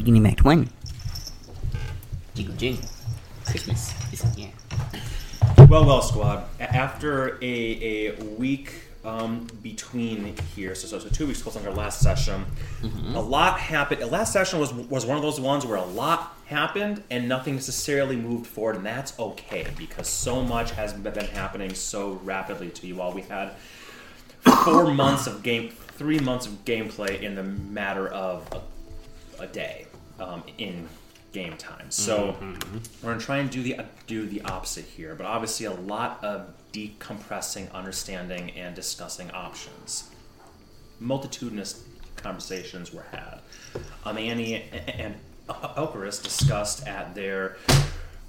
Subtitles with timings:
[0.00, 0.66] Beginning Act 1.
[2.34, 2.88] Jingle jingle.
[3.44, 4.48] Christmas is here.
[5.68, 6.44] Well, well, squad.
[6.58, 8.72] After a, a week
[9.04, 12.46] um, between here, so, so, so two weeks close on our last session,
[13.14, 14.10] a lot happened.
[14.10, 18.16] Last session was was one of those ones where a lot happened and nothing necessarily
[18.16, 22.86] moved forward, and that's okay because so much has been been happening so rapidly to
[22.86, 23.12] you all.
[23.12, 23.52] We had
[24.64, 28.50] four months of game, three months of gameplay in the matter of
[29.38, 29.86] a, a day
[30.20, 30.88] um, in
[31.32, 31.90] game time.
[31.90, 32.36] So
[33.02, 36.54] we're gonna try and do the do the opposite here, but obviously a lot of
[36.72, 40.10] decompressing, understanding, and discussing options.
[40.98, 41.82] Multitudinous
[42.16, 43.40] conversations were had.
[44.04, 45.14] Um, Annie and
[45.48, 47.56] Elkaris discussed at their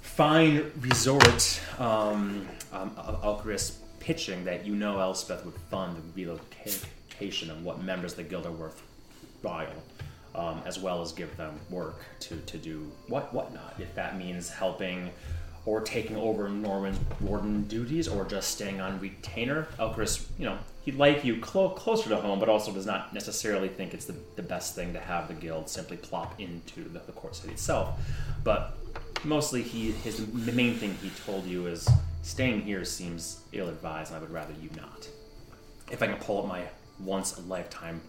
[0.00, 1.60] fine resort.
[1.78, 2.90] Um, um,
[3.22, 8.24] Elkaris pitching that you know Elspeth would fund the relocation of what members of the
[8.24, 9.68] guild are worthwhile,
[10.34, 13.74] um, as well as give them work to, to do what whatnot.
[13.78, 15.10] If that means helping
[15.64, 20.96] or taking over Norman's warden duties, or just staying on retainer, Elkaris, you know, he'd
[20.96, 24.42] like you clo- closer to home, but also does not necessarily think it's the, the
[24.42, 27.96] best thing to have the guild simply plop into the, the court city itself.
[28.42, 28.76] But
[29.22, 31.88] mostly, he his the main thing he told you is
[32.22, 35.08] staying here seems ill-advised, and I would rather you not.
[35.92, 36.64] If I can pull up my
[36.98, 38.00] once a lifetime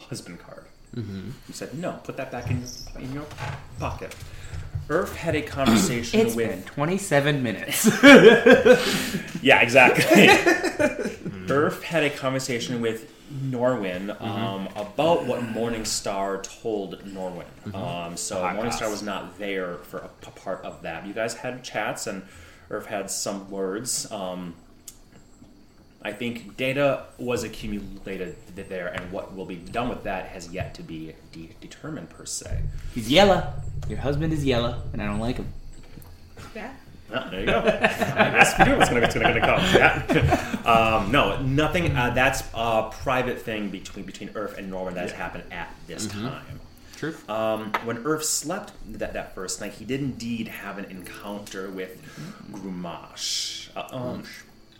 [0.00, 0.66] husband card.
[0.94, 1.30] Mm-hmm.
[1.48, 2.00] You said no.
[2.04, 2.64] Put that back in
[2.98, 3.26] in your
[3.78, 4.14] pocket.
[4.88, 7.86] Urf had a conversation It's with been 27 minutes.
[9.42, 10.04] yeah, exactly.
[11.46, 17.44] Urf had a conversation with Norwin um, about what Morningstar told Norwin.
[17.72, 18.56] Um, so Podcast.
[18.56, 21.06] Morningstar was not there for a, a part of that.
[21.06, 22.24] You guys had chats, and
[22.68, 24.10] Urf had some words.
[24.10, 24.56] Um,
[26.02, 30.74] I think data was accumulated there, and what will be done with that has yet
[30.74, 32.62] to be de- determined per se.
[32.94, 33.52] He's yellow.
[33.88, 35.52] Your husband is yellow, and I don't like him.
[36.54, 36.72] Yeah.
[37.12, 37.58] Ah, there you go.
[37.58, 39.60] I guess we knew it was going to come.
[39.74, 40.62] Yeah.
[40.64, 41.94] um, no, nothing.
[41.94, 46.06] Uh, that's a private thing between between Urf and Norman that has happened at this
[46.06, 46.60] time.
[46.96, 47.14] True.
[47.28, 52.00] Um, when Urf slept that, that first night, he did indeed have an encounter with
[52.52, 53.68] Grumash.
[53.74, 54.22] Uh, um,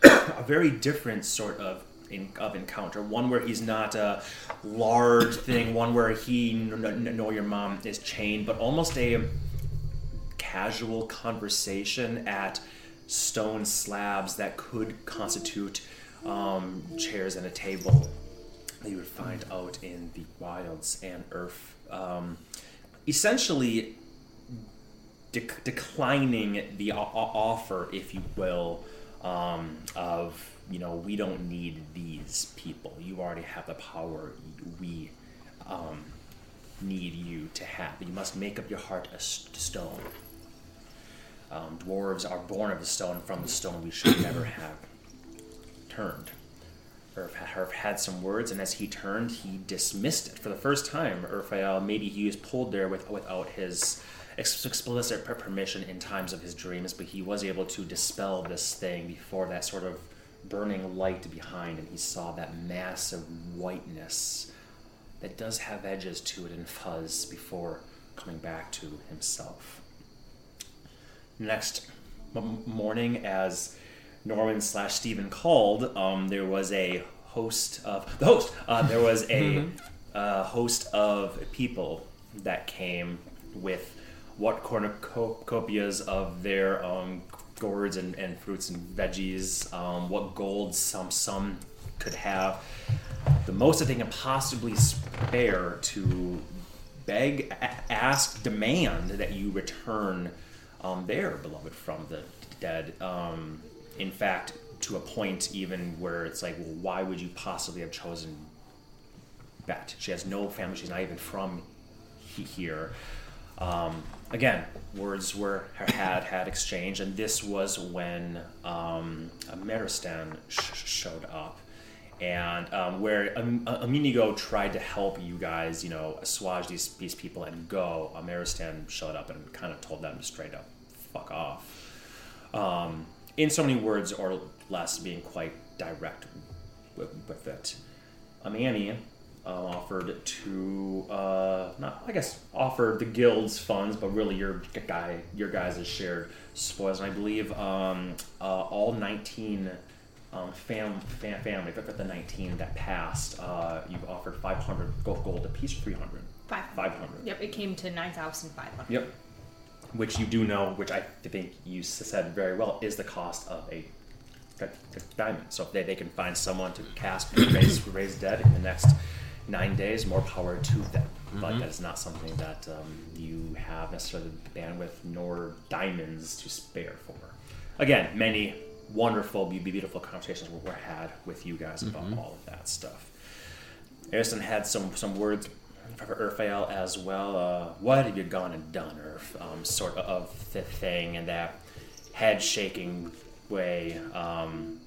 [0.37, 3.01] a very different sort of in, of encounter.
[3.01, 4.21] One where he's not a
[4.63, 5.73] large thing.
[5.73, 9.23] One where he n- n- your mom is chained, but almost a
[10.37, 12.59] casual conversation at
[13.07, 15.81] stone slabs that could constitute
[16.25, 18.09] um, chairs and a table
[18.81, 21.75] that you would find out in the wilds and earth.
[21.89, 22.37] Um,
[23.07, 23.95] essentially,
[25.31, 28.83] dec- declining the o- offer, if you will,
[29.23, 32.95] um, of you know we don't need these people.
[32.99, 34.31] You already have the power.
[34.79, 35.11] We
[35.67, 36.03] um,
[36.81, 37.95] need you to have.
[37.99, 40.01] You must make up your heart a stone.
[41.51, 43.21] Um, dwarves are born of the stone.
[43.21, 44.77] From the stone, we should never have
[45.89, 46.31] turned.
[47.15, 51.23] Urf, had some words, and as he turned, he dismissed it for the first time.
[51.23, 54.01] Urfael, maybe he was pulled there with, without his
[54.37, 59.07] explicit permission in times of his dreams, but he was able to dispel this thing
[59.07, 59.99] before that sort of
[60.47, 63.23] burning light behind, and he saw that massive
[63.55, 64.51] whiteness
[65.19, 67.81] that does have edges to it and fuzz before
[68.15, 69.81] coming back to himself.
[71.37, 71.87] Next
[72.65, 73.75] morning, as
[74.25, 78.53] Norman slash Stephen called, um, there was a host of the host.
[78.67, 79.65] Uh, there was a
[80.13, 82.05] uh, host of people
[82.43, 83.17] that came
[83.55, 83.95] with
[84.37, 87.21] what cornucopias of their um,
[87.59, 91.57] gourds and, and fruits and veggies, um, what gold some some
[91.99, 92.63] could have,
[93.45, 96.41] the most that they can possibly spare to
[97.05, 100.31] beg, a- ask, demand that you return
[100.81, 102.21] um, their beloved from the
[102.59, 102.93] dead.
[102.99, 103.61] Um,
[104.01, 107.91] in fact, to a point even where it's like, well, why would you possibly have
[107.91, 108.35] chosen
[109.67, 109.95] Bet?
[109.99, 110.75] She has no family.
[110.75, 111.61] She's not even from
[112.19, 112.93] he- here.
[113.59, 114.65] Um, again,
[114.95, 119.29] words were had had exchanged, and this was when um,
[119.63, 121.59] Meristan sh- showed up,
[122.19, 127.13] and um, where um, Aminigo tried to help you guys, you know, assuage these these
[127.13, 128.11] people and go.
[128.25, 130.65] Meristan showed up and kind of told them to straight up
[131.13, 131.63] fuck off.
[132.53, 133.05] Um,
[133.37, 134.39] in so many words or
[134.69, 136.25] less, being quite direct
[136.95, 137.75] with, with it.
[138.45, 138.91] Amani
[139.45, 145.21] uh, offered to uh, not I guess offered the guild's funds, but really your guy
[145.35, 146.99] your guys' shared spoils.
[146.99, 149.69] And I believe um, uh, all nineteen
[150.33, 155.23] um, fam, fam family, but the nineteen that passed, uh, you offered five hundred gold
[155.23, 156.65] gold apiece, three hundred Five.
[156.75, 157.25] 500.
[157.25, 158.91] Yep, it came to 9,500.
[158.91, 159.07] Yep.
[159.93, 163.67] Which you do know, which I think you said very well, is the cost of
[163.71, 163.85] a,
[165.17, 165.45] diamond.
[165.49, 168.87] So if they, they can find someone to cast raise, raise dead in the next
[169.47, 171.07] nine days, more power to them.
[171.35, 176.49] But that is not something that um, you have necessarily the bandwidth nor diamonds to
[176.49, 177.15] spare for.
[177.79, 178.55] Again, many
[178.93, 183.11] wonderful, be- beautiful conversations were, were had with you guys about all of that stuff.
[184.13, 185.47] Ariston had some some words
[185.97, 187.35] for Urfael as well.
[187.35, 189.41] Uh, what have you gone and done, Urf?
[189.41, 191.59] Um, sort of the thing in that
[192.13, 193.11] head shaking
[193.49, 193.99] way.
[194.13, 194.79] Um,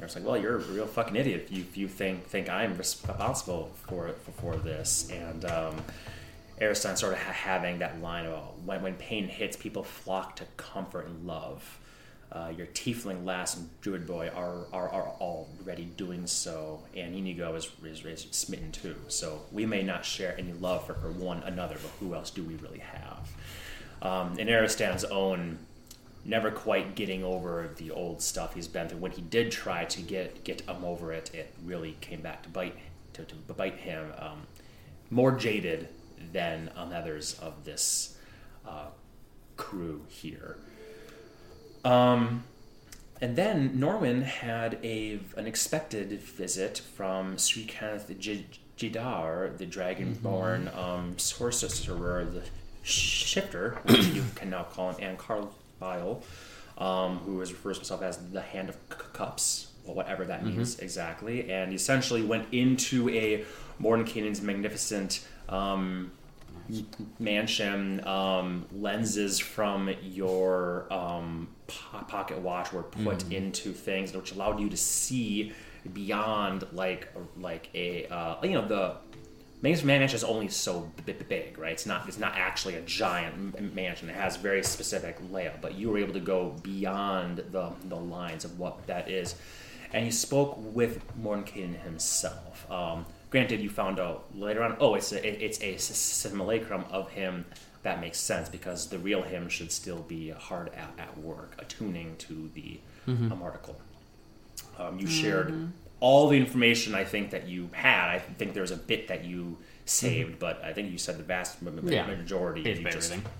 [0.00, 2.76] I was like, well, you're a real fucking idiot if you, you think think I'm
[2.76, 5.10] responsible for for, for this.
[5.12, 5.74] And um,
[6.60, 10.44] Ariston sort of ha- having that line about when, when pain hits, people flock to
[10.56, 11.78] comfort and love.
[12.30, 17.54] Uh, your tiefling lass and druid boy are, are, are already doing so, and Inigo
[17.54, 18.96] is, is, is smitten too.
[19.08, 22.44] So we may not share any love for, for one another, but who else do
[22.44, 23.30] we really have?
[24.02, 25.58] Um, Aristan's own,
[26.24, 28.98] never quite getting over the old stuff he's been through.
[28.98, 32.48] When he did try to get get him over it, it really came back to
[32.50, 32.76] bite
[33.14, 34.12] to, to bite him.
[34.18, 34.42] Um,
[35.10, 35.88] more jaded
[36.32, 38.16] than um, others of this
[38.66, 38.86] uh,
[39.56, 40.58] crew here.
[41.84, 42.44] Um,
[43.20, 48.46] and then Norman had a an expected visit from Srikanath J-
[48.76, 52.42] Jidar, the dragonborn um, sorcerer, the
[52.82, 56.22] shifter, which you can now call him, and Carlisle,
[56.78, 60.44] um, who is refers to himself as the Hand of C- Cups, or whatever that
[60.46, 63.44] means exactly, and he essentially went into a
[63.82, 66.12] Mordenkainen's magnificent um,
[67.18, 74.60] mansion um, lenses from your um, po- pocket watch were put into things which allowed
[74.60, 75.52] you to see
[75.92, 78.96] beyond like like a uh, you know the
[79.60, 81.72] Mansion mansion is only so big, right?
[81.72, 82.06] It's not.
[82.06, 84.08] It's not actually a giant m- mansion.
[84.08, 88.44] It has very specific layout, but you were able to go beyond the the lines
[88.44, 89.34] of what that is.
[89.92, 92.70] And you spoke with Mordenkainen himself.
[92.70, 94.76] Um, granted, you found out later on.
[94.80, 97.44] Oh, it's a, it's a simulacrum of him.
[97.82, 102.16] That makes sense because the real him should still be hard at, at work, attuning
[102.18, 103.80] to the um, article.
[104.78, 105.70] Um, you shared
[106.00, 108.08] all the information I think that you had.
[108.10, 111.22] I think there was a bit that you saved, but I think you said the
[111.22, 112.06] vast ma- ma- Yeah.
[112.06, 113.30] majority Paid you just everything.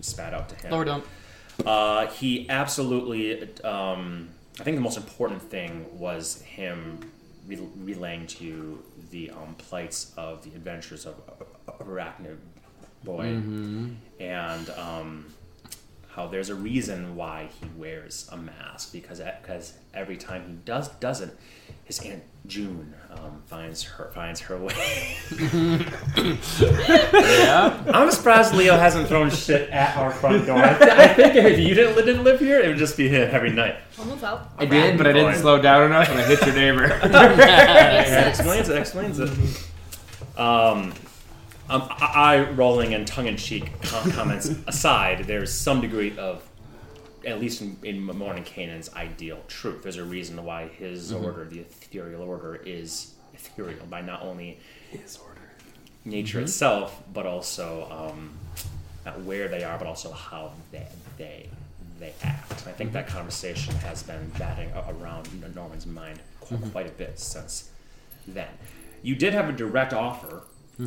[0.00, 0.70] spat out to him.
[0.72, 1.06] Lower dump.
[1.64, 3.42] Uh, he absolutely.
[3.64, 4.28] Um,
[4.60, 7.00] I think the most important thing was him
[7.46, 8.82] re- relaying to you
[9.16, 11.14] the um, plights of the adventures of
[11.80, 12.36] Arachnid
[13.02, 13.28] Boy,
[14.20, 15.32] and um,
[16.08, 20.88] how there's a reason why he wears a mask because because every time he does
[20.96, 21.32] doesn't,
[21.86, 24.74] his aunt June um, finds her finds her way.
[26.60, 27.82] Yeah.
[27.92, 30.58] I'm surprised Leo hasn't thrown shit at our front door.
[30.58, 33.28] I, th- I think if you didn't, didn't live here, it would just be him
[33.32, 33.76] every night.
[33.98, 34.50] I'll move out.
[34.58, 35.38] I did, but I didn't Boy.
[35.40, 36.88] slow down enough and I hit your neighbor.
[37.16, 38.78] That explains it.
[38.78, 39.30] Explains it.
[40.38, 40.92] Um,
[41.68, 46.42] um, I, I rolling and tongue-in-cheek com- comments aside, there's some degree of,
[47.26, 49.82] at least in, in Mordenkainen's ideal truth.
[49.82, 51.24] There's a reason why his mm-hmm.
[51.24, 55.40] order, the ethereal order, is ethereal by not only His order.
[56.04, 56.44] nature mm-hmm.
[56.44, 58.30] itself, but also um,
[59.04, 60.86] not where they are, but also how they
[61.18, 61.48] they
[61.98, 62.52] they act.
[62.52, 63.16] I think that mm-hmm.
[63.16, 67.70] conversation has been batting around Norman's mind qu- quite a bit since
[68.26, 68.48] then.
[69.02, 70.42] You did have a direct offer.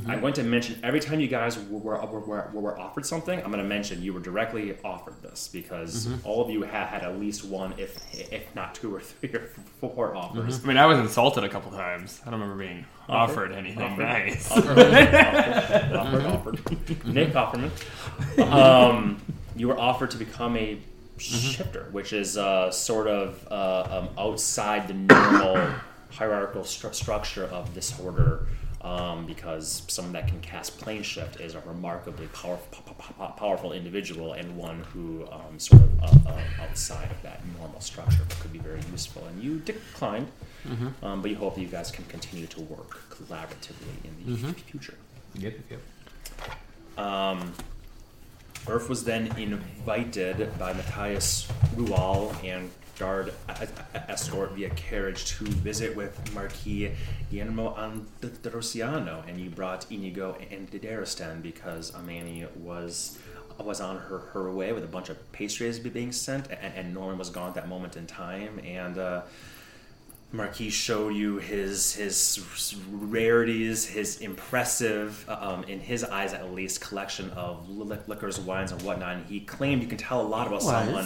[0.07, 3.51] I'm going to mention every time you guys were, were, were, were offered something, I'm
[3.51, 7.19] going to mention you were directly offered this because all of you had, had at
[7.19, 7.97] least one, if
[8.31, 9.49] if not two or three or
[9.81, 10.63] four offers.
[10.63, 12.21] I mean, I was insulted a couple times.
[12.23, 14.03] I don't remember being offered anything Offered.
[14.03, 14.51] nice.
[14.51, 17.05] offered, offered, offered, offered.
[17.07, 17.71] Nick Offerman.
[18.51, 19.19] Um,
[19.55, 20.77] you were offered to become a
[21.17, 25.73] shifter, which is uh, sort of uh, um, outside the normal
[26.11, 28.47] hierarchical stru- structure of this order.
[28.81, 32.95] Um, because someone that can cast plane shift is a remarkably powerful,
[33.35, 38.23] powerful individual and one who um, sort of uh, uh, outside of that normal structure
[38.39, 39.25] could be very useful.
[39.25, 40.31] And you declined,
[41.03, 44.95] um, but you hope that you guys can continue to work collaboratively in the future.
[45.35, 45.79] Yep, yep.
[46.97, 47.53] Um,
[48.65, 55.95] Urf was then invited by Matthias Rual and guard a- escort via carriage to visit
[55.95, 56.91] with Marquis
[57.31, 63.17] Guillermo Androsiano, and you brought Inigo and Daristan because Amani was
[63.57, 67.17] was on her, her way with a bunch of pastries being sent, and, and Norman
[67.17, 69.21] was gone at that moment in time, and uh,
[70.31, 72.45] Marquis showed you his his
[72.91, 78.79] rarities, his impressive, um, in his eyes at least, collection of li- liquors, wines, and
[78.83, 79.15] whatnot.
[79.15, 81.05] And he claimed you can tell a lot about someone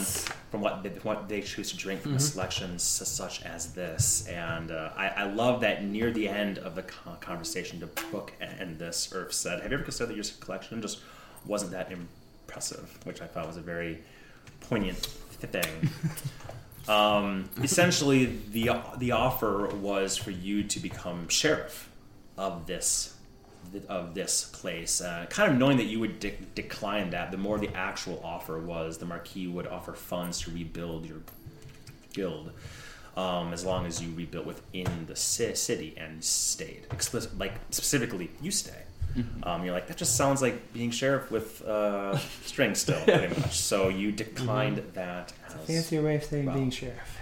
[0.51, 4.27] from what they, what they choose to drink from a selection su- such as this.
[4.27, 8.33] And uh, I, I love that near the end of the con- conversation, to book
[8.41, 10.99] and this, Irv said, "Have you ever considered that your collection just
[11.45, 14.03] wasn't that impressive?" Which I thought was a very
[14.59, 15.89] poignant thing.
[16.87, 21.89] Um, essentially, the the offer was for you to become sheriff
[22.37, 23.15] of this
[23.87, 24.99] of this place.
[25.01, 28.59] Uh, kind of knowing that you would de- decline that, the more the actual offer
[28.59, 31.19] was, the Marquis would offer funds to rebuild your
[32.13, 32.51] guild.
[33.15, 38.31] Um, as long as you rebuilt within the ci- city and stayed, Explicit, like specifically,
[38.41, 38.73] you stay.
[39.43, 39.97] Um, you're like that.
[39.97, 43.59] Just sounds like being sheriff with uh, strings, still, pretty much.
[43.59, 45.31] So you declined that.
[45.61, 46.53] As, Fancier way of saying Wow.
[46.55, 47.17] being sheriff.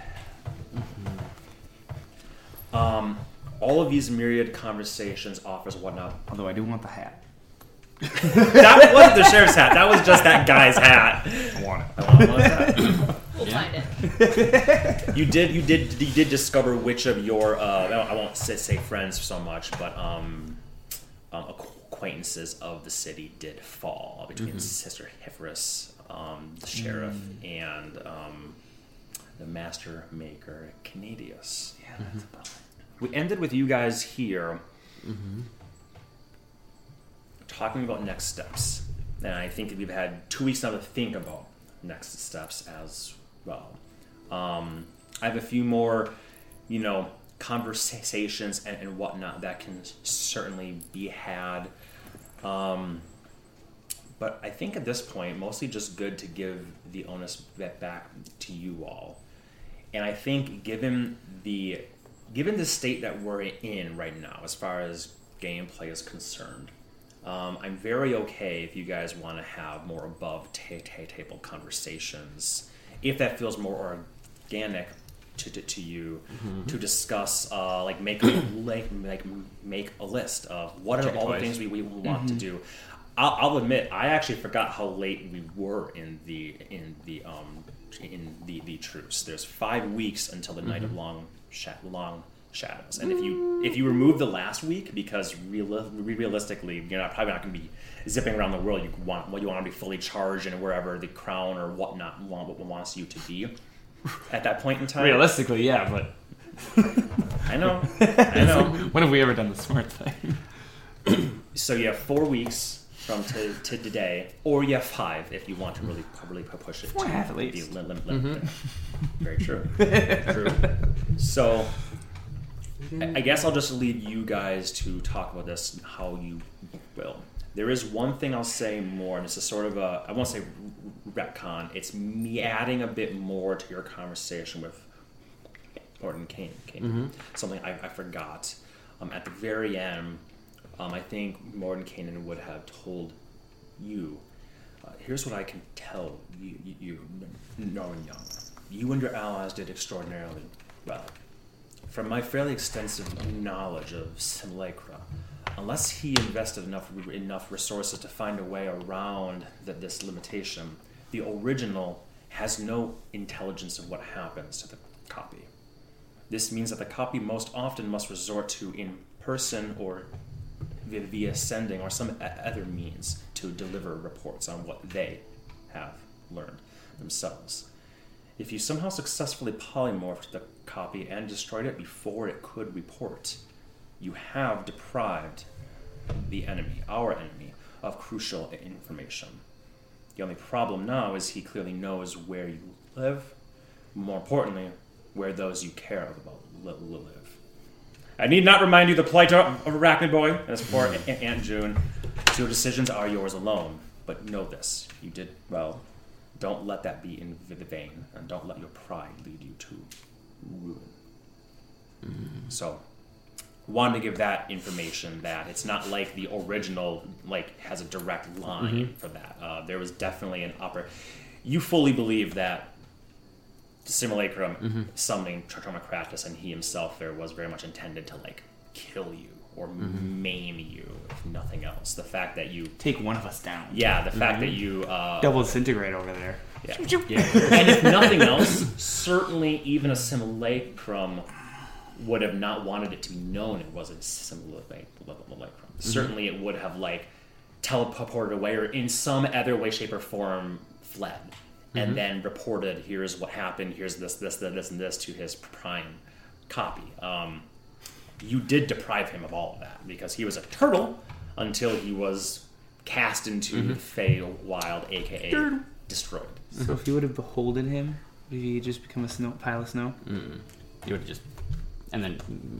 [2.73, 3.17] Um,
[3.59, 6.15] all of these myriad conversations, offers, whatnot.
[6.29, 7.17] Although I do want the hat.
[8.01, 9.73] That wasn't the sheriff's hat.
[9.73, 11.27] That was just that guy's hat.
[11.27, 11.87] I want it.
[11.97, 13.15] I want one of that.
[13.37, 13.61] We'll Yeah.
[13.61, 13.75] find
[15.05, 15.17] it.
[15.17, 18.77] You did, you did, you did discover which of your, uh, I won't- say, say
[18.77, 20.57] friends so much, but um,
[21.31, 28.53] um, acquaintances of the city did fall between Sister Hifrus, um, the sheriff, and um,
[29.39, 31.75] the master maker Canadius.
[31.81, 32.53] Yeah, that's about it.
[32.99, 34.59] we ended with you guys here
[37.47, 38.83] talking about next steps.
[39.23, 41.45] And i think we've had two weeks now to think about
[41.83, 43.13] next steps as
[43.45, 43.77] well.
[44.31, 44.87] Um,
[45.21, 46.09] i have a few more
[46.67, 47.07] you know
[47.39, 51.67] conversations and, and whatnot that can certainly be had.
[52.43, 53.01] Um,
[54.21, 57.37] but i think at this point mostly just good to give the onus
[57.79, 58.09] back
[58.39, 59.19] to you all.
[59.93, 61.81] And I think given the
[62.33, 66.71] given the state that we're in right now, as far as gameplay is concerned,
[67.25, 71.39] um, I'm very okay if you guys want to have more above ta- ta- table
[71.41, 72.69] conversations,
[73.01, 73.99] if that feels more
[74.47, 74.87] organic
[75.37, 76.21] to, to, to you
[76.67, 79.23] to discuss, uh, like make a, like, like
[79.63, 82.61] make a list of what are Check all the things we, we want to do.
[83.17, 87.63] I'll, I'll admit, I actually forgot how late we were in the in the um
[88.01, 89.23] in the the truce.
[89.23, 93.75] There's five weeks until the night of long sha- long shadows, and if you if
[93.75, 97.69] you remove the last week, because real, realistically, you're not probably not going to be
[98.07, 98.81] zipping around the world.
[98.83, 102.21] You want well, you want to be fully charged and wherever the crown or whatnot
[102.21, 103.47] want, what wants you to be
[104.31, 105.03] at that point in time.
[105.03, 106.13] Realistically, yeah, but
[107.47, 108.71] I know, I know.
[108.91, 110.37] when have we ever done the smart thing?
[111.55, 115.55] So you have four weeks from to, to today, or you have five if you
[115.55, 116.89] want to really really push it.
[116.91, 117.71] Four and to half at least.
[117.73, 118.49] lim- lim- lim-
[119.19, 119.63] Very true.
[119.77, 120.47] true.
[121.17, 121.65] So
[122.99, 126.41] I I guess I'll just leave you guys to talk about this how you
[126.95, 127.17] will.
[127.53, 130.27] There is one thing I'll say more, and it's a sort of a I won't
[130.27, 130.41] say
[131.13, 131.73] retcon.
[131.75, 134.79] It's me adding a bit more to your conversation with
[136.01, 136.51] Mordenkainen.
[136.67, 137.11] Kane.
[137.35, 138.55] Something I, I forgot.
[139.01, 140.19] Um, at the very end,
[140.79, 143.13] um, I think Mordenkainen would have told
[143.79, 144.19] you.
[144.85, 146.99] Uh, here's what I can tell you, you, you
[147.57, 148.25] Norman Young.
[148.69, 150.41] You and your allies did extraordinarily
[150.85, 151.05] well.
[151.89, 155.01] From my fairly extensive knowledge of Simulacra,
[155.57, 160.77] unless he invested enough enough resources to find a way around th- this limitation,
[161.11, 164.77] the original has no intelligence of what happens to the
[165.09, 165.45] copy.
[166.29, 170.05] This means that the copy most often must resort to in person or
[170.99, 175.19] via, sending or some other means to deliver reports on what they
[175.73, 175.95] have
[176.29, 176.57] learned
[176.99, 177.69] themselves.
[178.37, 183.37] If you somehow successfully polymorphed the copy and destroyed it before it could report,
[183.99, 185.45] you have deprived
[186.29, 189.29] the enemy, our enemy, of crucial information.
[190.15, 192.59] The only problem now is he clearly knows where you
[192.95, 193.33] live,
[193.95, 194.69] more importantly,
[195.13, 197.20] where those you care about li- li- live.
[198.19, 201.77] I need not remind you the plight of Arachnid Boy and his poor Aunt June.
[202.37, 205.81] Your decisions are yours alone, but know this: you did well.
[206.39, 209.85] Don't let that be in vain, and don't let your pride lead you to
[210.49, 210.79] ruin.
[212.49, 212.79] So,
[213.67, 218.39] wanted to give that information that it's not like the original like has a direct
[218.39, 219.37] line for that.
[219.41, 220.87] Uh, there was definitely an upper.
[221.43, 222.70] You fully believe that
[223.85, 224.81] the simulacrum mm-hmm.
[224.95, 229.67] summoning Tritomacratus and he himself there was very much intended to like kill you or
[229.67, 230.21] mm-hmm.
[230.21, 231.93] maim you, if nothing else.
[231.93, 233.67] The fact that you, Take one of us down.
[233.73, 234.63] yeah, the fact that mm-hmm.
[234.63, 236.39] you uh, Double disintegrate over there.
[237.09, 237.19] yeah.
[237.51, 241.21] and if nothing else, certainly even a simulacrum
[242.05, 244.87] would have not wanted it to be known it was a symbol of like
[245.79, 247.07] Certainly, it would have like
[247.63, 251.19] teleported away or in some other way, shape, or form fled,
[251.75, 253.73] and then reported, "Here's what happened.
[253.73, 255.95] Here's this, this, this, this, and this" to his prime
[256.49, 256.83] copy.
[257.01, 257.43] Um,
[258.21, 260.99] you did deprive him of all of that because he was a turtle
[261.37, 262.45] until he was
[262.85, 266.27] cast into the Feywild, aka destroyed.
[266.51, 267.97] So if you would have beholden him,
[268.29, 269.93] would he just become a snow pile of snow?
[270.07, 270.39] Mm.
[270.85, 271.21] You would have just.
[271.93, 272.13] And then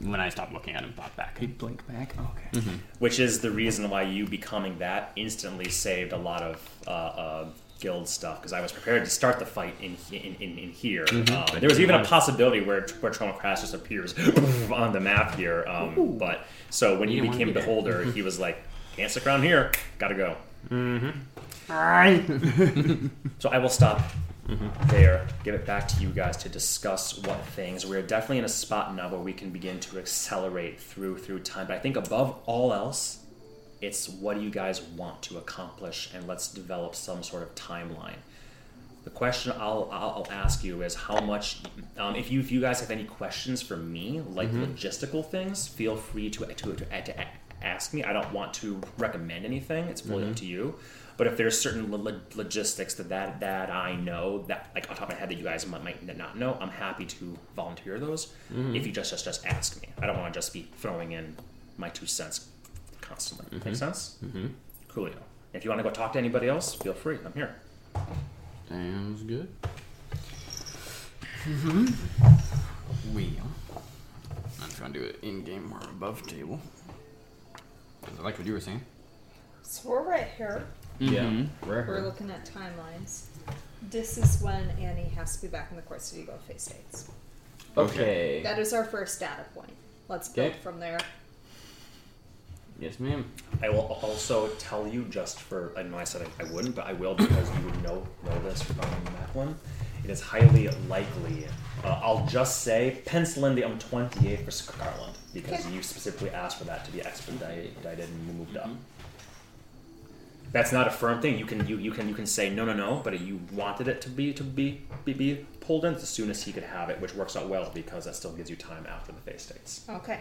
[0.04, 1.38] when I stopped looking at him, pop back.
[1.38, 2.14] He'd blink back.
[2.54, 2.60] Okay.
[2.98, 7.46] which is the reason why you becoming that instantly saved a lot of uh, uh,
[7.82, 11.04] guild stuff because I was prepared to start the fight in in, in, in here.
[11.12, 11.26] Um,
[11.60, 14.14] there was even a possibility where where Tromacrass just appears
[14.72, 17.62] on the map here, um, but so when You you became wanna be there.
[17.62, 18.56] beholder, he was like,
[18.96, 19.70] "Can't stick around here.
[19.98, 20.36] Gotta go."
[21.70, 22.24] Alright.
[23.38, 24.00] So I will stop
[24.88, 27.84] there, give it back to you guys to discuss what things.
[27.84, 31.66] We're definitely in a spot now where we can begin to accelerate through through time.
[31.66, 33.18] But I think above all else,
[33.82, 38.16] it's what do you guys want to accomplish, and let's develop some sort of timeline.
[39.02, 41.60] The question I'll, I'll, ask you is how much,
[41.98, 44.72] um, if you if you guys have any questions for me, like mm-hmm.
[44.72, 47.26] logistical things, feel free to to, to, to
[47.60, 48.04] ask me.
[48.04, 50.34] I don't want to recommend anything; it's fully up mm-hmm.
[50.36, 50.74] to you.
[51.16, 54.94] But if there's certain lo- lo- logistics that, that that I know that like on
[54.94, 57.98] top of my head that you guys might, might not know, I'm happy to volunteer
[57.98, 58.26] those.
[58.52, 58.76] Mm-hmm.
[58.76, 61.34] If you just just just ask me, I don't want to just be throwing in
[61.76, 62.51] my two cents
[63.16, 63.58] constantly.
[63.64, 64.16] Make sense?
[64.24, 64.46] Mm-hmm.
[64.90, 65.14] Coolio.
[65.52, 67.18] If you want to go talk to anybody else, feel free.
[67.24, 67.54] I'm here.
[68.68, 69.48] Sounds good.
[71.44, 73.14] Mm-hmm.
[73.14, 73.38] We.
[74.62, 76.58] I'm trying to do it in game or above table.
[78.02, 78.80] 'Cause I like what you were saying.
[79.62, 80.64] So we're right here.
[80.98, 81.44] Yeah.
[81.66, 82.00] We're Rare.
[82.02, 83.24] looking at timelines.
[83.90, 86.66] This is when Annie has to be back in the court city to go face
[86.66, 87.10] dates.
[87.76, 88.40] Okay.
[88.42, 89.72] That is our first data point.
[90.08, 90.58] Let's build Okay.
[90.60, 90.98] from there.
[92.82, 93.24] Yes, ma'am.
[93.62, 96.84] I will also tell you just for I know I said I, I wouldn't, but
[96.84, 99.54] I will because you would know know this from that one.
[100.02, 101.46] It is highly likely.
[101.84, 105.74] Uh, I'll just say pencil in the um 28 for Scarland because Okay.
[105.76, 108.70] you specifically asked for that to be expedited and moved up.
[110.50, 111.38] That's not a firm thing.
[111.38, 114.00] You can you, you can you can say no no no, but you wanted it
[114.00, 117.00] to be to be be, be pulled in as soon as he could have it,
[117.00, 119.86] which works out well because that still gives you time after the face dates.
[119.88, 120.18] Okay.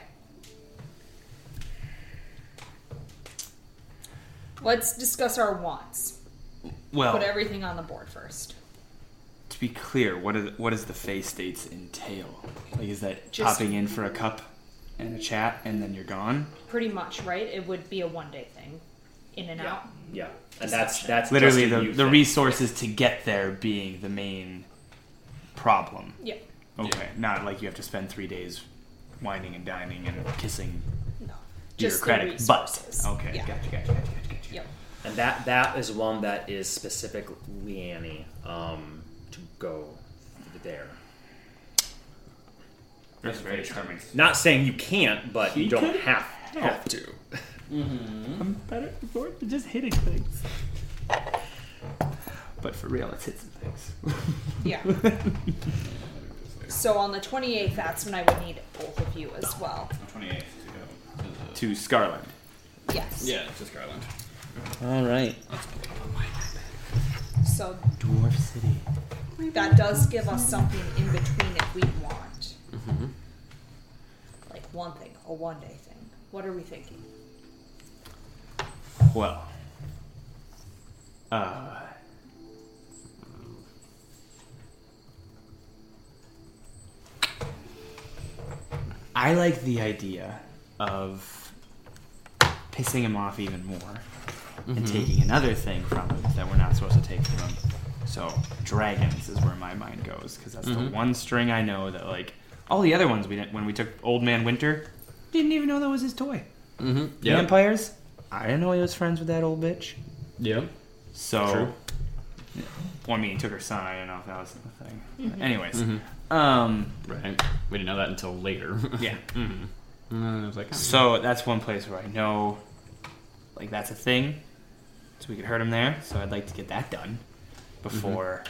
[4.63, 6.19] Let's discuss our wants.
[6.93, 8.53] Well, Put everything on the board first.
[9.49, 12.43] to be clear, what is what does the face dates entail?
[12.77, 14.41] Like, is that Just- popping in for a cup
[14.99, 16.47] and a chat and then you're gone?
[16.67, 17.47] Pretty much, right?
[17.47, 18.79] It would be a one day thing.
[19.37, 19.87] In and out.
[20.11, 20.27] Yeah,
[20.59, 22.11] and that's that's Literally, the, the thing.
[22.11, 24.65] resources to get there being the main
[25.55, 26.13] problem.
[26.21, 26.35] Yeah.
[26.77, 28.61] Okay, not like you have to spend three days
[29.21, 30.81] whining and dining and kissing
[31.81, 31.89] No.
[31.89, 33.05] Just the bureaucratic but resources.
[33.05, 33.45] okay Yeah.
[33.47, 34.53] gotcha, gotcha, gotcha, gotcha, gotcha.
[34.53, 34.67] Yep.
[35.05, 37.27] And that that is one that is specific
[37.65, 39.85] Leanne um, to go
[40.63, 40.87] there.
[43.21, 46.23] that's very charming Not saying you can't, but you don't have,
[46.59, 47.07] have to.
[47.71, 50.43] i'm better for just hitting things
[52.61, 53.91] but for real it's hits and things
[54.63, 54.81] Yeah.
[56.67, 59.89] so on the 28th, that's when I would need both of you as well.
[60.15, 60.43] 28th
[61.55, 61.73] to go.
[61.73, 62.25] scarland
[62.93, 63.23] Yes.
[63.25, 64.03] Yeah, to Scarland.
[64.83, 65.35] all right
[67.45, 68.75] So dwarf city
[69.53, 72.53] that does give us something in between if we want.
[74.49, 76.09] Like one thing, a one day thing.
[76.31, 77.03] What are we thinking?
[79.13, 79.43] well
[81.31, 81.77] uh
[89.13, 90.39] I like the idea
[90.79, 91.40] of
[92.71, 93.77] pissing him off even more
[94.67, 94.85] and mm-hmm.
[94.85, 97.57] taking another thing from him that we're not supposed to take from him.
[98.05, 100.93] So dragons is where my mind goes because that's the mm-hmm.
[100.95, 102.33] one string I know that like
[102.69, 104.87] all the other ones we didn't when we took Old Man Winter
[105.31, 106.43] didn't even know that was his toy.
[106.79, 107.05] Mm-hmm.
[107.21, 107.93] Vampires,
[108.31, 109.93] I didn't know he was friends with that old bitch.
[110.39, 110.65] Yep.
[111.13, 112.63] So, True.
[113.07, 113.85] well, I mean, he took her son.
[113.85, 115.01] I didn't know if that was the thing.
[115.19, 115.41] Mm-hmm.
[115.41, 115.83] Anyways,
[116.31, 117.41] um, Right.
[117.69, 118.79] We didn't know that until later.
[118.99, 119.15] yeah.
[120.11, 120.23] mm-hmm.
[120.23, 122.57] And I was like, oh, So that's one place where I know,
[123.55, 124.41] like, that's a thing.
[125.19, 125.97] So we could hurt him there.
[126.03, 127.19] So I'd like to get that done
[127.83, 128.43] before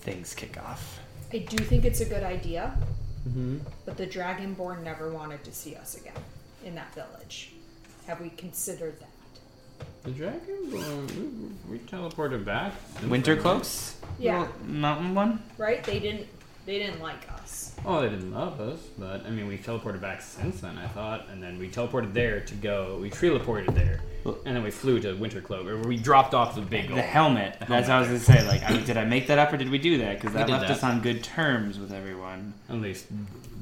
[0.00, 1.00] things kick off.
[1.32, 2.74] I do think it's a good idea,
[3.28, 3.58] mm-hmm.
[3.84, 6.14] but the Dragonborn never wanted to see us again
[6.64, 7.52] in that village.
[8.06, 9.06] Have we considered that?
[10.02, 10.72] The dragon?
[11.68, 12.72] We, we teleported back.
[13.06, 13.96] Winter cloaks?
[14.18, 14.48] Yeah.
[14.64, 15.42] Mountain one?
[15.58, 15.84] Right?
[15.84, 16.26] They didn't
[16.70, 17.74] They didn't like us.
[17.84, 20.78] Oh, they didn't love us, but I mean, we teleported back since then.
[20.78, 22.96] I thought, and then we teleported there to go.
[23.02, 24.02] We teleported there,
[24.46, 27.02] and then we flew to Winter Cloak, or we dropped off the big The goal.
[27.02, 27.58] helmet.
[27.58, 28.46] The That's what I was gonna say.
[28.46, 30.20] Like, I mean, did I make that up or did we do that?
[30.20, 30.76] Because that did left that.
[30.76, 32.54] us on good terms with everyone.
[32.68, 33.06] At least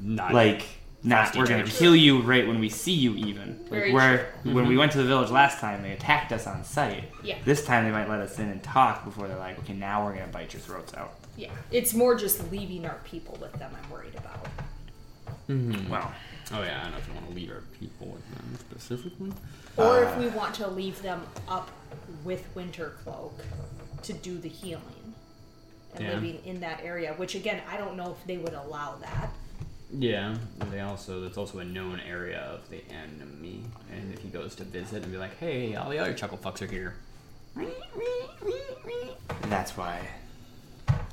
[0.03, 0.59] not Like,
[1.03, 1.79] not Nasty we're gonna terms.
[1.79, 3.15] kill you right when we see you.
[3.15, 4.53] Even like Very where true.
[4.53, 4.79] when we Mhm.
[4.81, 7.05] went to the village last time, they attacked us on sight.
[7.23, 7.37] Yeah.
[7.43, 10.13] This time they might let us in and talk before they're like, okay, now we're
[10.13, 11.13] gonna bite your throats out.
[11.37, 11.51] Yeah.
[11.71, 14.45] It's more just leaving our people with them I'm worried about.
[15.47, 15.89] Mm-hmm.
[15.89, 16.11] Well,
[16.51, 19.31] Oh yeah, I don't know if you want to leave our people with them specifically.
[19.77, 21.69] Or if Uh, we want to leave them up
[22.23, 23.39] with Winter Cloak
[24.03, 25.13] to do the healing
[25.95, 26.13] and Yeah.
[26.15, 29.29] living in that area, which again, I don't know if they would allow that.
[29.91, 30.37] Yeah,
[30.71, 34.63] they also that's also a known area of the enemy, and if he goes to
[34.63, 36.95] visit and be like, "Hey, all the other chuckle fucks are here,"
[37.55, 40.07] and that's why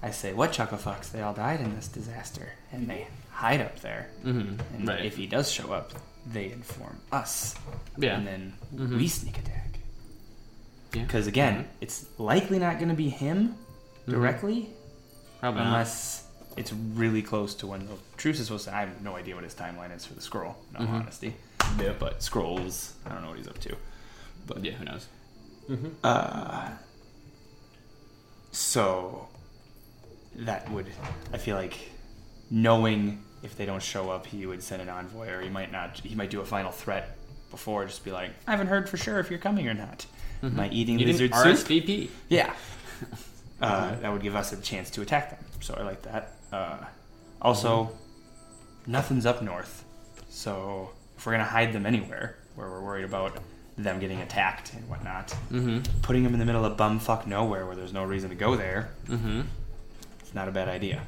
[0.03, 1.11] I say, what chuckle fucks?
[1.11, 4.09] They all died in this disaster, and they hide up there.
[4.25, 4.61] mm-hmm.
[4.77, 5.05] And right?
[5.05, 5.93] if he does show up,
[6.33, 7.55] they inform us.
[7.99, 8.97] yeah, And then Mhm.
[8.99, 9.79] we sneak attack.
[10.93, 11.03] yeah.
[11.03, 13.57] Because again, it's likely not going to be him
[14.07, 14.11] Mhm.
[14.13, 14.71] directly,
[15.41, 15.67] Probably not.
[15.69, 16.25] unless
[16.57, 18.75] it's really close to when the truce is supposed to.
[18.75, 20.57] I have no idea what his timeline is for the scroll.
[20.71, 21.01] In all Mhm.
[21.03, 21.35] honesty,
[21.79, 21.93] Yeah.
[21.99, 23.77] but scrolls, I don't know what he's up to.
[24.47, 25.07] But yeah, who knows?
[25.69, 25.89] Mm-hmm.
[26.03, 26.69] Uh,
[28.53, 29.29] so
[30.41, 30.87] that would,
[31.33, 31.75] I feel like,
[32.51, 35.99] knowing if they don't show up, he would send an envoy, or he might not.
[36.01, 37.17] He might do a final threat
[37.51, 40.07] before, just be like, "I haven't heard for sure if you're coming or not."
[40.43, 41.47] Am I eating You lizard soup?
[41.47, 42.09] RSVP.
[42.29, 42.53] Yeah.
[43.59, 45.39] Uh, that would give us a chance to attack them.
[45.61, 46.33] So I like that.
[46.53, 46.77] Uh,
[47.41, 47.91] also,
[48.87, 49.83] nothing's up north.
[50.29, 53.39] So if we're going to hide them anywhere where we're worried about
[53.79, 56.01] them getting attacked and whatnot, Mm-hmm.
[56.03, 58.91] putting them in the middle of bumfuck nowhere where there's no reason to go there,
[59.09, 59.41] Mm-hmm.
[60.37, 61.03] Not a bad idea.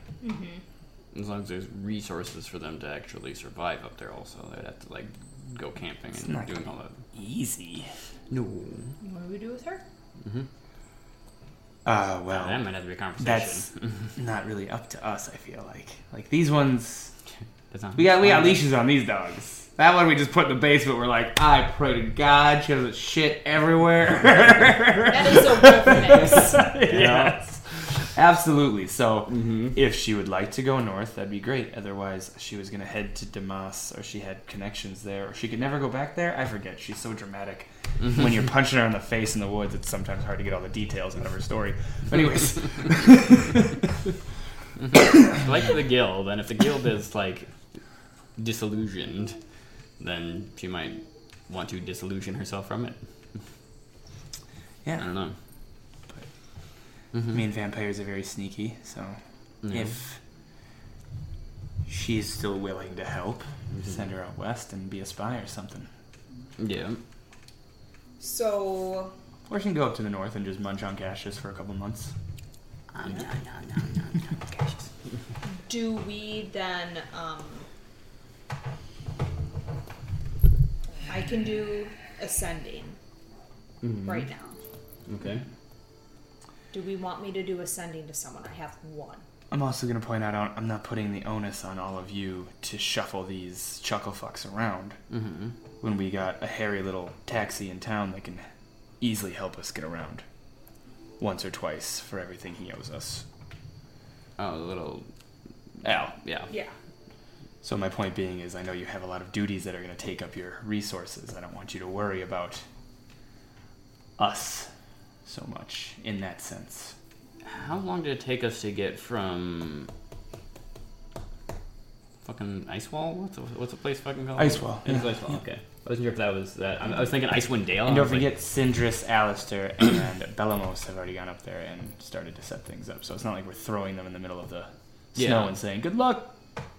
[1.16, 4.80] As long as there's resources for them to actually survive up there, also they'd have
[4.80, 5.04] to like
[5.54, 6.90] go camping It's and not doing all that.
[7.20, 7.84] Easy.
[8.30, 8.42] No.
[8.42, 9.80] What do we do with her?
[10.28, 10.40] Mm-hmm.
[11.86, 13.30] Uh, well, that might have to be a conversation.
[13.30, 15.88] that's not really up to us, I feel like.
[16.12, 17.12] Like, these ones,
[17.96, 19.68] We got we got leashes on these dogs.
[19.76, 20.98] That one we just put in the basement.
[20.98, 24.20] We're like, I pray to God, she doesn't shit everywhere.
[24.22, 26.92] That is a wolf mix.
[26.92, 27.57] yes,
[28.18, 28.86] absolutely.
[28.86, 29.72] So, Mhm.
[29.76, 31.74] if she would like to go north, that'd be great.
[31.74, 35.60] Otherwise, she was gonna head to Damas, or she had connections there, or she could
[35.60, 36.36] never go back there.
[36.36, 36.78] I forget.
[36.80, 37.68] She's so dramatic.
[38.00, 38.22] Mm-hmm.
[38.22, 40.52] When you're punching her in the face in the woods, it's sometimes hard to get
[40.52, 41.74] all the details out of her story.
[42.10, 42.26] But mm-hmm.
[42.26, 42.58] anyways,
[44.78, 45.50] mm-hmm.
[45.50, 47.48] like the guild, and if the guild is like
[48.42, 49.34] disillusioned,
[50.00, 51.02] then she might
[51.50, 52.94] want to disillusion herself from it.
[54.86, 55.02] Yeah.
[55.02, 55.30] I don't know.
[57.14, 59.04] I mean, vampires are very sneaky, so
[59.62, 59.80] Yeah.
[59.82, 60.20] if
[61.88, 63.42] she's still willing to help,
[63.82, 65.86] send her out west and be a spy or something.
[66.58, 66.90] Yeah.
[68.20, 69.12] So,
[69.50, 71.54] Or she can go up to the north and just munch on caches for a
[71.54, 72.12] couple months.
[72.94, 73.24] Um, no, no,
[73.68, 74.46] no, no, no.
[74.50, 74.90] Caches.
[75.70, 77.42] do we then, um,
[81.10, 81.86] I can do
[82.20, 82.84] a sending
[83.82, 84.06] Mhm.
[84.06, 85.14] right now.
[85.16, 85.40] Okay.
[86.78, 88.44] Do we want me to do a sending to someone?
[88.44, 89.16] I have one.
[89.50, 92.46] I'm also going to point out I'm not putting the onus on all of you
[92.62, 95.48] to shuffle these chuckle fucks around Mm-hmm.
[95.80, 98.38] when we got a hairy little taxi in town that can
[99.00, 100.22] easily help us get around.
[101.18, 103.24] Once or twice for everything he owes us.
[104.38, 105.02] Oh, a little.
[105.84, 106.12] Al.
[106.24, 106.44] Yeah.
[106.52, 106.68] Yeah.
[107.60, 109.82] So my point being is I know you have a lot of duties that are
[109.82, 111.36] going to take up your resources.
[111.36, 112.62] I don't want you to worry about
[114.20, 114.68] us
[115.28, 116.94] so much in that sense.
[117.44, 119.88] How long did it take us to get from
[122.24, 123.14] fucking Ice Wall?
[123.14, 124.40] What's the, what's the place fucking called?
[124.40, 125.30] Icewall, It's yeah, Ice Wall.
[125.32, 125.36] yeah.
[125.38, 125.58] Okay.
[125.86, 126.82] I wasn't sure if that was that.
[126.82, 127.86] I, I was thinking Icewind Dale.
[127.86, 131.80] And don't was like, forget, Sindris, Alistair, and Belamos have already gone up there and
[131.98, 133.04] started to set things up.
[133.04, 134.66] So it's not like we're throwing them in the middle of the
[135.14, 135.28] Yeah.
[135.28, 136.34] snow and saying, good luck.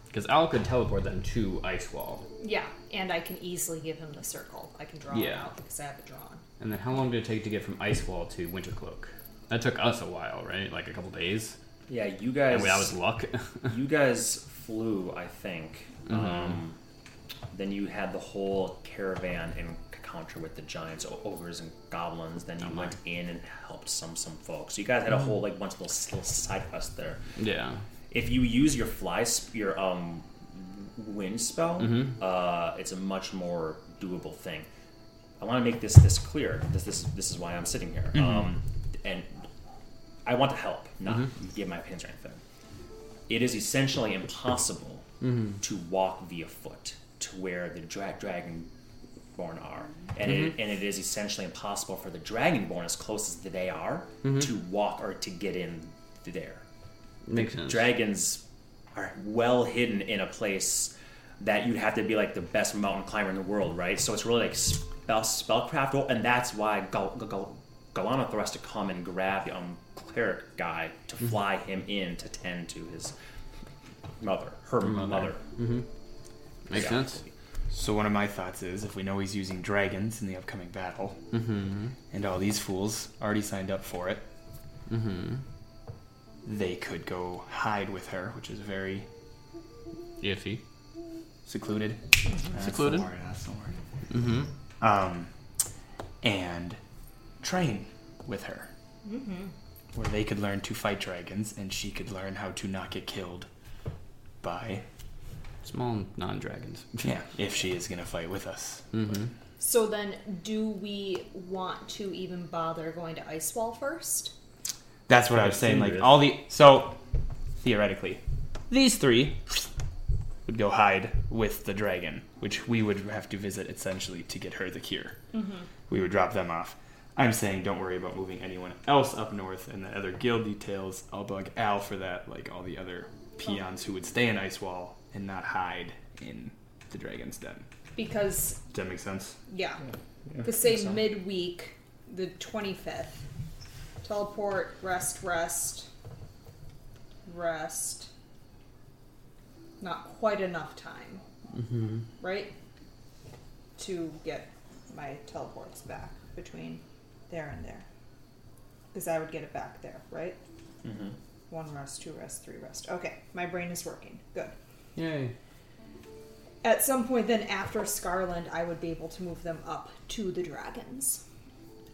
[0.07, 2.23] Because Al could teleport them to Ice Wall.
[2.43, 4.71] Yeah, and I can easily give him the circle.
[4.79, 5.43] I can draw it Yeah.
[5.43, 6.28] out because I have it drawn.
[6.61, 9.07] And then how long did it take to get from Ice Wall to Winter Cloak?
[9.49, 10.71] That took us a while, right?
[10.71, 11.57] Like a couple days.
[11.89, 12.55] Yeah, you guys.
[12.61, 13.25] And that was luck.
[13.75, 15.85] you guys flew, I think.
[16.07, 16.13] Mhm.
[16.23, 16.73] Um,
[17.57, 22.43] then you had the whole caravan encounter with the giants, ogres, and goblins.
[22.43, 24.75] Then you Oh went in and helped some some folks.
[24.75, 27.17] So you guys had a whole like bunch of little, little side quests there.
[27.39, 27.71] yeah.
[28.11, 30.21] If you use your fly, sp- your um,
[30.97, 32.21] wind spell, Mhm.
[32.21, 34.61] uh, it's a much more doable thing.
[35.41, 36.61] I want to make this this clear.
[36.71, 38.11] This this this is why I'm sitting here.
[38.15, 38.61] Um,
[39.05, 39.23] and
[40.27, 41.19] I want to help, not
[41.55, 42.31] give my opinions or anything.
[43.29, 45.59] it is essentially impossible Mm-hmm.
[45.59, 49.85] to walk via foot to where the dra- dragonborn are,
[50.17, 50.45] and Mm-hmm.
[50.45, 54.39] it, and it is essentially impossible for the dragonborn, as close as they are, Mm-hmm.
[54.39, 55.81] to walk or to get in
[56.23, 56.55] there.
[57.27, 57.69] Makes sense.
[57.71, 58.45] Dragons
[58.95, 60.97] are well hidden in a place
[61.41, 63.99] that you'd have to be like the best mountain climber in the world, right?
[63.99, 64.55] So it's really like
[65.19, 67.55] spell spellcraft, and that's why Gal- Gal- Gal-
[67.95, 72.29] Galanothor has to come and grab the um, cleric guy to fly him in to
[72.29, 73.13] tend to his
[74.21, 75.33] mother, her mother.
[75.57, 76.89] Makes Yeah.
[76.89, 77.23] sense.
[77.71, 80.69] So one of my thoughts is, if we know he's using dragons in the upcoming
[80.69, 84.19] battle, and all these fools already signed up for it,
[84.91, 85.35] Mm-hmm.
[86.47, 89.03] they could go hide with her, which is very
[90.23, 90.59] Iffy.
[91.45, 91.95] secluded.
[92.15, 92.39] Secluded?
[92.53, 92.99] That's the Secluded.
[93.01, 93.73] word, That's the word.
[94.13, 94.41] Mm-hmm.
[94.81, 95.27] Um,
[96.23, 96.75] and
[97.41, 97.85] train
[98.27, 98.69] with her,
[99.95, 103.05] where they could learn to fight dragons, and she could learn how to not get
[103.07, 103.45] killed
[104.41, 104.81] by
[105.63, 106.85] Small non-dragons.
[107.03, 108.81] yeah, if she is gonna fight with us.
[109.59, 114.31] So then, do we want to even bother going to Icewall first?
[115.09, 115.79] That's what I was saying.
[115.79, 116.01] Like Kindred.
[116.03, 116.95] all the so
[117.63, 118.19] theoretically,
[118.71, 119.37] these three
[120.49, 124.55] would go hide with the dragon, which we would have to visit essentially to get
[124.55, 125.11] her the cure.
[125.31, 125.51] Mm-hmm.
[125.91, 126.75] We would drop them off.
[127.15, 131.03] I'm saying don't worry about moving anyone else up north and the other guild details.
[131.13, 133.05] I'll bug Al for that, like all the other
[133.37, 136.49] peons who would stay in Icewall and not hide in
[136.89, 137.63] the dragon's den.
[137.95, 139.35] Because Does that make sense?
[139.55, 139.75] yeah,
[140.35, 141.75] because say midweek,
[142.15, 143.21] the twenty fifth,
[144.03, 145.89] teleport, rest, rest,
[147.35, 148.07] rest.
[149.81, 151.19] Not quite enough time,
[151.55, 151.99] mm-hmm.
[152.21, 152.51] right?
[153.79, 154.49] To get
[154.95, 156.79] my teleports back between
[157.31, 157.85] there and there,
[158.91, 160.35] because I would get it back there, right?
[160.85, 161.09] Mm-hmm.
[161.49, 162.89] One rest, two rest, three rest.
[162.89, 164.19] Okay, my brain is working.
[164.33, 164.49] Good.
[164.95, 165.31] Yay.
[166.65, 170.31] At some point, then after Scarland, I would be able to move them up to
[170.31, 171.25] the dragons.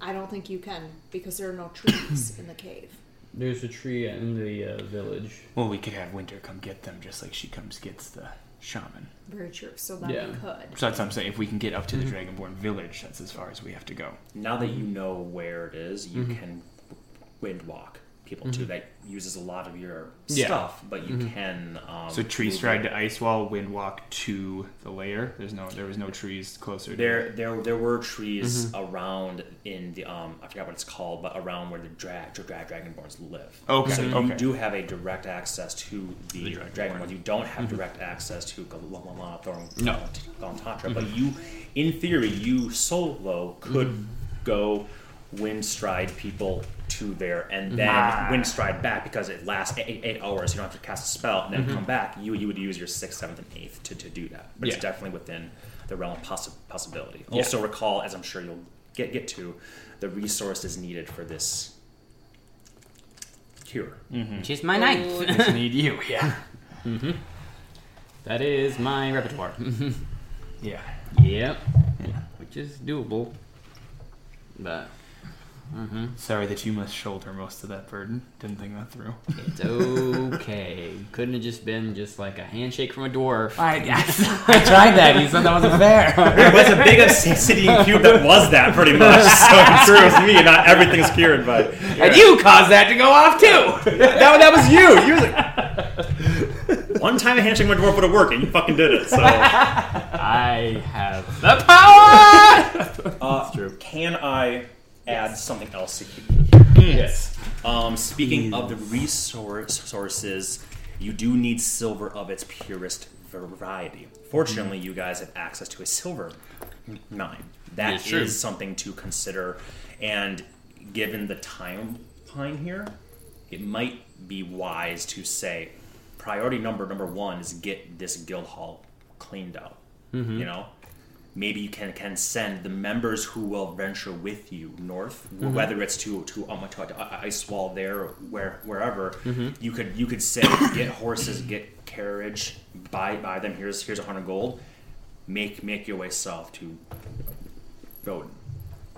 [0.02, 2.92] I don't think you can because there are no trees in the cave.
[3.38, 5.32] There's a tree in the uh, village.
[5.56, 8.30] Well, we could have Winter come get them, just like she comes gets the
[8.62, 9.08] shaman.
[9.28, 9.72] Very true.
[9.76, 10.28] So that Yeah.
[10.28, 10.78] we could.
[10.78, 11.28] So that's what I'm saying.
[11.28, 13.86] If we can get up to the Dragonborn village, that's as far as we have
[13.88, 14.14] to go.
[14.34, 16.62] Now that you know where it is, you can
[17.42, 17.64] wind
[18.26, 18.66] walk people too.
[18.66, 20.46] That uses a lot of your Yeah.
[20.48, 21.80] stuff, but you can.
[21.88, 25.34] Um, So tree move stride to ice wall, wind walk to the lair.
[25.38, 26.92] There's no, there was no trees closer.
[26.92, 31.22] To There, there, there were trees around in the um, I forgot what it's called,
[31.22, 33.60] but around where the drag, drag dragonborns live.
[33.70, 34.36] Okay, So you okay.
[34.36, 36.72] do have a direct access to the, The Dragonborn.
[36.74, 37.10] dragonborns.
[37.12, 40.00] You don't have direct access to Galanathor and No.
[40.42, 41.34] Galantantra, but you,
[41.76, 44.06] in theory, you solo could
[44.44, 44.86] go
[45.32, 48.28] wind stride people to there and then Ah.
[48.32, 50.54] wind stride back because it lasts eight, eight hours.
[50.54, 52.16] You don't have to cast a spell and then come back.
[52.22, 54.50] You you would use your sixth, seventh, and eighth to, to do that.
[54.60, 54.74] But Yeah.
[54.76, 55.52] it's definitely within
[55.88, 57.26] the realm of possi- possibility.
[57.30, 57.38] Yeah.
[57.38, 58.64] Also, recall, as I'm sure you'll
[58.96, 59.56] get get to,
[60.00, 61.72] the resources needed for this
[63.66, 63.98] cure.
[64.10, 65.20] Which is my ninth.
[65.28, 65.38] knife.
[65.38, 66.00] Just need you.
[66.10, 66.36] Yeah.
[68.26, 69.54] that is my repertoire.
[70.62, 70.82] Yeah.
[71.22, 71.58] yep.
[72.40, 73.34] Which is doable.
[74.58, 74.88] But
[76.16, 78.22] Sorry that you must shoulder most of that burden.
[78.40, 79.14] Didn't think that through.
[79.28, 80.94] it's okay.
[81.12, 83.60] Couldn't have just been just like a handshake from a dwarf.
[83.60, 83.76] I,
[84.48, 85.20] I tried that.
[85.20, 86.14] You said that wasn't fair.
[86.36, 89.26] There was a big obsidian cube that was that pretty much.
[89.46, 90.42] So I'm sure it was me.
[90.44, 93.98] Not everything's cured, but and you caused that to go off too.
[93.98, 95.00] that, that was you.
[95.06, 98.50] You was like, one time a handshake with a dwarf would have worked, and you
[98.50, 99.08] fucking did it.
[99.10, 99.18] So.
[99.18, 103.16] I have the power.
[103.22, 104.66] Uh, Can I
[105.08, 106.82] add something else to hmm.
[106.82, 107.38] yes.
[107.64, 108.54] Um, speaking hmm.
[108.54, 110.64] of the resource sources,
[111.00, 114.08] you do need silver of its purest variety.
[114.30, 114.86] Fortunately, hmm.
[114.86, 116.32] you guys have access to a silver
[117.10, 117.44] mine.
[117.76, 118.20] That It's true.
[118.20, 119.58] is something to consider,
[120.02, 120.44] and
[120.94, 122.88] given the timeline here,
[123.52, 125.70] it might be wise to say
[126.18, 128.86] priority number number one is get this guild hall
[129.20, 129.78] cleaned out.
[130.14, 130.40] Mm-hmm.
[130.40, 130.66] You know,
[131.36, 135.54] maybe you can can send the members who will venture with you north, mm-hmm.
[135.54, 139.12] whether it's to to to, to ice wall there or where wherever.
[139.24, 139.50] Mm-hmm.
[139.62, 140.42] You could you could say
[140.74, 142.58] get horses, get carriage,
[142.90, 143.56] buy buy them.
[143.56, 144.60] Here's here's a hundred gold.
[145.28, 146.78] Make make your way south to
[148.06, 148.32] Roden.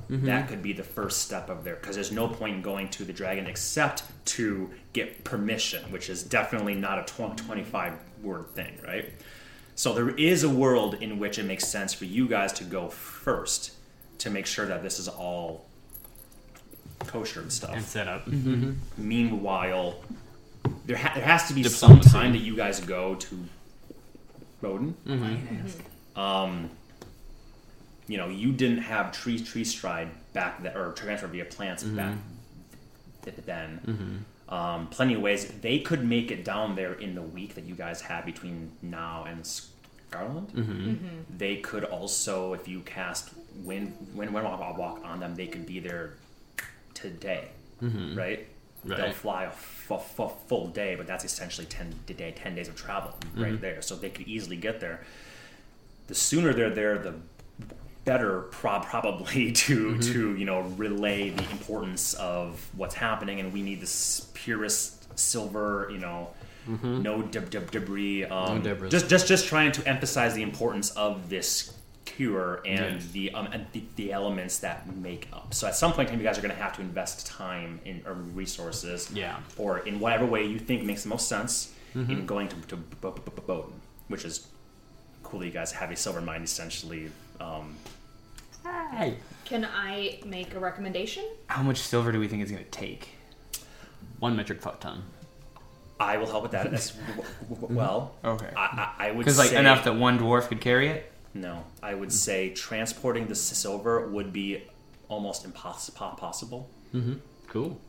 [0.09, 0.25] Mm-hmm.
[0.25, 3.03] That could be the first step of there because there's no point in going to
[3.03, 8.79] the dragon except to get permission, which is definitely not a 20, 25 word thing,
[8.85, 9.11] right?
[9.77, 12.89] So there is a world in which it makes sense for you guys to go
[12.89, 13.73] first
[14.17, 15.67] to make sure that this is all
[17.05, 17.75] kosher and stuff.
[17.75, 18.25] And set up.
[18.25, 18.53] Mm-hmm.
[18.53, 18.71] Mm-hmm.
[19.07, 19.95] Meanwhile,
[20.87, 23.45] there, ha- there has to be some time that you guys go to
[24.63, 24.95] Roden.
[25.05, 26.19] Mm-hmm.
[26.19, 26.71] Um,
[28.07, 32.15] you know, you didn't have tree tree stride back then, or transfer via plants back
[33.25, 34.25] th- then.
[34.49, 37.75] Um, plenty of ways they could make it down there in the week that you
[37.75, 40.51] guys have between now and Scarland.
[40.51, 40.89] Mm-hmm.
[40.89, 41.37] Mm-hmm.
[41.37, 43.31] They could also, if you cast
[43.63, 46.13] wind wind wind walk, walk on them, they could be there
[46.93, 47.49] today,
[47.83, 48.17] mm-hmm.
[48.17, 48.47] right?
[48.85, 52.75] They'll fly a f- f- full day, but that's essentially ten day, ten days of
[52.75, 53.81] travel right there.
[53.81, 55.03] So they could easily get there.
[56.07, 57.15] The sooner they're there, the
[58.07, 63.61] better prob- probably to to you know relay the importance of what's happening, and we
[63.61, 66.29] need this purest silver, you know.
[66.83, 68.25] No deb- deb- debris.
[68.25, 68.89] Um, debris.
[68.89, 73.65] Just, just, just trying to emphasize the importance of this cure and the um, and
[73.71, 75.53] the, the elements that make up.
[75.53, 78.01] So at some point time, you guys are going to have to invest time in
[78.05, 79.37] or resources, Yeah.
[79.57, 82.97] or in whatever way you think makes the most sense in going to to B-
[83.01, 83.73] B- B- Bowden,
[84.09, 84.47] which is
[85.23, 85.39] cool.
[85.39, 87.09] That you guys have a silver mine essentially.
[87.39, 87.75] Um,
[89.45, 91.23] Can I make a recommendation?
[91.47, 93.09] How much silver do we think it's going to take?
[94.19, 95.03] One metric fuck ton.
[95.99, 97.75] I will help with that as w- w- mm-hmm.
[97.75, 98.13] well.
[98.23, 98.49] Okay.
[98.55, 101.11] I, I, I would Because like say enough that one dwarf could carry it.
[101.33, 101.63] no.
[101.81, 104.63] I would say transporting the silver would be
[105.07, 106.09] almost impossible.
[106.17, 106.69] Possible.
[106.93, 107.13] Mm-hmm.
[107.47, 107.79] Cool.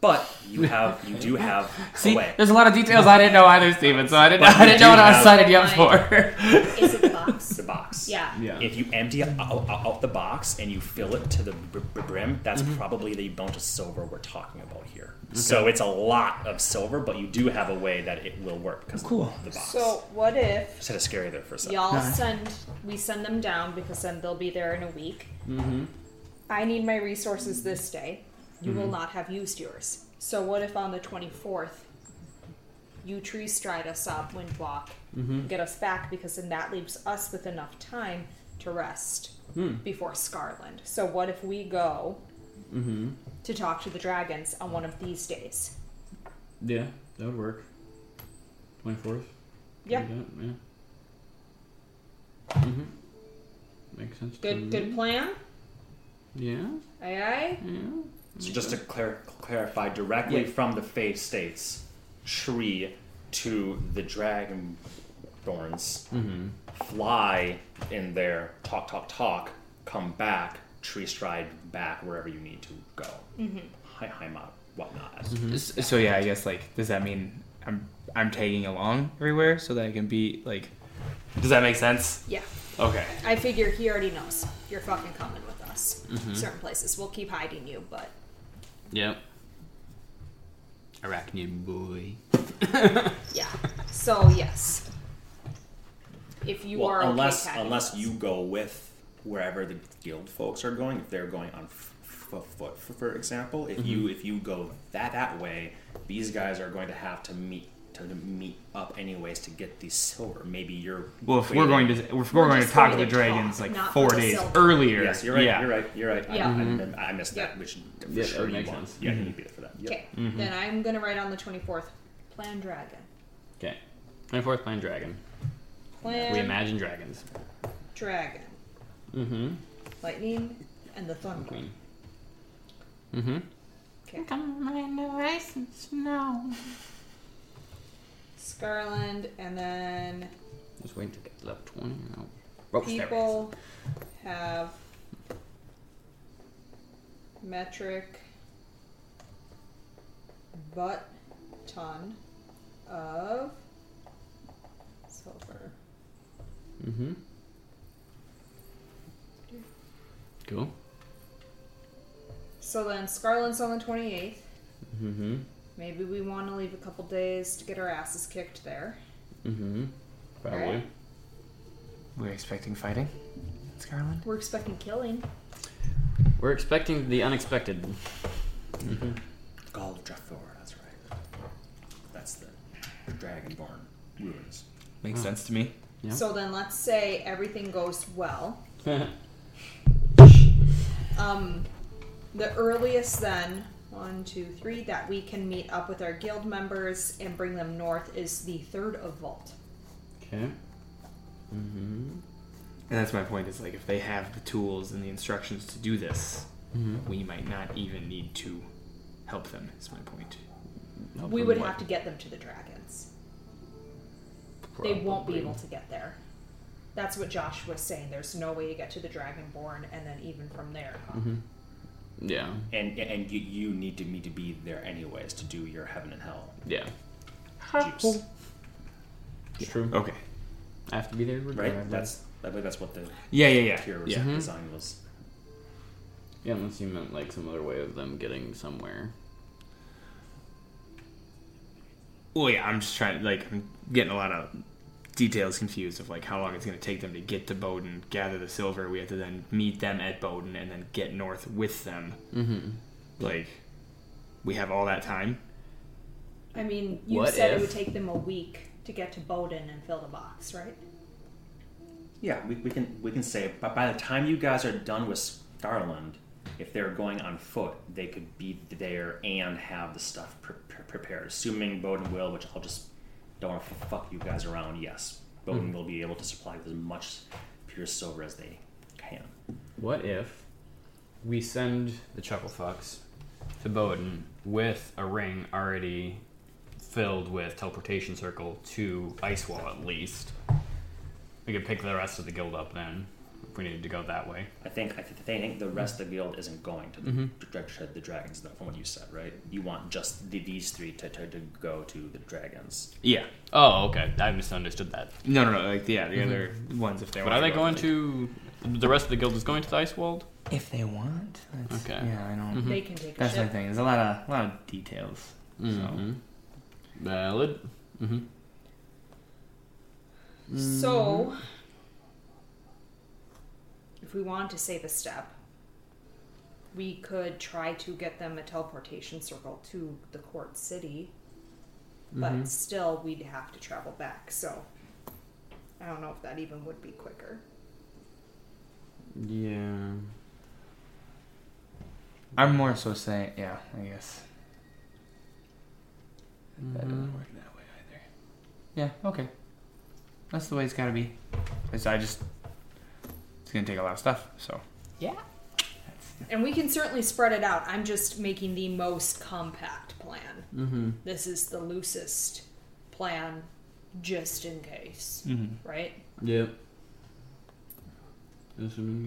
[0.00, 2.34] But you have you do have See, a way.
[2.38, 4.08] there's a lot of details I didn't know either, Steven.
[4.08, 5.68] So I didn't, But I didn't you know what I was have- signing you up
[5.70, 6.34] for.
[6.82, 7.48] Is it the box?
[7.50, 8.08] the box.
[8.08, 8.32] yeah.
[8.40, 8.58] Yeah.
[8.60, 11.80] If you empty out, out, out the box and you fill it to the br-
[11.80, 15.14] br- brim, that's probably the amount of silver we're talking about here.
[15.32, 18.58] So it's a lot of silver, but you do have a way that it will
[18.58, 19.24] work because Cool.
[19.24, 19.66] of the box.
[19.70, 21.74] So what if just had a scary there for a second.
[21.74, 22.16] y'all Nice.
[22.16, 22.48] send
[22.84, 25.26] we send them down because then they'll be there in a week.
[25.48, 25.84] Mm-hmm.
[26.48, 28.24] I need my resources this day.
[28.62, 28.92] You will mm-hmm.
[28.92, 30.04] not have used yours.
[30.18, 31.86] So what if on the twenty fourth
[33.04, 35.46] you tree stride us up, windwalk, mm-hmm.
[35.46, 38.26] get us back because then that leaves us with enough time
[38.58, 39.74] to rest hmm.
[39.76, 40.80] before Scarland.
[40.84, 42.18] So what if we go
[42.74, 43.08] mm-hmm.
[43.42, 45.76] to talk to the dragons on one of these days?
[46.60, 47.64] Yeah, that would work.
[48.82, 49.24] Twenty fourth.
[49.86, 50.02] Yeah.
[50.02, 50.52] Mm-hmm.
[53.96, 54.36] Makes sense.
[54.38, 55.30] Good good plan?
[56.34, 56.66] Yeah.
[57.02, 57.58] Aye aye?
[57.64, 57.80] Yeah.
[58.38, 60.50] So just to clar- clarify, directly Yeah.
[60.50, 61.84] from the Fae states
[62.24, 62.94] tree
[63.32, 64.76] to the dragon
[65.44, 66.48] thorns, mm-hmm.
[66.86, 67.58] fly
[67.90, 69.50] in there, talk, talk, talk,
[69.84, 73.08] come back, tree stride back wherever you need to go.
[73.38, 73.58] Mm-hmm.
[73.96, 74.42] Hi, hi, ma,
[74.76, 75.24] whatnot.
[75.24, 75.54] Mm-hmm.
[75.54, 79.74] S- So yeah, I guess like, does that mean I'm I'm tagging along everywhere so
[79.74, 80.68] that I can be like?
[81.40, 82.24] Does that make sense?
[82.26, 82.40] Yeah.
[82.78, 83.04] Okay.
[83.24, 86.04] I figure he already knows you're fucking coming with us.
[86.10, 86.34] Mm-hmm.
[86.34, 88.08] Certain places we'll keep hiding you, but
[88.92, 89.18] Yep.
[91.02, 92.14] Arachnid boy.
[93.34, 93.46] yeah.
[93.90, 94.90] So yes,
[96.46, 97.96] if you well, are okay unless tagging unless us.
[97.96, 98.90] you go with
[99.24, 103.14] wherever the guild folks are going, if they're going on f- f- foot, f- for
[103.14, 103.88] example, if mm-hmm.
[103.88, 105.74] you if you go that that way,
[106.06, 107.68] these guys are going to have to meet
[108.08, 110.42] to meet up anyways to get the silver.
[110.44, 113.06] Maybe you're Well, if we're going to if we're, We're going to talk to the
[113.06, 114.58] dragons talk, like four days silver.
[114.58, 115.02] earlier.
[115.02, 115.44] Yes, you're right.
[115.44, 115.60] Yeah.
[115.60, 115.90] You're right.
[115.96, 116.30] You're right.
[116.30, 116.48] I- Yeah.
[116.96, 117.50] I, I, I missed that.
[117.54, 117.58] Yeah.
[117.58, 118.88] Which for Yeah, sure would you make want.
[119.00, 119.72] Yeah, you need to be there for that.
[119.80, 119.90] Yep.
[119.92, 121.84] okay, then I'm gonna write on the 24th.
[122.36, 122.98] Plan dragon.
[123.58, 123.76] Okay.
[124.28, 125.16] Twenty fourth playing dragon.
[126.02, 127.24] Plan We imagine dragons.
[127.94, 128.40] dragon.
[129.14, 129.48] Mm-hmm.
[130.02, 130.56] Lightning
[130.96, 131.46] and the thunder.
[131.48, 131.70] Queen.
[133.14, 133.38] Mm-hmm.
[134.08, 134.22] Okay.
[134.24, 136.44] Come in the ice and snow.
[138.40, 140.28] Scarland and then
[140.82, 141.94] Just wait to get to level twenty.
[142.16, 142.26] No.
[142.72, 143.00] Oh, there it is.
[143.00, 143.52] people
[144.24, 144.70] have
[147.42, 148.18] metric
[150.74, 151.06] butt
[151.66, 152.14] ton
[152.90, 153.50] of
[155.08, 155.70] silver.
[156.86, 157.12] Mm-hmm.
[160.46, 160.72] Cool.
[162.60, 164.34] So then Scarland's on the 28th.
[165.02, 165.36] Mm-hmm.
[165.80, 168.98] Maybe we want to leave a couple days to get our asses kicked there.
[169.46, 169.86] Mm-hmm.
[170.42, 170.60] Probably.
[170.60, 170.86] Alright.
[172.18, 173.08] We're expecting fighting,
[173.78, 174.26] Scarland.
[174.26, 175.24] We're expecting killing.
[176.38, 177.86] We're expecting the unexpected.
[178.72, 179.12] Mm-hmm.
[179.72, 181.18] Gall of Drathor, that's right.
[182.12, 182.46] That's the
[183.12, 183.80] Dragonborn
[184.20, 184.64] ruins.
[185.02, 185.72] Makes sense to me.
[186.02, 186.12] Yeah.
[186.12, 188.62] So then let's say everything goes well.
[191.18, 191.64] Um,
[192.34, 193.66] the earliest then,
[194.00, 197.76] one, two, three, that we can meet up with our guild members and bring them
[197.76, 199.52] north is the third of Vault.
[200.22, 200.50] okay.
[201.54, 202.10] Mm-hmm.
[202.90, 203.46] And that's my point.
[203.46, 206.46] Is like if they have the tools and the instructions to do this,
[207.06, 208.60] we might not even need to
[209.26, 209.70] help them.
[209.78, 210.36] Is my point.
[211.18, 211.68] help we would what?
[211.68, 213.10] have to get them to the dragons.
[214.82, 216.14] They won't be able to get there.
[216.94, 218.08] That's what Josh was saying.
[218.10, 220.96] There's no way to get to the Dragonborn, and then even from there.
[221.12, 221.34] Mm-hmm.
[222.20, 222.48] Yeah.
[222.72, 226.12] And and you, you need to need to be there anyways to do your heaven
[226.12, 226.84] and hell Yeah.
[227.72, 228.22] juice,
[229.58, 229.88] It's true.
[229.92, 230.12] Okay.
[230.92, 231.40] I have to be there.
[231.40, 231.90] right?
[231.90, 233.00] That's I believe that's what the
[233.30, 233.76] Yeah, yeah, yeah.
[233.76, 234.18] tier Yeah.
[234.20, 234.34] Mhm.
[234.36, 235.00] design was.
[236.44, 239.10] Yeah, unless you meant like some other way of them getting somewhere.
[242.34, 243.22] Well, yeah, I'm just trying.
[243.22, 244.54] Like, I'm getting a lot of
[245.20, 248.02] details confused of like how long it's going to take them to get to Bowden,
[248.08, 248.88] gather the silver.
[248.88, 252.14] We have to then meet them at Bowden and then get north with them.
[252.34, 252.70] Mm-hmm.
[253.20, 253.48] Like,
[254.46, 255.38] we have all that time.
[256.54, 259.68] I mean, you What said it would take them a week to get to Bowden
[259.68, 260.74] and fill the box, right?
[262.22, 265.06] Yeah, we, we can we can say, but by the time you guys are done
[265.06, 266.14] with Scarland,
[266.58, 270.84] if they're going on foot, they could be there and have the stuff pre- pre-
[270.84, 271.28] prepared.
[271.28, 272.89] Assuming Bowden will, which I'll just
[273.40, 274.80] don't want to fuck you guys around.
[274.82, 275.72] Yes, Bowden hmm.
[275.72, 277.20] will be able to supply with as much
[277.66, 278.58] pure silver as they
[278.98, 279.24] can.
[279.76, 280.44] What if
[281.24, 282.98] we send the Chuckle Fucks
[283.62, 286.18] to Bowden with a ring already
[286.78, 290.32] filled with teleportation circle to Icewall at least?
[291.46, 293.06] We could pick the rest of the guild up then
[293.50, 294.46] if we needed to go that way.
[294.64, 297.10] I think I th- think the rest of the guild isn't going to the,
[297.46, 298.50] dra- dra- the dragons, though.
[298.56, 299.32] From what you said, right?
[299.50, 302.94] You want just the, these three to, to, to go to the dragons.
[303.02, 303.24] Yeah.
[303.52, 304.12] Oh, okay.
[304.20, 305.12] I misunderstood that.
[305.24, 305.68] No, no, no.
[305.68, 307.30] Like, yeah, the other ones if they want.
[307.30, 307.44] But want.
[307.44, 308.28] are they go, going like- to?
[308.80, 310.24] The rest of the guild is going to the ice world.
[310.52, 311.40] If they want.
[311.68, 312.00] That's, Okay.
[312.06, 312.68] Yeah, I don't.
[312.68, 313.52] They can take That's the ship.
[313.52, 313.64] thing.
[313.66, 315.32] There's a lot of a lot of details.
[315.60, 316.12] Mm-hmm.
[317.00, 317.58] Valid.
[318.02, 318.18] Mm-hmm.
[320.56, 321.34] So,
[324.10, 325.32] if we want to save a step,
[326.74, 331.12] we could try to get them a teleportation circle to the court city,
[332.12, 334.32] but still we'd have to travel back.
[334.32, 334.64] So,
[335.80, 337.38] I don't know if that even would be quicker.
[339.14, 339.92] Yeah.
[342.36, 344.22] I'm more so saying, yeah, I guess.
[346.58, 346.88] That Mm-hmm.
[346.90, 348.02] doesn't work that way either.
[348.74, 349.28] Yeah, okay.
[350.32, 351.12] That's the way it's gotta be.
[351.72, 352.22] It's, I just,
[353.50, 354.60] it's gonna take a lot of stuff, so.
[355.00, 355.14] Yeah.
[356.28, 357.64] And we can certainly spread it out.
[357.66, 360.44] I'm just making the most compact plan.
[360.54, 360.90] Mm-hmm.
[361.04, 362.42] This is the loosest
[362.92, 363.42] plan
[364.02, 365.68] just in case, Mm-hmm.
[365.68, 365.92] right?
[366.22, 366.50] Yep.
[368.64, 369.06] Assuming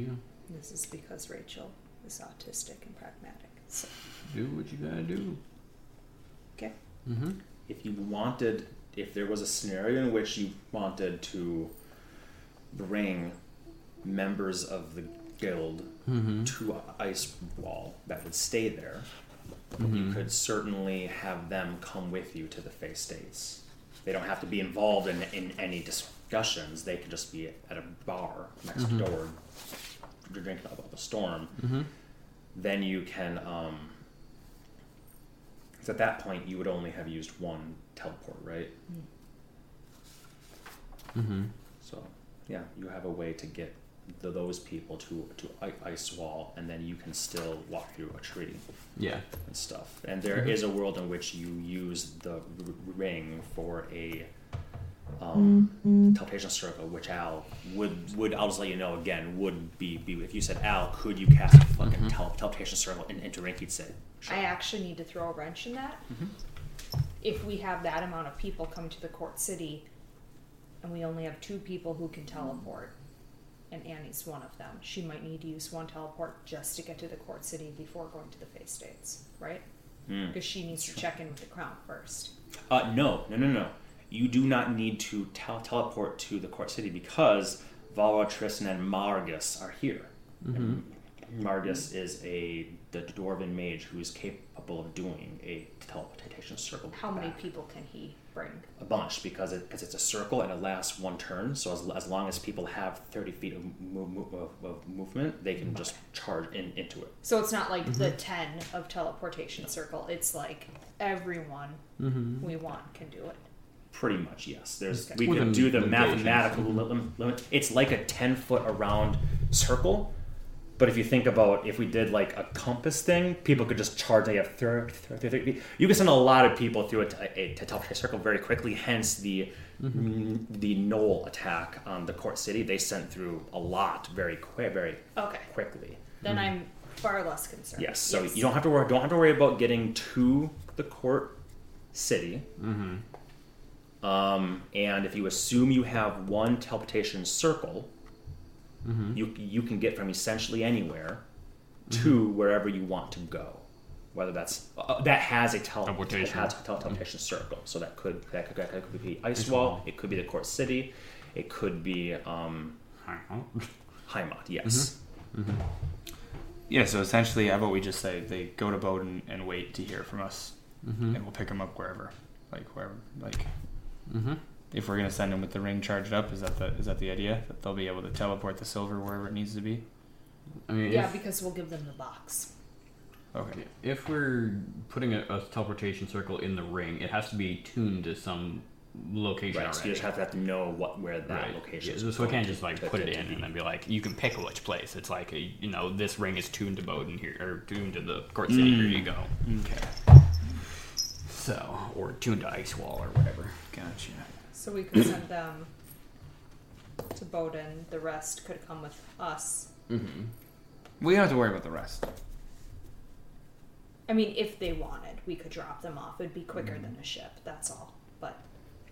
[0.50, 0.58] yeah.
[0.58, 1.72] This is because Rachel
[2.06, 3.50] is autistic and pragmatic.
[3.70, 3.88] So,
[4.36, 5.38] Do what you gotta do.
[6.58, 6.74] okay.
[7.10, 7.32] Mm-hmm.
[7.70, 8.68] if you wanted
[8.98, 11.70] if there was a scenario in which you wanted to
[12.74, 13.32] bring
[14.06, 15.04] members of the
[15.40, 16.44] guild Mm-hmm.
[16.44, 19.02] to ice wall that would stay there
[19.80, 20.14] you Mhm.
[20.14, 23.62] could certainly have them come with you to the face states
[24.04, 27.78] they don't have to be involved in, in any discussions they could just be at
[27.78, 29.30] a bar next door
[30.32, 31.82] drinking up a storm Mm-hmm.
[32.58, 33.90] then you can um
[35.80, 38.70] 'cause at that point you would only have used one teleport right
[41.18, 41.44] Mm-hmm.
[41.82, 42.04] so
[42.50, 43.74] yeah you have a way to get
[44.20, 48.12] the, those people to to I- ice wall and then you can still walk through
[48.18, 48.56] a tree
[48.98, 49.20] Yeah.
[49.48, 50.50] and stuff and there mm-hmm.
[50.50, 52.42] is a world in which you use the r-
[52.96, 54.26] ring for a
[55.22, 56.14] um, mm-hmm.
[56.14, 60.14] teleportation circle which al would would i'll just let you know again would be, be
[60.24, 62.08] if you said al could you cast a fucking mm-hmm.
[62.08, 63.86] tel- teleportation circle in, into ring he'd say
[64.24, 64.36] sure.
[64.36, 65.96] I actually need to throw a wrench in that.
[67.22, 69.86] If we have that amount of people come to the court city
[70.82, 72.92] and we only have two people who can teleport,
[73.74, 76.98] and Annie's one of them, she might need to use one teleport just to get
[77.00, 79.62] to the court city before going to the face states, right?
[80.10, 80.28] Mm.
[80.28, 82.32] Because she needs to check in with the crown first.
[82.70, 83.68] Uh, no, no, no, no.
[84.10, 87.64] You do not need to tel- teleport to the court city because
[87.98, 90.06] Valra, Tristan, and Margus are here.
[90.46, 90.84] And
[91.40, 96.92] Margus is a the dwarven mage who is capable of doing a teleportation circle.
[97.00, 98.52] How many people can he bring?
[98.82, 101.56] A bunch because it, because it's a circle and it lasts one turn.
[101.56, 104.30] So as, as long as people have thirty feet of, mo- mo-
[104.62, 107.14] of, of movement, they can just charge in into it.
[107.22, 110.68] So it's not like the 10 of teleportation circle, it's like
[111.00, 111.70] everyone
[112.02, 112.46] Mm-hmm.
[112.46, 113.36] we want can do it.
[113.92, 114.80] Pretty much, yes.
[114.80, 115.16] There's Okay.
[115.20, 116.24] we Within can do the limitations.
[116.24, 117.44] mathematical lim- limit.
[117.52, 119.18] It's like a ten foot around
[119.52, 120.14] circle,
[120.78, 123.98] but if you think about if we did like a compass thing, people could just
[123.98, 124.26] charge.
[124.26, 124.94] They have thirty.
[124.94, 128.20] 30, 30 You can send a lot of people through a, a, a teleportation circle
[128.20, 128.74] very quickly.
[128.74, 129.52] Hence the
[129.82, 132.64] mm, the knoll attack on the court city.
[132.64, 135.40] They sent through a lot very quick, very Okay.
[135.54, 135.98] quickly.
[136.22, 136.66] Then I'm
[136.96, 137.84] far less concerned.
[137.84, 138.00] Yes.
[138.00, 138.88] So you don't have to worry.
[138.88, 141.38] Don't have to worry about getting to the court
[141.92, 142.42] city.
[142.62, 144.06] Mm-hmm.
[144.06, 147.88] Um, and if you assume you have one teleportation circle,
[148.88, 149.16] Mm-hmm.
[149.18, 151.20] you you can get from essentially anywhere
[151.92, 153.60] to wherever you want to go.
[154.14, 156.34] Whether that's uh, that has a Teleportation.
[156.40, 159.98] has a teleportation circle, so that could that could, that could be Ice, Wall, it
[159.98, 160.94] could be the Court City,
[161.34, 162.78] it could be um,
[164.10, 164.44] Heimat.
[164.50, 164.98] Yes.
[166.70, 169.84] Yeah, so essentially, how about we just say they go to Bowden and wait to
[169.84, 170.54] hear from us,
[170.88, 171.16] Mm-hmm.
[171.16, 172.12] and we'll pick them up wherever,
[172.52, 173.46] like wherever, like
[174.14, 174.34] Mm-hmm.
[174.74, 177.00] If we're gonna send them with the ring charged up, is that the is that
[177.00, 179.84] the idea that they'll be able to teleport the silver wherever it needs to be?
[180.68, 182.54] I mean, Yeah, if, because we'll give them the box.
[183.36, 183.64] Okay.
[183.82, 188.04] if we're putting a, a teleportation circle in the ring, it has to be tuned
[188.04, 188.62] to some
[189.12, 189.74] location Right.
[189.74, 191.56] So you just have to, have to know what where that Right.
[191.56, 192.16] location Yeah, is.
[192.16, 194.38] so we can't just like put it in and then be like, you can pick
[194.38, 194.96] which place.
[194.96, 198.02] It's like, a, you know, this ring is tuned to Bowden here, or tuned to
[198.02, 198.76] the Court City.
[198.76, 199.06] Here you mm.
[199.06, 199.16] go.
[199.62, 200.22] Okay.
[201.30, 203.50] So, or tuned to Ice Wall or whatever.
[203.72, 204.12] Gotcha.
[204.64, 205.66] So we could send them
[207.16, 207.86] to Bowden.
[207.90, 209.68] The rest could come with us.
[209.92, 210.22] Mm-hmm.
[211.02, 212.06] We don't have to worry about the rest.
[214.08, 216.22] I mean, if they wanted, we could drop them off.
[216.22, 217.32] It'd be quicker than a ship.
[217.44, 217.94] That's all.
[218.22, 218.38] But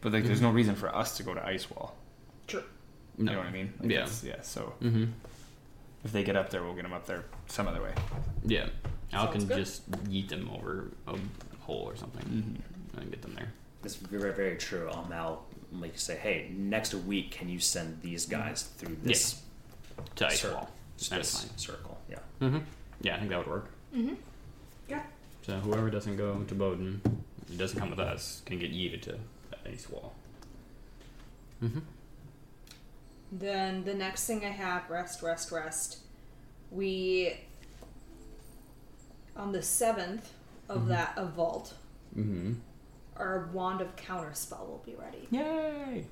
[0.01, 0.27] But like, Mm-hmm.
[0.27, 1.95] there's no reason for us to go to Ice Wall.
[2.47, 2.63] true.
[3.17, 3.73] You know what I mean?
[3.79, 4.09] Like, Yeah.
[4.23, 4.41] Yeah.
[4.41, 5.05] So Mm-hmm.
[6.03, 7.93] if they get up there, we'll get them up there some other way.
[8.43, 8.67] Yeah.
[9.13, 9.57] Al Sounds can good.
[9.57, 11.15] just yeet them over a
[11.61, 12.99] hole or something Mm-hmm.
[12.99, 13.53] and get them there.
[13.85, 14.89] It's very, very true.
[14.91, 19.41] Um, I'll like say, hey, next week, can you send these guys through this
[20.15, 20.57] To Ice Circle.
[20.57, 20.69] Wall.
[20.97, 21.57] Just That's this fine.
[21.57, 21.97] circle?
[22.09, 22.19] Yeah.
[22.41, 22.59] Mm-hmm.
[23.01, 23.69] Yeah, I think that would work.
[23.95, 24.15] Mm-hmm.
[24.89, 25.03] Yeah.
[25.43, 27.01] So whoever doesn't go to Bowden,
[27.49, 29.11] it doesn't come with us, can get yeeted to
[29.49, 30.13] that Ice Wall.
[31.63, 31.79] Mm-hmm.
[33.31, 35.99] Then the next thing I have, rest, rest, rest.
[36.69, 37.33] We
[39.35, 40.33] on the seventh
[40.67, 41.73] of that of vault,
[42.17, 42.53] Mm-hmm.
[43.17, 45.27] Our wand of counterspell will be ready.
[45.31, 46.05] Yay!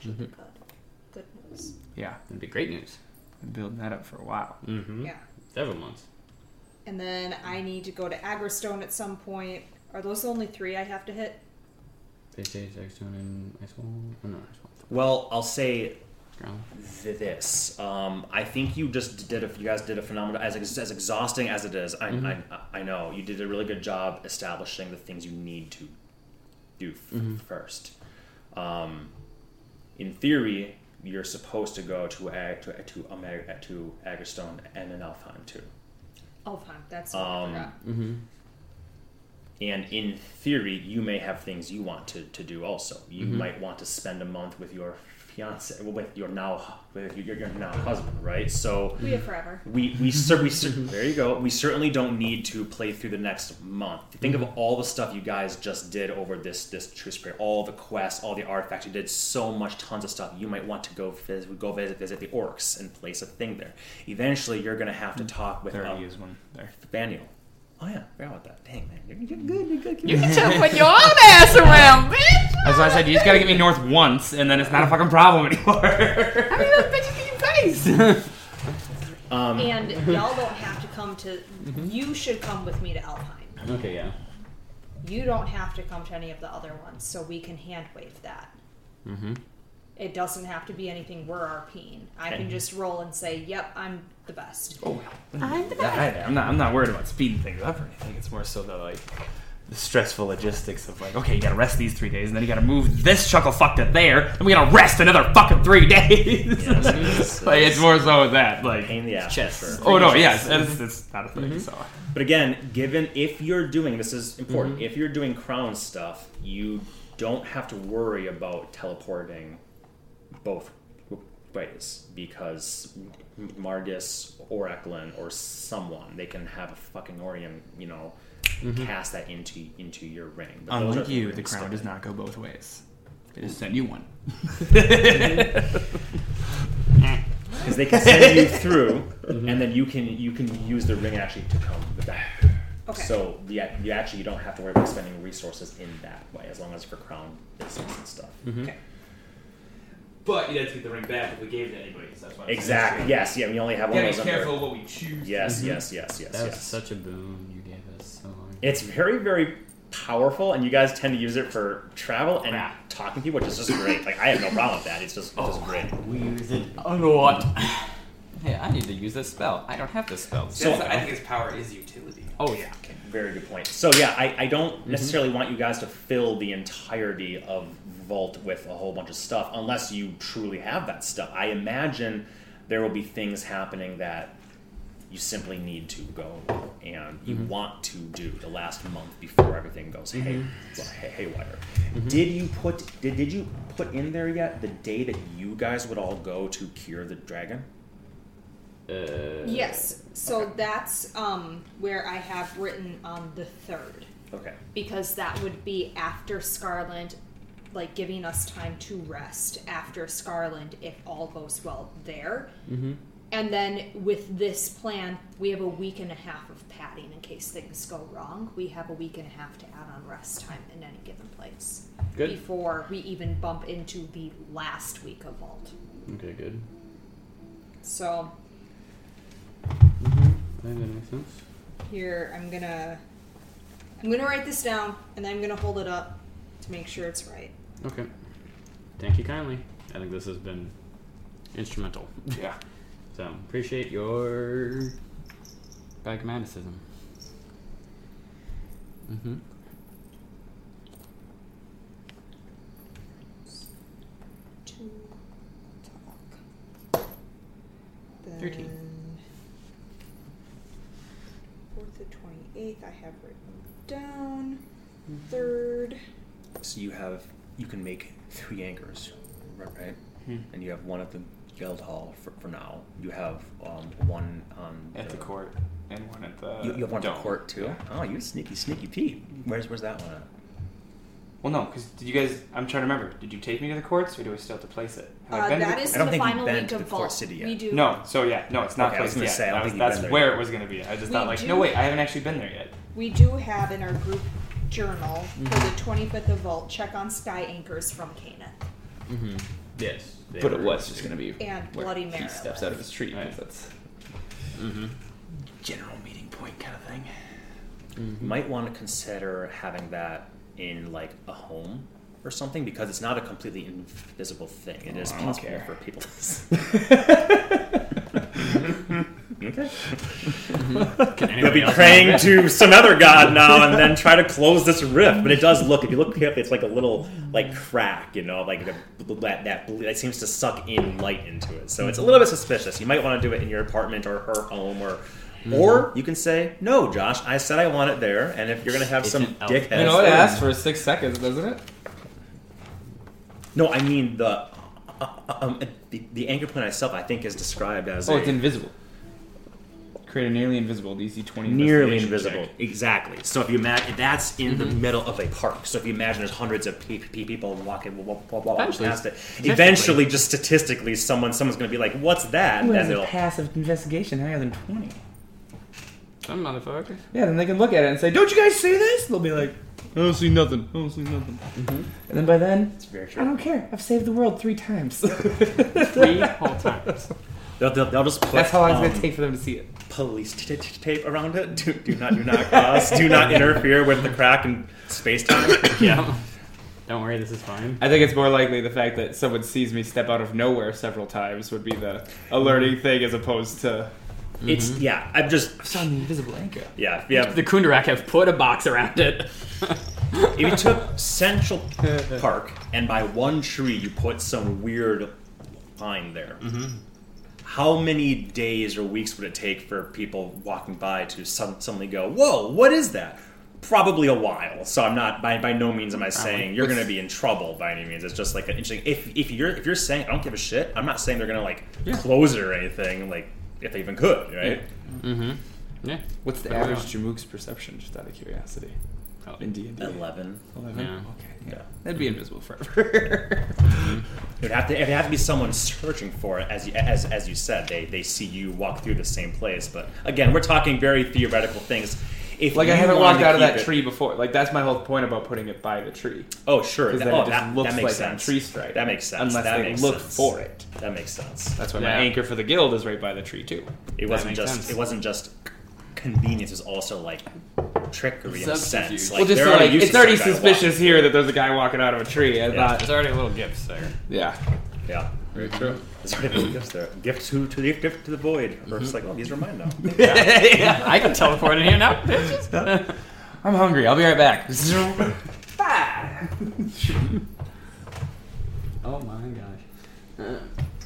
[0.00, 0.30] Should be Mhm.
[0.36, 0.44] good.
[1.12, 1.74] Good news.
[1.96, 2.14] Yeah.
[2.28, 2.98] That'd be great news.
[3.40, 4.56] Been building that up for a while.
[4.66, 5.06] Mm-hmm.
[5.06, 5.16] Yeah.
[5.54, 6.04] Several months.
[6.86, 9.64] And then I need to go to Agristone at some point.
[9.92, 11.38] Are those the only three I have to hit?
[12.36, 13.86] They say Extone, and Ice Wall.
[14.24, 14.70] Oh, no, Ice Wall.
[14.90, 15.94] Well, I'll say Ground.
[15.94, 16.04] th-
[17.02, 17.78] this.
[17.78, 19.44] Um, I think you just did.
[19.44, 20.40] A, you guys did a phenomenal.
[20.40, 23.82] As as exhausting as it is, I, I I know you did a really good
[23.82, 25.88] job establishing the things you need to
[26.78, 27.92] do f- first.
[28.56, 29.08] Um,
[29.98, 34.90] in theory, you're supposed to go to Ag- to to, um, Ag- to Agristone and
[34.90, 35.62] then Alfheim too.
[36.46, 36.76] Oh, fine.
[36.88, 37.86] That's what Um, forgot.
[37.86, 38.14] Mm-hmm.
[39.60, 43.00] And in theory, you may have things you want to, to do also.
[43.10, 44.94] You might want to spend a month with your
[45.38, 48.50] fiance, well, with your now with your, your now husband, right?
[48.50, 49.60] So We have forever.
[49.66, 51.38] we we, cer- we cer- there you go.
[51.38, 54.02] We certainly don't need to play through the next month.
[54.20, 57.62] Think of all the stuff you guys just did over this this truce period, all
[57.64, 58.84] the quests, all the artifacts.
[58.86, 60.32] You did so much, tons of stuff.
[60.36, 63.58] You might want to go visit, go visit, visit the orcs and place a thing
[63.58, 63.74] there.
[64.08, 66.70] Eventually, you're gonna have to talk with There um, already is one there.
[66.90, 67.22] Daniel.
[67.80, 68.64] Oh yeah, forgot about that.
[68.64, 69.68] Dang man, you're, you're good.
[69.68, 70.10] You're good.
[70.10, 72.52] You can tell put your own ass around, bitch!
[72.64, 74.82] That's why I said you just gotta get me north once, and then it's not
[74.82, 75.80] a fucking problem anymore.
[75.80, 78.28] How many of those bitches can you face?
[79.30, 81.38] Um, And y'all don't have to come to.
[81.84, 83.26] You should come with me to Alpine.
[83.68, 84.10] okay, yeah.
[85.06, 87.86] You don't have to come to any of the other ones, so we can hand
[87.94, 88.48] wave that.
[89.06, 89.34] Mm-hmm.
[89.96, 92.06] It doesn't have to be anything we're RPing.
[92.18, 95.00] I can just roll and say, "Yep, I'm the best." Oh,
[95.34, 96.48] I'm, I'm not.
[96.48, 98.14] I'm not worried about speeding things up or anything.
[98.16, 98.98] It's more so the like
[99.68, 102.46] the stressful logistics of like, okay, you gotta rest these three days, and then you
[102.46, 106.46] gotta move this chuckle fuck to there, and we gotta rest another fucking three days.
[106.66, 107.42] Yes, it is.
[107.42, 108.64] like it's more so with that.
[108.64, 109.34] Like, pain in the ass.
[109.34, 109.78] Chess.
[109.78, 111.44] for oh no, yes, it's, it's not a thing.
[111.44, 111.58] Mm-hmm.
[111.58, 111.76] So
[112.14, 114.76] But again, given if you're doing this is important.
[114.76, 114.84] Mm-hmm.
[114.84, 116.80] If you're doing crown stuff, you
[117.18, 119.58] don't have to worry about teleporting
[120.44, 120.70] both
[121.54, 122.96] ways because
[123.38, 128.84] Margus or Eklund or someone they can have a fucking Orion, you know, mm-hmm.
[128.84, 130.64] cast that into into your ring.
[130.66, 132.82] But unlike you, the crown does not go both ways.
[133.34, 134.04] They just send you one.
[137.68, 139.48] because they can send you through, mm-hmm.
[139.48, 142.44] and then you can you can use the ring actually to come back.
[142.88, 143.02] Okay.
[143.02, 146.46] So yeah, you actually you don't have to worry about spending resources in that way,
[146.50, 148.30] as long as for crown business and stuff.
[148.46, 148.62] Mm-hmm.
[148.62, 148.74] Okay.
[150.24, 152.06] But you have to get the ring back if we gave it to anybody.
[152.14, 152.46] So that's why.
[152.46, 153.06] Exactly.
[153.08, 153.36] Yes.
[153.36, 153.50] Yeah.
[153.50, 154.20] We only have one of those.
[154.20, 155.28] under- careful what we choose.
[155.28, 155.62] Yes.
[155.62, 155.92] Yes.
[155.92, 156.20] Yes.
[156.20, 156.32] Yes.
[156.32, 156.62] That was yes.
[156.62, 158.20] such a boon you gave us.
[158.22, 158.56] So long.
[158.60, 159.56] It's very very
[159.90, 162.72] powerful, and you guys tend to use it for travel and Yeah.
[162.88, 164.04] talking to people, which is just great.
[164.04, 165.02] Like I have no problem with that.
[165.02, 165.90] It's just, it's just oh, great.
[166.06, 167.44] We use it a lot.
[168.42, 169.64] Hey, I need to use this spell.
[169.66, 170.48] I don't have this spell.
[170.50, 172.24] So- So I think his power is utility.
[172.38, 172.72] oh yeah.
[172.84, 173.66] Okay, very good point.
[173.66, 174.90] So yeah, I, I don't mm-hmm.
[174.92, 177.66] necessarily want you guys to fill the entirety of
[178.08, 181.30] Vault with a whole bunch of stuff unless you truly have that stuff.
[181.34, 182.26] I imagine
[182.68, 184.34] there will be things happening that
[185.10, 186.42] you simply need to go
[186.82, 190.44] and you want to do the last month before everything goes hay,
[190.76, 191.58] well, hay, haywire.
[192.08, 193.46] Did you put did, did you
[193.76, 197.14] put in there yet the day that you guys would all go to cure the
[197.14, 197.64] dragon?
[198.88, 200.02] Uh, Yes.
[200.14, 204.06] So that's um, where I have written on the third.
[204.34, 204.52] Okay.
[204.74, 207.14] because that would be after Scarland,
[207.78, 212.50] like giving us time to rest after Scarland if all goes well there.
[212.70, 212.92] Mm-hmm.
[213.30, 217.20] And then with this plan, we have a week and a half of padding in
[217.20, 218.50] case things go wrong.
[218.56, 221.28] We have a week and a half to add on rest time in any given
[221.36, 222.30] place Good.
[222.30, 225.70] before we even bump into the last week of Vault.
[226.14, 226.60] Okay, good.
[227.82, 228.30] So
[230.02, 230.68] Mm-hmm.
[230.68, 231.28] That makes sense.
[231.90, 232.98] here I'm gonna
[234.02, 236.18] I'm gonna write this down and then I'm gonna hold it up
[236.62, 237.50] to make sure it's right.
[237.86, 238.04] Okay.
[238.98, 239.58] Thank you kindly.
[239.94, 240.70] I think this has been
[241.54, 242.08] instrumental.
[242.40, 242.54] Yeah.
[243.16, 244.92] So appreciate your
[246.04, 246.78] pragmaticism.
[249.10, 249.34] Mm-hmm.
[254.66, 254.90] to
[255.82, 257.02] talk.
[258.24, 258.70] Then Thirteen.
[261.74, 264.58] Fourth to twenty eighth, I have written down.
[265.30, 265.98] Third,
[266.62, 267.24] So you have
[267.58, 269.12] you can make three anchors,
[269.56, 269.68] right?
[269.78, 269.94] right?
[270.24, 270.36] Hmm.
[270.52, 271.20] And you have one at the
[271.58, 272.80] guild hall for, for now.
[273.02, 275.52] You have um, one on At the court
[275.90, 276.60] and one at the.
[276.62, 277.64] You, you have one at the court too.
[277.64, 277.74] Yeah.
[277.90, 279.22] Oh, you sneaky sneaky Pete.
[279.44, 280.22] Where's where's that one at?
[281.40, 282.32] Well, no, because did you guys?
[282.52, 283.12] I'm trying to remember.
[283.18, 285.08] Did you take me to the courts, or do I still have to place it?
[285.30, 286.68] Have I uh, been to the- is I don't the think you've final been week
[286.68, 287.12] to of the Port Vault.
[287.12, 287.70] City We do.
[287.72, 289.32] No, so yeah, no, it's not Okay, I was placed gonna yet.
[289.36, 290.34] say, I don't That was- think you've that's been there where yet.
[290.34, 290.82] it was going to be.
[290.84, 292.68] I just We thought like, do- no, wait, I haven't actually been there yet.
[292.96, 294.20] We do have in our group
[294.70, 295.46] journal Mm-hmm.
[295.46, 296.68] for the twenty fifth of Vault.
[296.68, 298.50] Check on sky anchors from Canaan
[299.10, 299.36] Mm-hmm.
[299.78, 300.16] Yes.
[300.32, 302.90] But it was just going to be and where Bloody he steps out of his
[302.90, 303.12] tree.
[303.12, 303.36] 'cause Right.
[303.36, 303.68] That's
[304.58, 304.86] Mm-hmm.
[305.62, 307.04] general meeting point kind of thing.
[307.96, 311.86] You might want to consider having that in like a home
[312.24, 314.80] or something because it's not a completely invisible thing.
[314.84, 315.64] It is Oh, I don't possible care.
[315.64, 316.02] for people.
[319.42, 319.70] okay.
[321.16, 324.64] Can You'll be praying have to some other god now and then try to close
[324.64, 325.22] this rift.
[325.22, 328.22] But it does look, if you look carefully, it's like a little like crack, you
[328.22, 328.74] know, like the,
[329.16, 331.70] that that that seems to suck in light into it.
[331.70, 332.80] So it's a little bit suspicious.
[332.80, 334.98] You might want to do it in your apartment or her home or.
[335.52, 337.24] Or you can say, "No, Josh.
[337.24, 339.78] I said I want it there, and if you're gonna have It's some an dickhead,
[339.78, 341.60] You know, it asks for six seconds, doesn't it?
[343.54, 344.46] No, I mean the
[345.00, 345.60] uh, um,
[345.90, 346.92] the, the anchor point itself.
[346.92, 348.70] I think is described as Oh, a, it's invisible.
[350.18, 351.48] Create a nearly invisible DC 20.
[351.50, 352.46] nearly invisible.
[352.46, 352.50] check.
[352.58, 353.18] Exactly.
[353.22, 354.80] So if you imagine that's in the Mm-hmm.
[354.80, 355.64] middle of a park.
[355.64, 358.88] So if you imagine there's hundreds of pe- pe- people walking, wa- wa- walking Eventually.
[358.88, 359.14] past it,
[359.44, 363.04] eventually, just statistically, someone someone's going to be like, "What's that?" Who And has a
[363.04, 364.88] passive investigation higher than 20?
[366.26, 366.96] Some motherfuckers.
[367.12, 369.20] Yeah, then they can look at it and say, "Don't you guys see this?" They'll
[369.20, 369.54] be like,
[369.94, 370.68] "I don't see nothing.
[370.68, 371.38] I don't see nothing."
[371.68, 371.84] And
[372.18, 373.68] then by then, It's very I don't care.
[373.72, 374.98] I've saved the world three times.
[374.98, 377.08] Three whole times.
[377.60, 379.38] They'll, they'll, they'll just put That's how long it's um, gonna take for them to
[379.38, 379.66] see it.
[380.06, 381.56] Police t- t- tape around it.
[381.56, 382.96] Do, do not do not cross.
[382.96, 385.50] do not interfere with the crack in space time.
[385.80, 386.14] Yeah.
[386.86, 387.76] Don't worry, this is fine.
[387.82, 390.72] I think it's more likely the fact that someone sees me step out of nowhere
[390.72, 392.82] several times would be the alerting mm-hmm.
[392.82, 393.90] thing as opposed to
[394.46, 394.82] It's mm-hmm.
[394.82, 395.10] yeah.
[395.12, 396.62] I'm just I saw an invisible anchor.
[396.76, 397.04] yeah.
[397.10, 397.26] yeah.
[397.26, 399.28] The Kundarak have put a box around it.
[400.12, 401.60] if you took Central
[402.20, 405.10] Park and by one tree you put some weird
[405.76, 406.76] pine there, mm-hmm.
[407.48, 411.86] How many days or weeks would it take for people walking by to sud- suddenly
[411.86, 413.18] go, "Whoa, what is that?"
[413.62, 414.66] Probably a while.
[414.66, 417.08] So I'm not by by no means am I saying you're going to be in
[417.08, 418.04] trouble by any means.
[418.04, 418.82] It's just like an interesting.
[418.84, 421.26] If if you're if you're saying I don't give a shit, I'm not saying they're
[421.26, 421.64] going to like
[422.00, 423.08] close it or anything.
[423.08, 423.28] Like
[423.62, 424.62] if they even could, right?
[425.02, 425.32] Mm-hmm.
[425.84, 425.98] Yeah.
[426.24, 427.16] What's the Fair average enough.
[427.16, 428.72] Jamook's perception, just out of curiosity?
[429.28, 429.36] Oh.
[429.40, 429.82] In D&D?
[429.82, 430.40] Eleven.
[430.56, 430.78] 11?
[430.78, 430.94] Yeah.
[430.94, 431.02] Okay.
[431.50, 431.62] Yeah.
[431.84, 433.46] That'd be invisible forever.
[434.40, 434.76] It would have to.
[434.76, 437.68] It would have to be someone searching for it, as you, as as you said.
[437.68, 439.66] They they see you walk through the same place.
[439.66, 442.00] But again, we're talking very theoretical things.
[442.38, 444.14] If like I haven't walked out of that it- tree before.
[444.14, 446.24] Like that's my whole point about putting it by the tree.
[446.46, 448.24] Oh sure, Because that, then oh, it just that, looks that makes like sense.
[448.26, 448.74] that tree stride.
[448.74, 449.22] That makes sense.
[449.34, 450.16] Unless that they makes look sense.
[450.16, 450.64] for it.
[450.78, 451.54] That makes sense.
[451.56, 453.66] That's why my anchor for the guild is right by the tree too.
[453.96, 454.54] It wasn't just.
[454.54, 454.70] sense.
[454.70, 455.32] It wasn't just
[455.96, 456.52] convenience.
[456.52, 457.22] It was also like
[457.88, 459.10] trickery in a sense.
[459.10, 461.28] Like, well, just so, already like it's to already some guy suspicious here that there's
[461.28, 462.40] a guy walking out of a tree.
[462.40, 462.54] I Yeah.
[462.54, 463.88] thought, There's already a little gifts there.
[464.08, 464.36] yeah.
[464.88, 465.78] Yeah, very true.
[466.02, 466.88] There's already a gift there.
[467.02, 468.58] Gift to, to the gift to the void.
[468.70, 468.94] Or it's mm-hmm.
[468.94, 469.68] like, oh, these are mine now.
[469.98, 470.42] yeah.
[470.42, 470.82] yeah.
[470.86, 472.02] I can teleport in here now.
[473.44, 473.86] I'm hungry.
[473.86, 474.50] I'll be right back.
[478.84, 480.40] oh my gosh.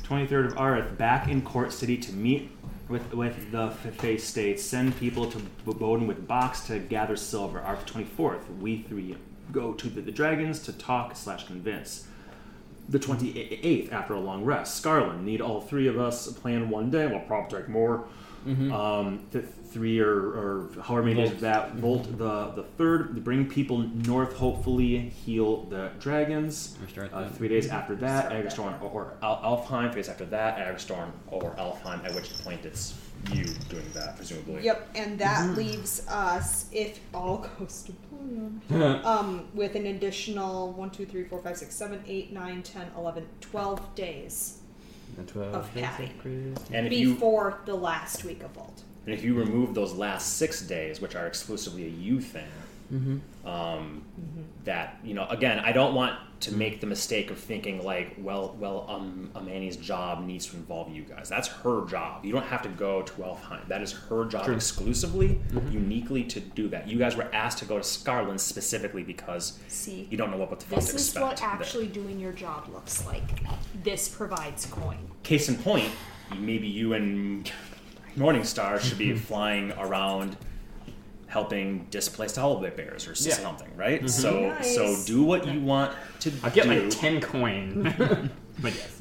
[0.05, 2.51] 23rd of Arith, back in Court City to meet
[2.93, 4.63] with with the F- Face States.
[4.63, 7.59] Send people to B- Bowden with Box to gather silver.
[7.61, 9.17] Arth 24th, we three
[9.51, 12.07] go to the, the Dragons to talk slash convince.
[12.89, 17.07] The 28th, after a long rest, Scarland, need all three of us plan one day.
[17.07, 18.05] We'll probably take more.
[18.47, 21.75] Um, th- three or, or however many days of that.
[21.77, 24.35] Vault the the third, bring people north.
[24.37, 26.77] Hopefully, heal the dragons.
[27.13, 28.45] Uh, three days after that, Start
[28.81, 28.83] that.
[28.83, 29.93] Or, or Al- Alfheim.
[29.93, 32.05] Three days after that, Agristone or Alfheim.
[32.05, 32.95] At which point it's
[33.33, 34.63] you doing that, presumably.
[34.65, 35.55] Yep, and that Mm-hmm.
[35.55, 38.61] leaves us, if all goes to plan,
[39.05, 43.27] um, with an additional 1, 2, 3, 4, 5, 6, 7, 8, 9, 10, 11,
[43.41, 44.59] 12 days
[45.17, 46.11] The 12 Of days
[46.73, 48.83] And if you before the last week of Vault.
[49.07, 52.49] and if you remove those last six days, which are exclusively a you thing,
[52.93, 53.49] Mm-hmm.
[53.49, 54.03] um,
[54.65, 58.55] that you know, again, I don't want to make the mistake of thinking like, well,
[58.59, 61.29] well, um, Amani's job needs to involve you guys.
[61.29, 62.25] That's her job.
[62.25, 63.67] You don't have to go to Alfheim.
[63.69, 65.41] That is her job exclusively,
[65.71, 66.89] uniquely to do that.
[66.89, 70.51] You guys were asked to go to Scarland specifically because See, you don't know what,
[70.51, 71.25] what the fuck this to is expect.
[71.25, 71.49] what there.
[71.49, 73.23] actually doing your job looks like.
[73.83, 74.99] This provides coin.
[75.23, 75.91] Case in point,
[76.39, 77.51] maybe you and
[78.19, 80.37] Morningstar should be flying around
[81.33, 83.35] helping displaced holiday bears or Yeah.
[83.35, 84.09] something, right?
[84.11, 84.75] So Nice.
[84.75, 86.39] so do what you want to do.
[86.45, 86.83] I'll get do.
[86.83, 87.83] my 10 coin.
[88.61, 89.01] but yes,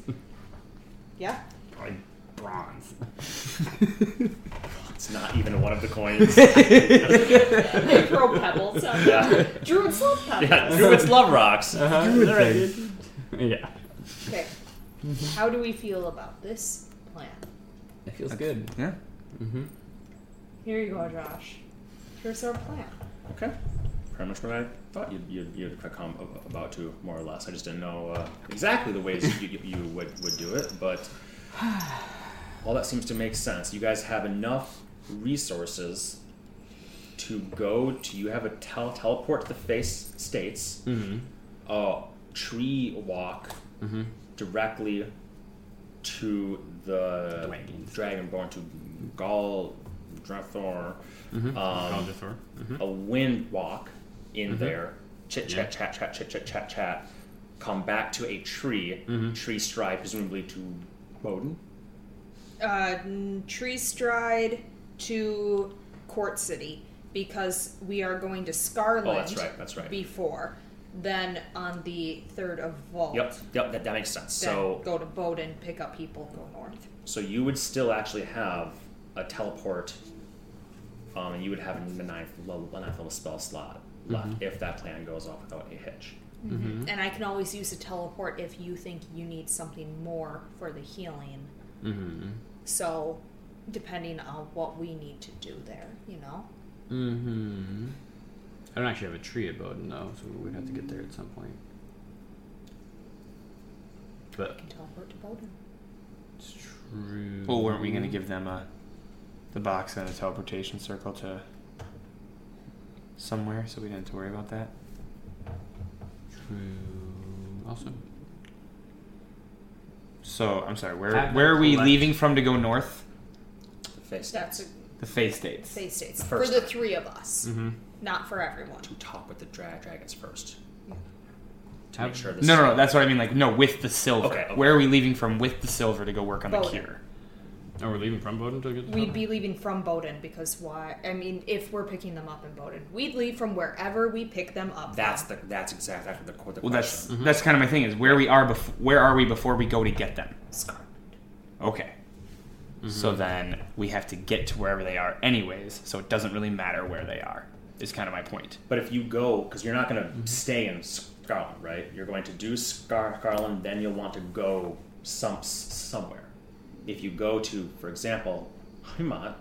[1.18, 1.38] Yeah?
[1.72, 1.96] probably
[2.36, 2.94] bronze.
[4.94, 6.34] It's not even one of the coins.
[6.36, 8.82] They throw pebbles.
[8.84, 9.42] out yeah.
[9.64, 10.50] Druids love pebbles.
[10.50, 11.74] yeah, Druids love rocks.
[11.74, 13.68] Yeah.
[14.28, 14.46] Okay.
[15.34, 17.28] How do we feel about this plan?
[18.06, 18.70] It feels good.
[18.78, 18.92] Yeah.
[19.42, 19.64] Mm-hmm.
[20.64, 21.56] Here you go, Josh.
[22.22, 22.84] Here's our plan.
[23.32, 23.50] Okay.
[24.14, 26.14] Pretty much what I thought you'd, you'd, you'd come
[26.48, 27.48] about to, more or less.
[27.48, 30.72] I just didn't know uh, exactly the ways you, you, you would, would do it,
[30.78, 31.08] but
[32.64, 33.72] all that seems to make sense.
[33.74, 36.20] You guys have enough resources
[37.18, 41.18] to go to, you have a tel- teleport to the face states, Mm-hmm.
[41.72, 42.02] a
[42.34, 43.50] tree walk
[43.82, 44.02] Mm-hmm.
[44.36, 45.10] directly
[46.04, 47.92] to the Dragons.
[48.30, 48.64] Dragonborn, to
[49.16, 49.74] Gaul,
[50.24, 50.94] Drathor,
[51.32, 51.56] Mm-hmm.
[51.56, 52.80] um, mm-hmm.
[52.80, 53.90] a wind walk
[54.34, 54.58] in Mhm.
[54.58, 54.94] there,
[55.28, 55.64] chit Yeah.
[55.64, 57.06] chat, chat, chat, chit chat, chat, chat,
[57.58, 59.34] come back to a tree, Mhm.
[59.34, 60.74] tree stride, presumably to
[61.22, 61.56] Bowden.
[62.60, 62.98] Uh,
[63.46, 64.60] tree stride
[64.98, 65.74] to
[66.08, 69.06] Court City because we are going to Scarlet.
[69.10, 69.88] Oh, that's right, that's right.
[69.90, 70.56] before.
[71.02, 73.14] Then on the 3rd of Vault.
[73.14, 74.38] Yep, yep, that, that makes sense.
[74.40, 76.86] Then So, go to Bowden, pick up people, go north.
[77.06, 78.74] so you would still actually have
[79.16, 79.94] a teleport,
[81.14, 84.42] um, and you would have a ninth, level, a ninth level spell slot left Mhm.
[84.42, 86.14] if that plan goes off without a hitch.
[86.46, 86.88] Mm-hmm.
[86.88, 90.72] And I can always use a teleport if you think you need something more for
[90.72, 91.46] the healing.
[91.84, 92.30] Mm-hmm.
[92.64, 93.20] So,
[93.70, 96.44] depending on what we need to do there, you know?
[96.90, 97.88] Mm-hmm.
[98.74, 101.00] I don't actually have a tree at Bowden though, so we'd have to get there
[101.00, 101.54] at some point.
[104.36, 105.50] But can teleport to Bowden.
[106.38, 107.44] it's true.
[107.46, 108.66] Well, weren't we going to give them a
[109.52, 111.40] the box and a teleportation circle to
[113.16, 114.68] somewhere, so we didn't have to worry about that?
[116.30, 116.56] True.
[117.68, 117.92] Also,
[120.22, 120.94] So I'm sorry.
[120.96, 123.04] Where Have where are we collect- leaving from to go north?
[123.82, 124.64] The face That's a
[125.00, 125.70] The Fae States.
[125.72, 126.20] face states.
[126.20, 126.68] The For first the time.
[126.68, 127.70] three of us, mm-hmm.
[128.00, 128.80] not for everyone.
[128.82, 130.56] to talk with the dra- dragons first.
[131.92, 132.74] To make sure this No, no, no.
[132.74, 133.18] That's what I mean.
[133.18, 134.28] Like, no, with the silver.
[134.28, 134.54] Okay, okay.
[134.54, 136.70] Where are we leaving from with the silver to go work on the Bowden.
[136.84, 137.00] cure?
[137.82, 138.92] Oh, we're leaving from Bowden to get.
[138.92, 140.96] to We'd be leaving from Bowden because why?
[141.04, 144.54] I mean, if we're picking them up in Bowden, we'd leave from wherever we pick
[144.54, 144.94] them up.
[144.94, 145.38] That's from.
[145.40, 147.16] the that's exactly the, the, the Well, that's question.
[147.16, 147.24] Mm-hmm.
[147.24, 147.82] that's kind of my thing.
[147.82, 148.74] Is where we are before.
[148.78, 150.34] Where are we before we go to get them?
[150.50, 150.82] Scarlet.
[151.60, 151.90] Okay.
[152.78, 152.88] Mm-hmm.
[152.90, 155.80] So then we have to get to wherever they are, anyways.
[155.84, 157.46] So it doesn't really matter where they are.
[157.80, 158.58] Is kind of my point.
[158.68, 161.86] But if you go, because you're not going to stay in Scarland, right?
[161.92, 166.22] You're going to do Scar- Scarland, then you'll want to go some somewhere.
[166.86, 168.50] If you go to, for example,
[168.96, 169.34] Heimat,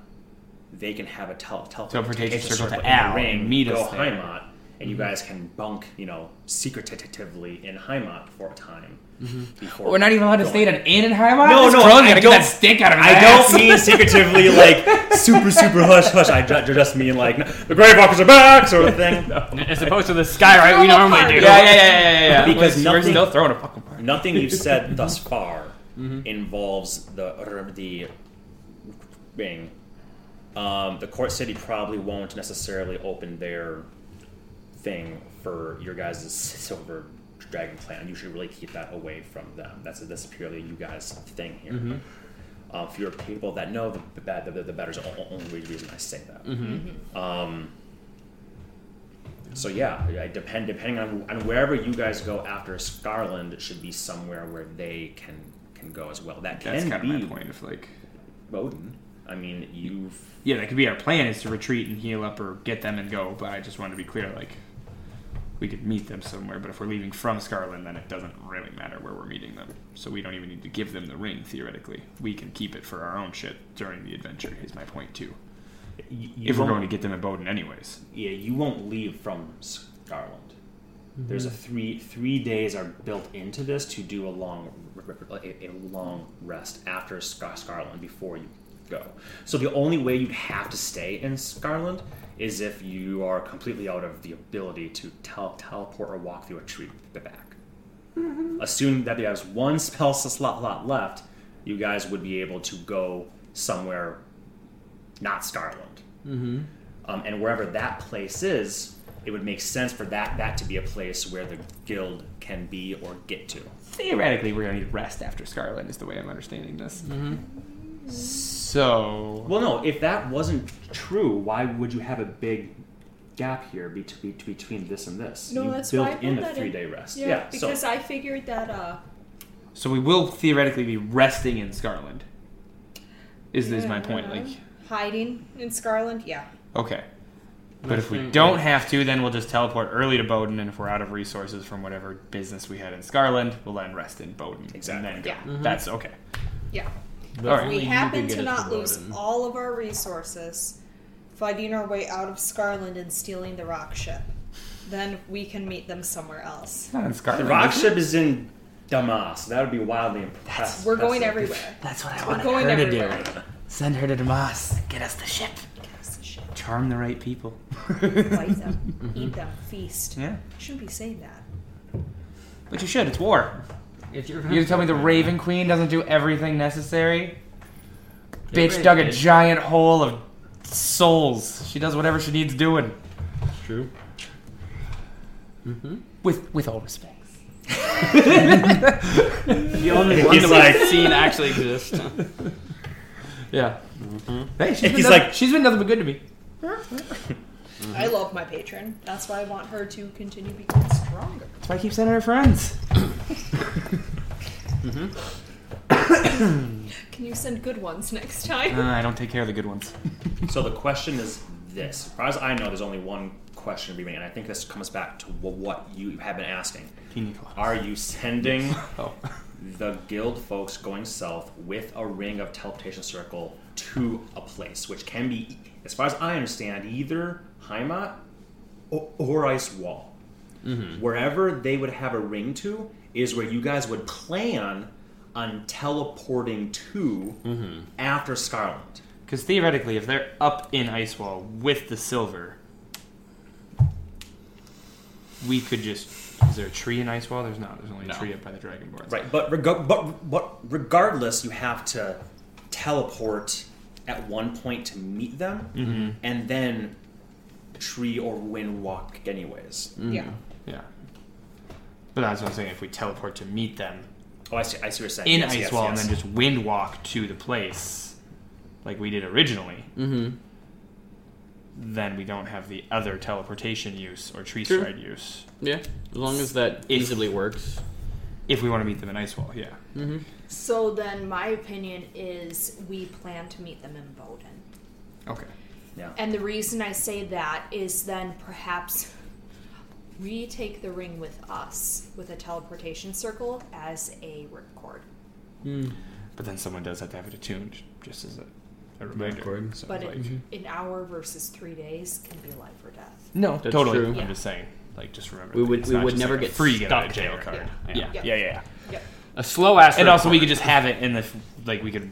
[0.74, 3.68] they can have a tel- tel- Teleportation circle to in the Al ring, and meet
[3.68, 4.00] go us there.
[4.00, 4.44] Heimat,
[4.80, 5.04] and you mm-hmm.
[5.06, 8.98] guys can bunk, you know, secretively in Heimat for a time.
[9.22, 9.44] Mm-hmm.
[9.60, 11.50] Before We're not even allowed to stay at an inn in Heimat.
[11.50, 13.52] No, This no, Kron's I gotta get don't- that stink out of his I ass.
[13.52, 16.30] don't mean secretively, like super, super hush, hush.
[16.30, 19.32] I ju- just mean like the Gravewalkers are back, sort of thing.
[19.68, 21.36] As opposed to the sky right we normally do.
[21.36, 22.30] Yeah, yeah, yeah, yeah, yeah.
[22.30, 22.46] yeah.
[22.46, 24.04] Because we're, we're nothing- still throwing a fucking party.
[24.04, 25.70] Nothing you've said thus far
[26.26, 27.34] involves the
[27.76, 28.08] the
[29.36, 29.72] ring,
[30.56, 33.84] um, the court city probably won't necessarily open their
[34.78, 37.06] thing for your guys' silver
[37.39, 38.08] dragon clan.
[38.08, 39.82] You should really keep that away from them.
[39.84, 41.74] That's a, that's purely you guys thing here.
[42.72, 45.89] Uh, for your people that know the bad, the, the better is the only reason
[45.93, 46.45] I say that.
[47.20, 47.70] Um,
[49.54, 53.91] so yeah, I depend depending on, on wherever you guys go after Scarland should be
[53.91, 55.36] somewhere where they can
[55.82, 56.40] can go as well.
[56.42, 57.90] That That's can kind be of my point of like,
[58.50, 58.98] Bowden.
[59.28, 62.40] I mean, you've yeah, that could be our plan is to retreat and heal up
[62.40, 63.36] or get them and go.
[63.38, 64.58] But I just wanted to be clear, like,
[65.60, 66.60] we could meet them somewhere.
[66.60, 69.74] But if we're leaving from Scarland, then it doesn't really matter where we're meeting them.
[69.94, 71.44] So we don't even need to give them the ring.
[71.44, 74.58] Theoretically, we can keep it for our own shit during the adventure.
[74.64, 75.34] Is my point too.
[76.10, 78.02] you, you If we're going to get them at Bowden, anyways.
[78.14, 80.41] yeah, you won't leave from Scarland.
[81.18, 81.57] There's a mm-hmm.
[81.57, 84.72] three three days are built into this to do a long
[85.30, 88.47] a, a long rest after Scar- Scarland before you
[88.89, 89.03] go.
[89.45, 92.01] So the only way you'd have to stay in Scarland
[92.38, 96.57] is if you are completely out of the ability to tel- teleport or walk through
[96.59, 97.55] a tree at the back.
[98.18, 98.59] Mm-hmm.
[98.62, 101.24] Assuming that there's one spell slot lot left,
[101.66, 104.20] you guys would be able to go somewhere
[105.22, 106.01] not Scarland.
[106.26, 106.62] Mm-hmm.
[107.05, 108.95] Um, and wherever that place is,
[109.26, 112.65] it would make sense for that that to be a place where the guild can
[112.67, 113.59] be or get to.
[113.82, 115.89] Theoretically, we're going to need rest after Scarland.
[115.89, 117.03] Is the way I'm understanding this.
[118.07, 122.76] So Well, no, if that wasn't true, why would you have a big
[123.36, 125.51] gap here between between this and this?
[125.51, 126.55] No, you that's built why I put in a that in.
[126.55, 127.17] three day rest.
[127.17, 128.97] Yeah, Yeah, because so I figured that uh
[129.74, 132.22] So we will theoretically be resting in Scarland.
[133.53, 134.28] Is is my point?
[134.28, 134.32] Yeah.
[134.34, 134.47] Like,
[134.89, 136.45] Hiding in Scarland, yeah.
[136.76, 137.03] okay.
[137.84, 140.78] But if we don't have to, then we'll just teleport early to Bowden, and if
[140.78, 144.34] we're out of resources from whatever business we had in Scarland, we'll then rest in
[144.34, 144.68] Bowden.
[144.74, 145.10] Exactly.
[145.10, 145.30] And then go.
[145.30, 145.54] Yeah.
[145.54, 145.64] Mm-hmm.
[145.64, 146.12] That's okay.
[146.72, 146.90] Yeah.
[147.40, 147.68] All right.
[147.68, 149.14] We happen can get to not lose Bowden.
[149.14, 150.80] all of our resources
[151.34, 154.22] fighting our way out of Scarland and stealing the rock ship.
[154.90, 156.94] Then we can meet them somewhere else.
[156.94, 157.38] Not in Scarland.
[157.38, 158.50] the rock ship is in
[158.90, 159.46] Damas.
[159.46, 160.86] That would be wildly impressive.
[160.86, 161.58] We're going everywhere.
[161.82, 163.42] That's what I We're wanted her to do.
[163.68, 164.78] Send her to Damas.
[164.90, 165.50] Get us the ship.
[166.66, 167.57] Charm the right people.
[167.99, 170.16] Fight them, eat them, feast.
[170.18, 170.36] Yeah.
[170.59, 172.01] Shouldn't be saying that.
[172.70, 173.07] But you should.
[173.07, 173.64] It's war.
[174.14, 177.38] If you're You gonna tell me the Raven Queen doesn't do everything necessary?
[178.51, 179.14] Get Bitch ready, dug a kid.
[179.14, 180.20] giant hole of
[180.64, 181.68] souls.
[181.70, 182.93] She does whatever she needs doing.
[183.66, 183.89] True.
[185.66, 185.95] Mm-hmm.
[186.24, 187.16] With with all respect.
[189.45, 191.99] The only one He's that like- we've seen actually exist.
[193.51, 193.78] Yeah.
[194.57, 196.22] Hey, she's been, He's nothing, like- she's been nothing but good to me.
[197.95, 198.99] I love my patron.
[199.05, 201.47] That's why I want her to continue becoming stronger.
[201.55, 202.78] That's why I keep sending her friends.
[205.89, 208.78] can you send good ones next time?
[208.78, 209.93] Uh, I don't take care of the good ones.
[210.49, 214.22] So the question is this: as far as I know, there's only one question remaining,
[214.22, 216.89] and I think this comes back to what you have been asking.
[217.57, 219.14] Are you sending Oh.
[219.78, 225.05] the guild folks going south with a ring of teleportation circle to a place, which
[225.05, 228.16] can be, as far as I understand, either Heimat
[228.90, 230.14] or, or Ice Wall.
[230.66, 231.02] Mm-hmm.
[231.02, 234.88] Wherever they would have a ring to is where you guys would plan
[235.36, 237.80] on teleporting to mm-hmm.
[237.98, 239.02] after Scarland.
[239.26, 242.58] Because theoretically, if they're up in Ice Wall with the silver,
[245.48, 246.10] we could just.
[246.50, 247.44] Is there a tree in Ice Wall?
[247.44, 247.80] There's not.
[247.80, 248.16] There's only No.
[248.16, 249.12] a tree up by the Dragonborn.
[249.12, 252.18] Right, but reg- but but regardless, you have to
[252.72, 253.64] teleport
[254.12, 256.95] at one point to meet them, and then
[257.80, 259.95] tree or wind walk anyways.
[259.99, 260.26] Yeah.
[260.66, 260.82] Yeah.
[262.14, 262.72] But that's what I'm saying.
[262.72, 264.03] If we teleport to meet them
[264.51, 264.78] Oh, I see.
[264.84, 265.30] I see what you're saying.
[265.32, 265.89] in Yes, yes, Icewall yes.
[266.01, 268.16] and then just wind walk to the place,
[268.84, 270.36] like we did originally, Mm-hmm.
[271.78, 274.80] then we don't have the other teleportation use or tree True.
[274.82, 275.45] stride use.
[275.62, 275.78] Yeah,
[276.12, 277.80] as long as that If- easily works.
[278.47, 279.68] If we want to meet them in Icewall, yeah.
[279.95, 280.18] Mm-hmm.
[280.52, 284.47] So then my opinion is we plan to meet them in Bowden.
[285.30, 285.45] Okay.
[285.95, 286.12] yeah.
[286.18, 289.14] And the reason I say that is then perhaps
[290.20, 294.99] we take the ring with us with a teleportation circle as a ripcord.
[295.64, 295.89] Hmm.
[296.36, 298.43] But then someone does have to have it attuned, just as a,
[299.06, 299.41] a reminder.
[299.43, 299.74] Ripcord.
[299.76, 303.30] So But it's it, like- an hour versus three days can be life or death.
[303.34, 303.99] no, That's totally.
[303.99, 304.08] true.
[304.08, 304.28] I'm Yeah.
[304.28, 304.66] just saying,
[304.97, 305.56] like, just remember.
[305.56, 307.41] We would- we would never like get free get out of jail there.
[307.41, 307.70] card.
[307.88, 307.95] Yeah.
[307.95, 308.12] Yeah.
[308.16, 308.22] Yeah.
[308.24, 308.99] yeah, yeah, yeah.
[309.36, 309.38] Yep.
[309.38, 309.98] A slow ass.
[309.98, 311.26] And also, we could just have it in the
[311.66, 312.12] like we could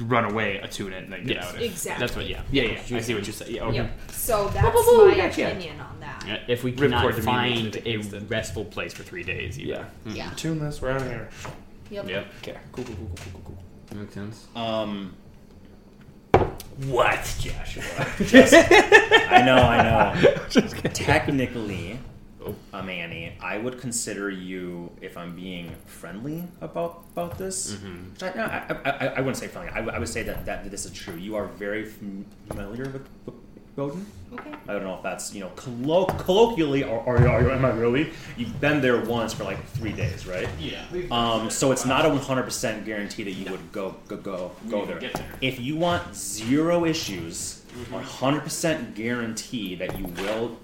[0.00, 1.48] run away, attune it, and then get Yes.
[1.48, 1.54] out.
[1.56, 2.00] If, Exactly.
[2.06, 2.26] That's what.
[2.28, 2.42] Yeah.
[2.50, 2.62] Yeah.
[2.86, 2.96] Yeah.
[2.96, 3.50] I see what you say.
[3.50, 3.64] Yeah.
[3.64, 3.76] Okay.
[3.76, 4.10] Yep.
[4.12, 5.48] So that's woo, my gotcha.
[5.48, 6.40] opinion on that.
[6.48, 9.86] If we cannot to find a that restful place for three days, either.
[10.06, 10.12] Yeah.
[10.12, 10.32] Yeah.
[10.32, 10.80] Attune this.
[10.80, 11.28] We're out of here.
[11.90, 12.08] Yep.
[12.08, 12.26] Yep.
[12.42, 12.56] Okay.
[12.72, 12.84] Cool.
[12.84, 12.94] Cool.
[12.96, 13.06] Cool.
[13.16, 13.40] Cool.
[13.44, 13.56] Cool.
[13.90, 13.98] Cool.
[14.00, 14.46] Makes sense.
[14.54, 15.14] Um,
[16.86, 17.82] What, Joshua?
[19.28, 20.34] I know, I know.
[20.94, 21.98] Technically,
[22.44, 22.54] Oh.
[22.72, 28.24] um, Annie, I would consider you, if I'm being friendly about about this, Mm-hmm.
[28.24, 29.70] I, no, I, I, I, I wouldn't say friendly.
[29.72, 31.14] I, would- I would say that, that this is true.
[31.16, 33.34] You are very familiar with with
[33.76, 34.04] Bowden.
[34.32, 34.52] Okay.
[34.68, 38.10] I don't know if that's you know collo- colloquially or, or, or am I really?
[38.36, 40.48] You've been there once for like three days, right?
[40.58, 40.84] Yeah.
[41.10, 44.98] Um, so it's not a 100% guarantee that you would go go go go there.
[44.98, 45.28] get there.
[45.40, 47.62] If you want zero issues,
[47.92, 50.56] 100% guarantee that you will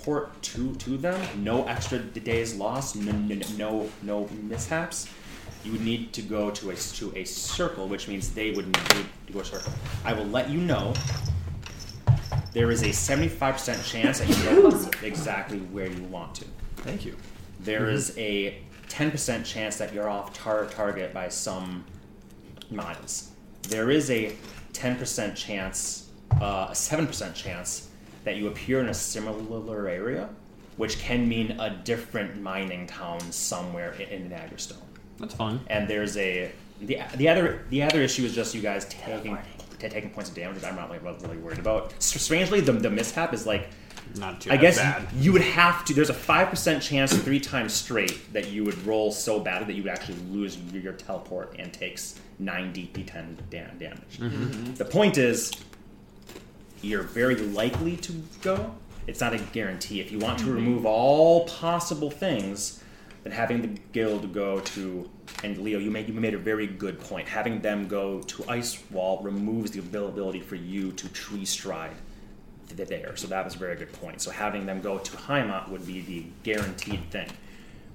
[0.00, 5.08] teleport to to them, no extra days lost, no no no, no mishaps.
[5.64, 8.74] You would need to go to a to a circle, which means they would need
[8.74, 9.72] to go to a circle.
[10.04, 10.94] I will let you know.
[12.52, 16.44] There is a 75% chance that you go exactly where you want to.
[16.78, 17.14] Thank you.
[17.60, 21.84] There is a 10% chance that you're off tar- target by some
[22.68, 23.30] miles.
[23.68, 24.34] There is a
[24.72, 27.89] 10% chance, uh, a 7% chance
[28.24, 30.28] that you appear in a similar area,
[30.76, 34.28] which can mean a different mining town somewhere in, in.
[35.18, 35.60] That's fun.
[35.68, 36.50] And there's a
[36.80, 40.36] the, the other the other issue is just you guys taking ta- taking points of
[40.36, 41.92] damage, which I'm not like really worried about.
[41.98, 43.68] S- Strangely, the, the mishap is like
[44.16, 45.06] Not too I guess bad.
[45.14, 45.94] you would have to.
[45.94, 49.74] There's a five percent chance three times straight that you would roll so badly that
[49.74, 54.18] you would actually lose your, your teleport and takes nine d10 dam- damage.
[54.18, 54.74] Mm-hmm.
[54.74, 55.52] The point is,
[56.82, 58.12] you're very likely to
[58.42, 58.74] go.
[59.06, 60.00] It's not a guarantee.
[60.00, 60.54] If you want to Mm-hmm.
[60.54, 62.82] remove all possible things,
[63.22, 65.08] then having the guild go to
[65.42, 67.28] and Leo, you made you made a very good point.
[67.28, 71.96] Having them go to Ice Wall removes the ability for you to tree stride
[72.68, 73.16] there.
[73.16, 74.20] So that was a very good point.
[74.20, 77.28] So having them go to Heimat would be the guaranteed thing.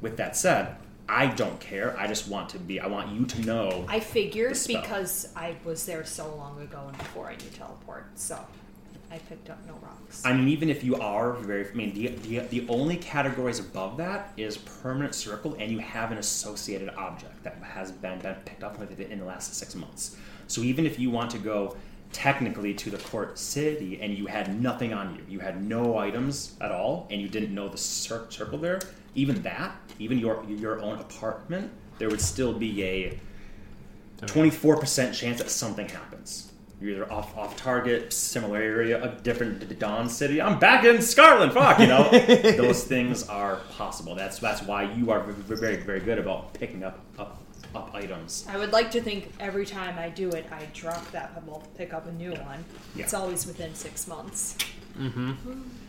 [0.01, 0.75] With that said,
[1.07, 1.97] I don't care.
[1.99, 2.79] I just want to be.
[2.79, 3.85] I want you to know.
[3.87, 8.39] I figured because I was there so long ago and before I knew teleport, so
[9.11, 10.23] I picked up no rocks.
[10.25, 13.97] I mean, even if you are very, I mean, the, the, the only categories above
[13.97, 18.63] that is permanent circle, and you have an associated object that has been, been picked
[18.63, 20.17] up with it in the last six months.
[20.47, 21.75] So even if you want to go
[22.11, 26.55] technically to the court city and you had nothing on you, you had no items
[26.61, 28.79] at all, and you didn't know the cir- circle there,
[29.15, 33.19] even that, even your your own apartment, there would still be a
[34.21, 36.51] 24% chance that something happens.
[36.85, 40.39] You're either off off target, similar area, a different D- Dawn city.
[40.39, 41.51] I'm back in Scotland.
[41.53, 42.09] Fuck, you know.
[42.57, 44.13] Those things are possible.
[44.13, 47.41] That's that's why you are very very good about picking up up
[47.73, 48.45] up items.
[48.47, 51.91] I would like to think every time I do it, I drop that pebble, pick
[51.93, 52.63] up a new one.
[52.95, 54.55] It's always within six months.
[54.97, 55.35] mhm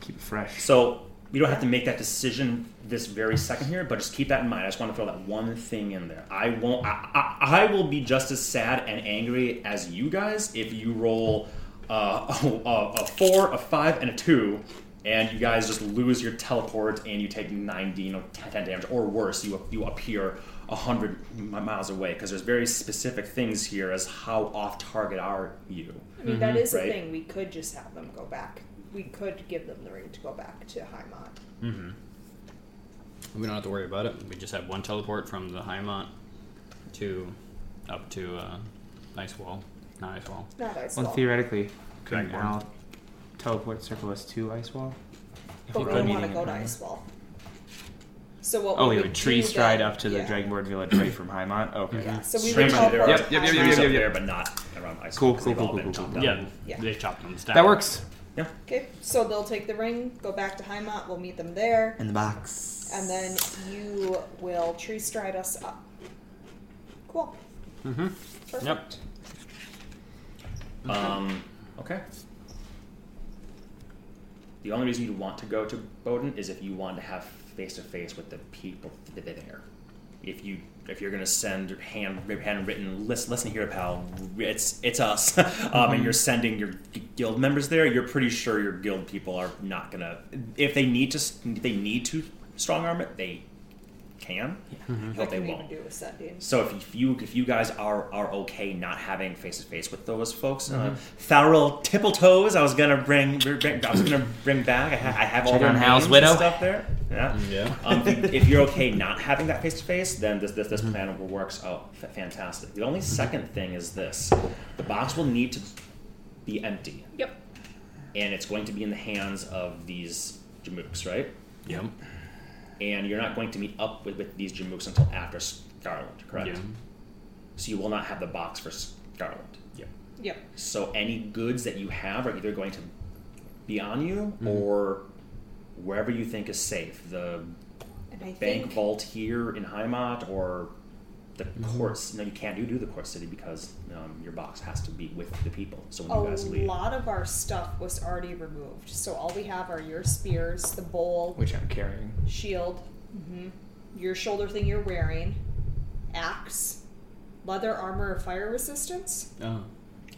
[0.00, 0.62] Keep it fresh.
[0.62, 4.28] So you don't have to make that decision this very second here, but just keep
[4.28, 4.62] that in mind.
[4.64, 6.24] I just want to throw that one thing in there.
[6.30, 6.86] I won't.
[6.86, 10.92] I, I, I will be just as sad and angry as you guys if you
[10.92, 11.48] roll
[11.90, 12.26] uh,
[12.64, 14.60] a, a four, a five, and a two,
[15.04, 18.86] and you guys just lose your teleport and you take ninety, you know, ten damage,
[18.90, 24.04] or worse, you you appear hundred miles away because there's very specific things here as
[24.06, 25.94] how off target are you.
[26.20, 26.90] I mean, that is a Right.
[26.92, 27.12] thing.
[27.12, 28.62] We could just have them go back.
[28.96, 31.28] We could give them the ring to go back to Heimat.
[31.62, 31.90] Mm-hmm.
[33.38, 34.14] We don't have to worry about it.
[34.26, 36.06] We just have one teleport from the Heimat
[36.94, 37.26] to
[37.90, 38.56] up to uh,
[39.18, 39.62] Ice Wall.
[40.00, 40.48] Not Ice Wall.
[40.58, 41.14] Not Ice Well, Wall.
[41.14, 41.68] theoretically,
[42.06, 42.62] couldn't now
[43.36, 44.94] teleport circle us to Ice Wall?
[45.68, 47.02] If but you we could don't want to go to Ice Wall.
[48.40, 50.26] So what Oh, we we would would tree do stride then- up to the yeah.
[50.26, 51.74] Dragonboard Village right from Heimat?
[51.76, 52.02] Okay.
[52.02, 52.22] Yeah.
[52.22, 53.06] So we Straight would from there.
[53.06, 53.72] teleport Yep, to yep, yep, Trees yep, Heimat.
[53.72, 54.00] up yep.
[54.00, 55.18] there, but not around ice.
[55.18, 56.22] Cool, because cool, they've cool, all cool, been cool, chopped cool.
[56.22, 56.46] down.
[56.66, 56.80] Yeah, Yeah.
[56.80, 57.34] they chopped them.
[57.36, 57.54] down.
[57.54, 58.06] That works.
[58.36, 58.46] Yeah.
[58.66, 61.08] Okay, so they'll take the ring, go back to Heimat.
[61.08, 62.90] We'll meet them there, In the box.
[62.92, 63.36] and then
[63.70, 65.82] you will tree stride us up.
[67.08, 67.34] Cool.
[67.84, 68.08] Mm-hmm.
[68.50, 68.98] Perfect.
[70.86, 70.94] Yep.
[70.94, 71.42] Um,
[71.80, 72.00] okay.
[74.62, 77.24] The only reason you'd want to go to Bowden is if you want to have
[77.24, 79.62] face to face with the people that are there.
[80.26, 80.58] If you
[80.88, 84.04] if you're gonna send hand handwritten list, listen here, pal,
[84.38, 85.38] it's it's us,
[85.72, 86.72] um, and you're sending your
[87.16, 87.86] guild members there.
[87.86, 90.18] You're pretty sure your guild people are not gonna
[90.56, 92.24] if they need to if they need to
[92.56, 93.42] strong arm it, they
[94.18, 94.56] can,
[94.88, 95.64] I but they can won't.
[95.70, 96.36] even do a sending.
[96.40, 99.90] So if, if you if you guys are are okay not having face to face
[99.90, 100.94] with those folks, uh, Mm-hmm.
[101.18, 104.92] Farrell Tippletoes, I was gonna bring, bring I was gonna bring back.
[104.92, 106.34] I, ha- I have all Check their on names Hal's and widow.
[106.36, 106.86] stuff there.
[107.10, 107.38] Yeah.
[107.50, 107.74] Yeah.
[107.84, 110.80] Um, if, if you're okay not having that face to face, then this this, this
[110.80, 110.92] Mm-hmm.
[110.92, 112.74] plan works out f- fantastic.
[112.74, 114.32] The only second thing is this:
[114.76, 115.60] the box will need to
[116.44, 117.30] be empty, Yep.
[118.14, 121.28] and it's going to be in the hands of these Jamooks, right?
[121.68, 121.84] Yep.
[122.80, 126.48] And you're not going to meet up with, with these Jamooks until after Scarland, correct?
[126.48, 126.56] Yeah.
[127.56, 129.38] So you will not have the box for Scarland.
[129.76, 129.88] Yep.
[130.22, 130.36] Yep.
[130.56, 132.80] So any goods that you have are either going to
[133.66, 134.48] be on you Mm-hmm.
[134.48, 135.02] or
[135.82, 137.02] wherever you think is safe.
[137.10, 137.44] The
[138.20, 140.68] bank think vault here in Heimat or
[141.38, 141.78] the Mm-hmm.
[141.78, 142.14] courts.
[142.14, 145.08] No, you can't do, do the court city because um, your box has to be
[145.16, 145.82] with the people.
[145.90, 148.88] So when a you guys leave, lot of our stuff was already removed.
[148.88, 152.12] So all we have are your spears, the bowl, Which I'm carrying.
[152.26, 152.80] shield,
[153.28, 153.48] hmm
[153.96, 155.34] your shoulder thing you're wearing,
[156.14, 156.82] axe,
[157.46, 159.32] leather armor of fire resistance.
[159.42, 159.64] Oh.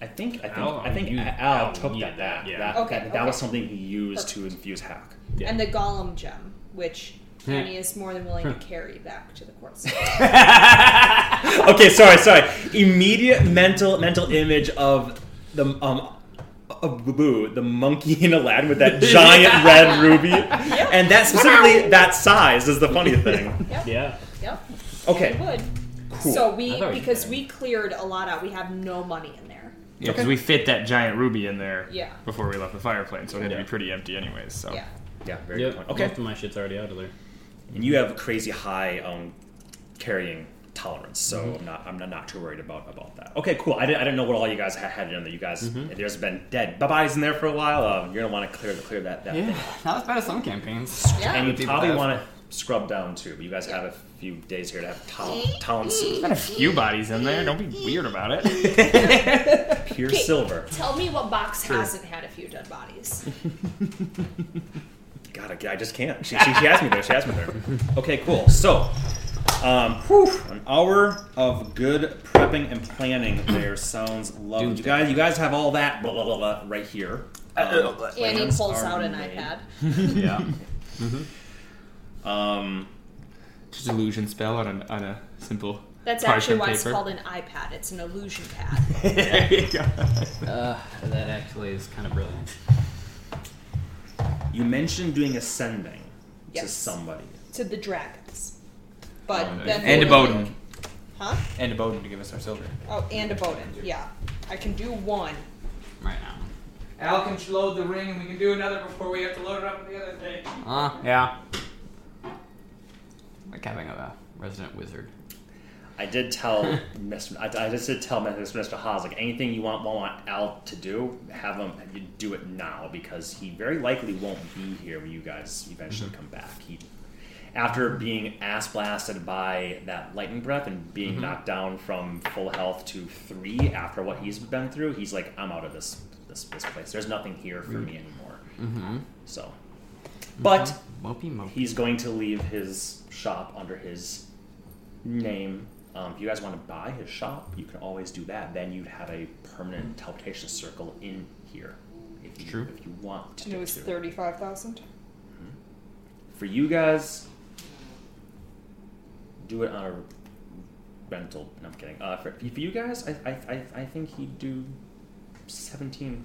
[0.00, 2.00] I think I think Al- I think you- Al, Al took that.
[2.00, 2.58] That, that, yeah.
[2.58, 5.14] that, Okay, that, that was something he used to infuse hack.
[5.36, 5.48] Yeah.
[5.48, 7.14] And the golem gem, which
[7.47, 9.74] Annie is more than willing to carry back to the court.
[11.68, 12.49] okay, sorry, sorry.
[12.74, 15.20] Immediate mental mental image of
[15.55, 16.09] the um
[16.70, 22.14] of Boo, the monkey in Aladdin with that giant red ruby, and that specifically that
[22.14, 23.66] size is the funny thing.
[23.70, 23.86] Yep.
[23.86, 24.18] Yeah.
[24.43, 24.70] Yep.
[25.09, 25.62] Okay, We would.
[26.20, 26.32] cool.
[26.32, 28.43] So we I thought you because we cleared a lot out.
[28.43, 29.72] We have no money in there.
[30.01, 32.12] Yeah, because we fit that giant ruby in there Yeah.
[32.24, 34.55] before we left the fire plane, so it had to be pretty empty anyways.
[34.55, 34.84] So Yeah.
[35.26, 35.70] yeah, very Yep.
[35.70, 35.91] good point.
[35.91, 37.09] Okay, Most of my shit's already out of there.
[37.74, 39.32] And you have a crazy high um
[39.98, 43.32] carrying tolerance, so I'm not I'm not, not too worried about about that.
[43.36, 43.74] Okay, cool.
[43.74, 45.32] I didn't, I didn't know what all you guys had, had in there.
[45.32, 47.84] You guys, there's been dead bye-byes in there for a while.
[47.84, 49.52] Um, you're gonna want to clear clear that that Yeah.
[49.52, 49.56] thing.
[49.84, 51.04] Not as bad as some campaigns.
[51.20, 51.34] Yeah.
[51.34, 53.34] And you probably want to scrub down too.
[53.34, 56.00] But you guys have a few days here to have tol- tolerance.
[56.20, 57.44] Got a few bodies in there.
[57.44, 59.86] Don't be weird about it.
[59.94, 60.22] Pure Okay.
[60.22, 60.64] silver.
[60.70, 63.28] Tell me what box hasn't had a few dead bodies.
[65.39, 66.26] God, I, I just can't.
[66.26, 67.03] She, she, she asked me there.
[67.03, 67.49] She asked me there.
[67.97, 68.49] Okay, cool.
[68.49, 68.91] So,
[69.62, 74.74] um, whew, an hour of good prepping and planning there sounds lovely.
[74.74, 77.26] You guys, you guys have all that blah blah blah, blah right here.
[77.57, 77.93] Um, Annie
[78.39, 79.36] plans pulls out an made.
[79.36, 79.59] iPad.
[80.16, 80.45] yeah.
[80.99, 82.28] Mm-hmm.
[82.28, 82.89] Um,
[83.70, 85.80] Just illusion spell on a, on a simple.
[86.05, 87.72] That's actually parchment why it's called an iPad.
[87.72, 88.82] It's an illusion pad.
[89.03, 89.84] there you go.
[90.49, 92.57] Uh, that actually is kind of brilliant.
[94.59, 96.00] You mentioned doing a sending to
[96.52, 96.72] Yes.
[96.72, 97.22] somebody.
[97.52, 98.59] to the dragons.
[99.28, 99.66] But Oh, nice.
[99.66, 100.54] then And a we're- Bowden.
[101.18, 101.36] Huh?
[101.61, 102.64] And a Bowden to give us our silver.
[102.88, 103.72] Oh, and a Bowden.
[103.82, 104.06] Yeah.
[104.50, 105.34] I can do one.
[106.02, 106.34] Right now.
[107.00, 109.59] Al can load the ring, and we can do another before we have to load
[109.59, 110.44] it up with the other thing.
[110.66, 111.36] Uh, yeah.
[113.52, 115.09] Like having a resident wizard.
[115.99, 116.62] I did tell
[116.99, 117.36] Mr.
[117.38, 118.38] I, I just did tell Mr.
[118.38, 118.76] Mr.
[118.76, 122.88] Haas like anything you want want Al to do, have him you do it now
[122.90, 126.18] because he very likely won't be here when you guys eventually mm-hmm.
[126.18, 126.61] come back.
[126.61, 126.78] He
[127.55, 131.22] after being ass blasted by that lightning breath and being mm-hmm.
[131.22, 135.51] knocked down from full health to three after what he's been through, he's like, I'm
[135.51, 136.92] out of this this, this place.
[136.92, 138.07] There's nothing here for me mm-hmm.
[138.07, 138.38] anymore.
[138.61, 138.96] Mm-hmm.
[139.24, 139.53] So,
[140.38, 140.72] but
[141.03, 141.51] Mopey mopey.
[141.51, 144.26] He's going to leave his shop under his
[145.05, 145.66] name.
[145.95, 148.55] Um, if you guys want to buy his shop, you can always do that.
[148.55, 149.26] Then you'd have a
[149.57, 151.76] permanent teleportation circle in here.
[152.22, 152.68] If you, True.
[152.76, 153.45] If you want to.
[153.47, 153.80] And it was to.
[153.80, 154.80] thirty-five thousand.
[156.34, 157.26] For you guys,
[159.49, 159.95] do it on a
[161.11, 161.49] rental.
[161.62, 162.01] No, I'm kidding.
[162.01, 164.64] Uh, for, for you guys, I, I, I, I think he'd do
[165.47, 166.24] seventeen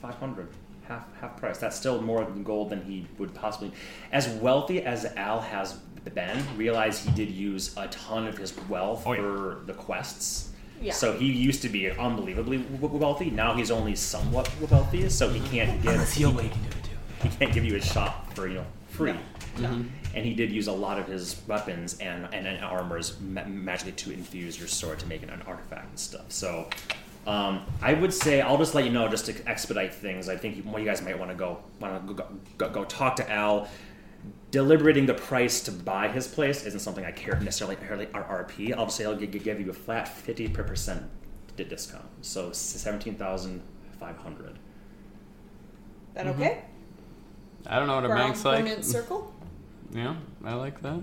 [0.00, 0.48] five hundred.
[0.86, 1.58] Half, half price.
[1.58, 3.72] That's still more gold than he would possibly.
[4.10, 5.78] As wealthy as Al has
[6.14, 9.20] been, realize he did use a ton of his wealth Oh, yeah.
[9.20, 10.50] for the quests.
[10.80, 10.92] Yeah.
[10.92, 13.30] So he used to be unbelievably wealthy.
[13.30, 17.28] Now he's only somewhat wealthy, so he can't give Seal way can do it too.
[17.28, 19.14] he can't give you his shop for you know free.
[19.58, 19.84] No.
[20.14, 23.92] And he did use a lot of his weapons and and, and armors ma- magically
[23.92, 26.26] to infuse your sword to make it an artifact and stuff.
[26.30, 26.68] So.
[27.26, 30.30] Um, I would say I'll just let you know just to expedite things.
[30.30, 32.24] I think you, well, you guys might want to go want to go,
[32.56, 33.68] go, go talk to Al.
[34.50, 38.74] Deliberating the price to buy his place isn't something I care necessarily necessarily R- RP.
[38.74, 41.02] I'll say I'll gi- give you a flat fifty per percent
[41.68, 43.60] discount, so seventeen thousand
[44.00, 44.58] five hundred.
[46.14, 46.40] That Mm-hmm.
[46.42, 46.62] okay?
[47.66, 48.58] I don't know what a For our bank's like.
[48.58, 49.34] permanent circle.
[49.94, 51.00] Yeah, I like that.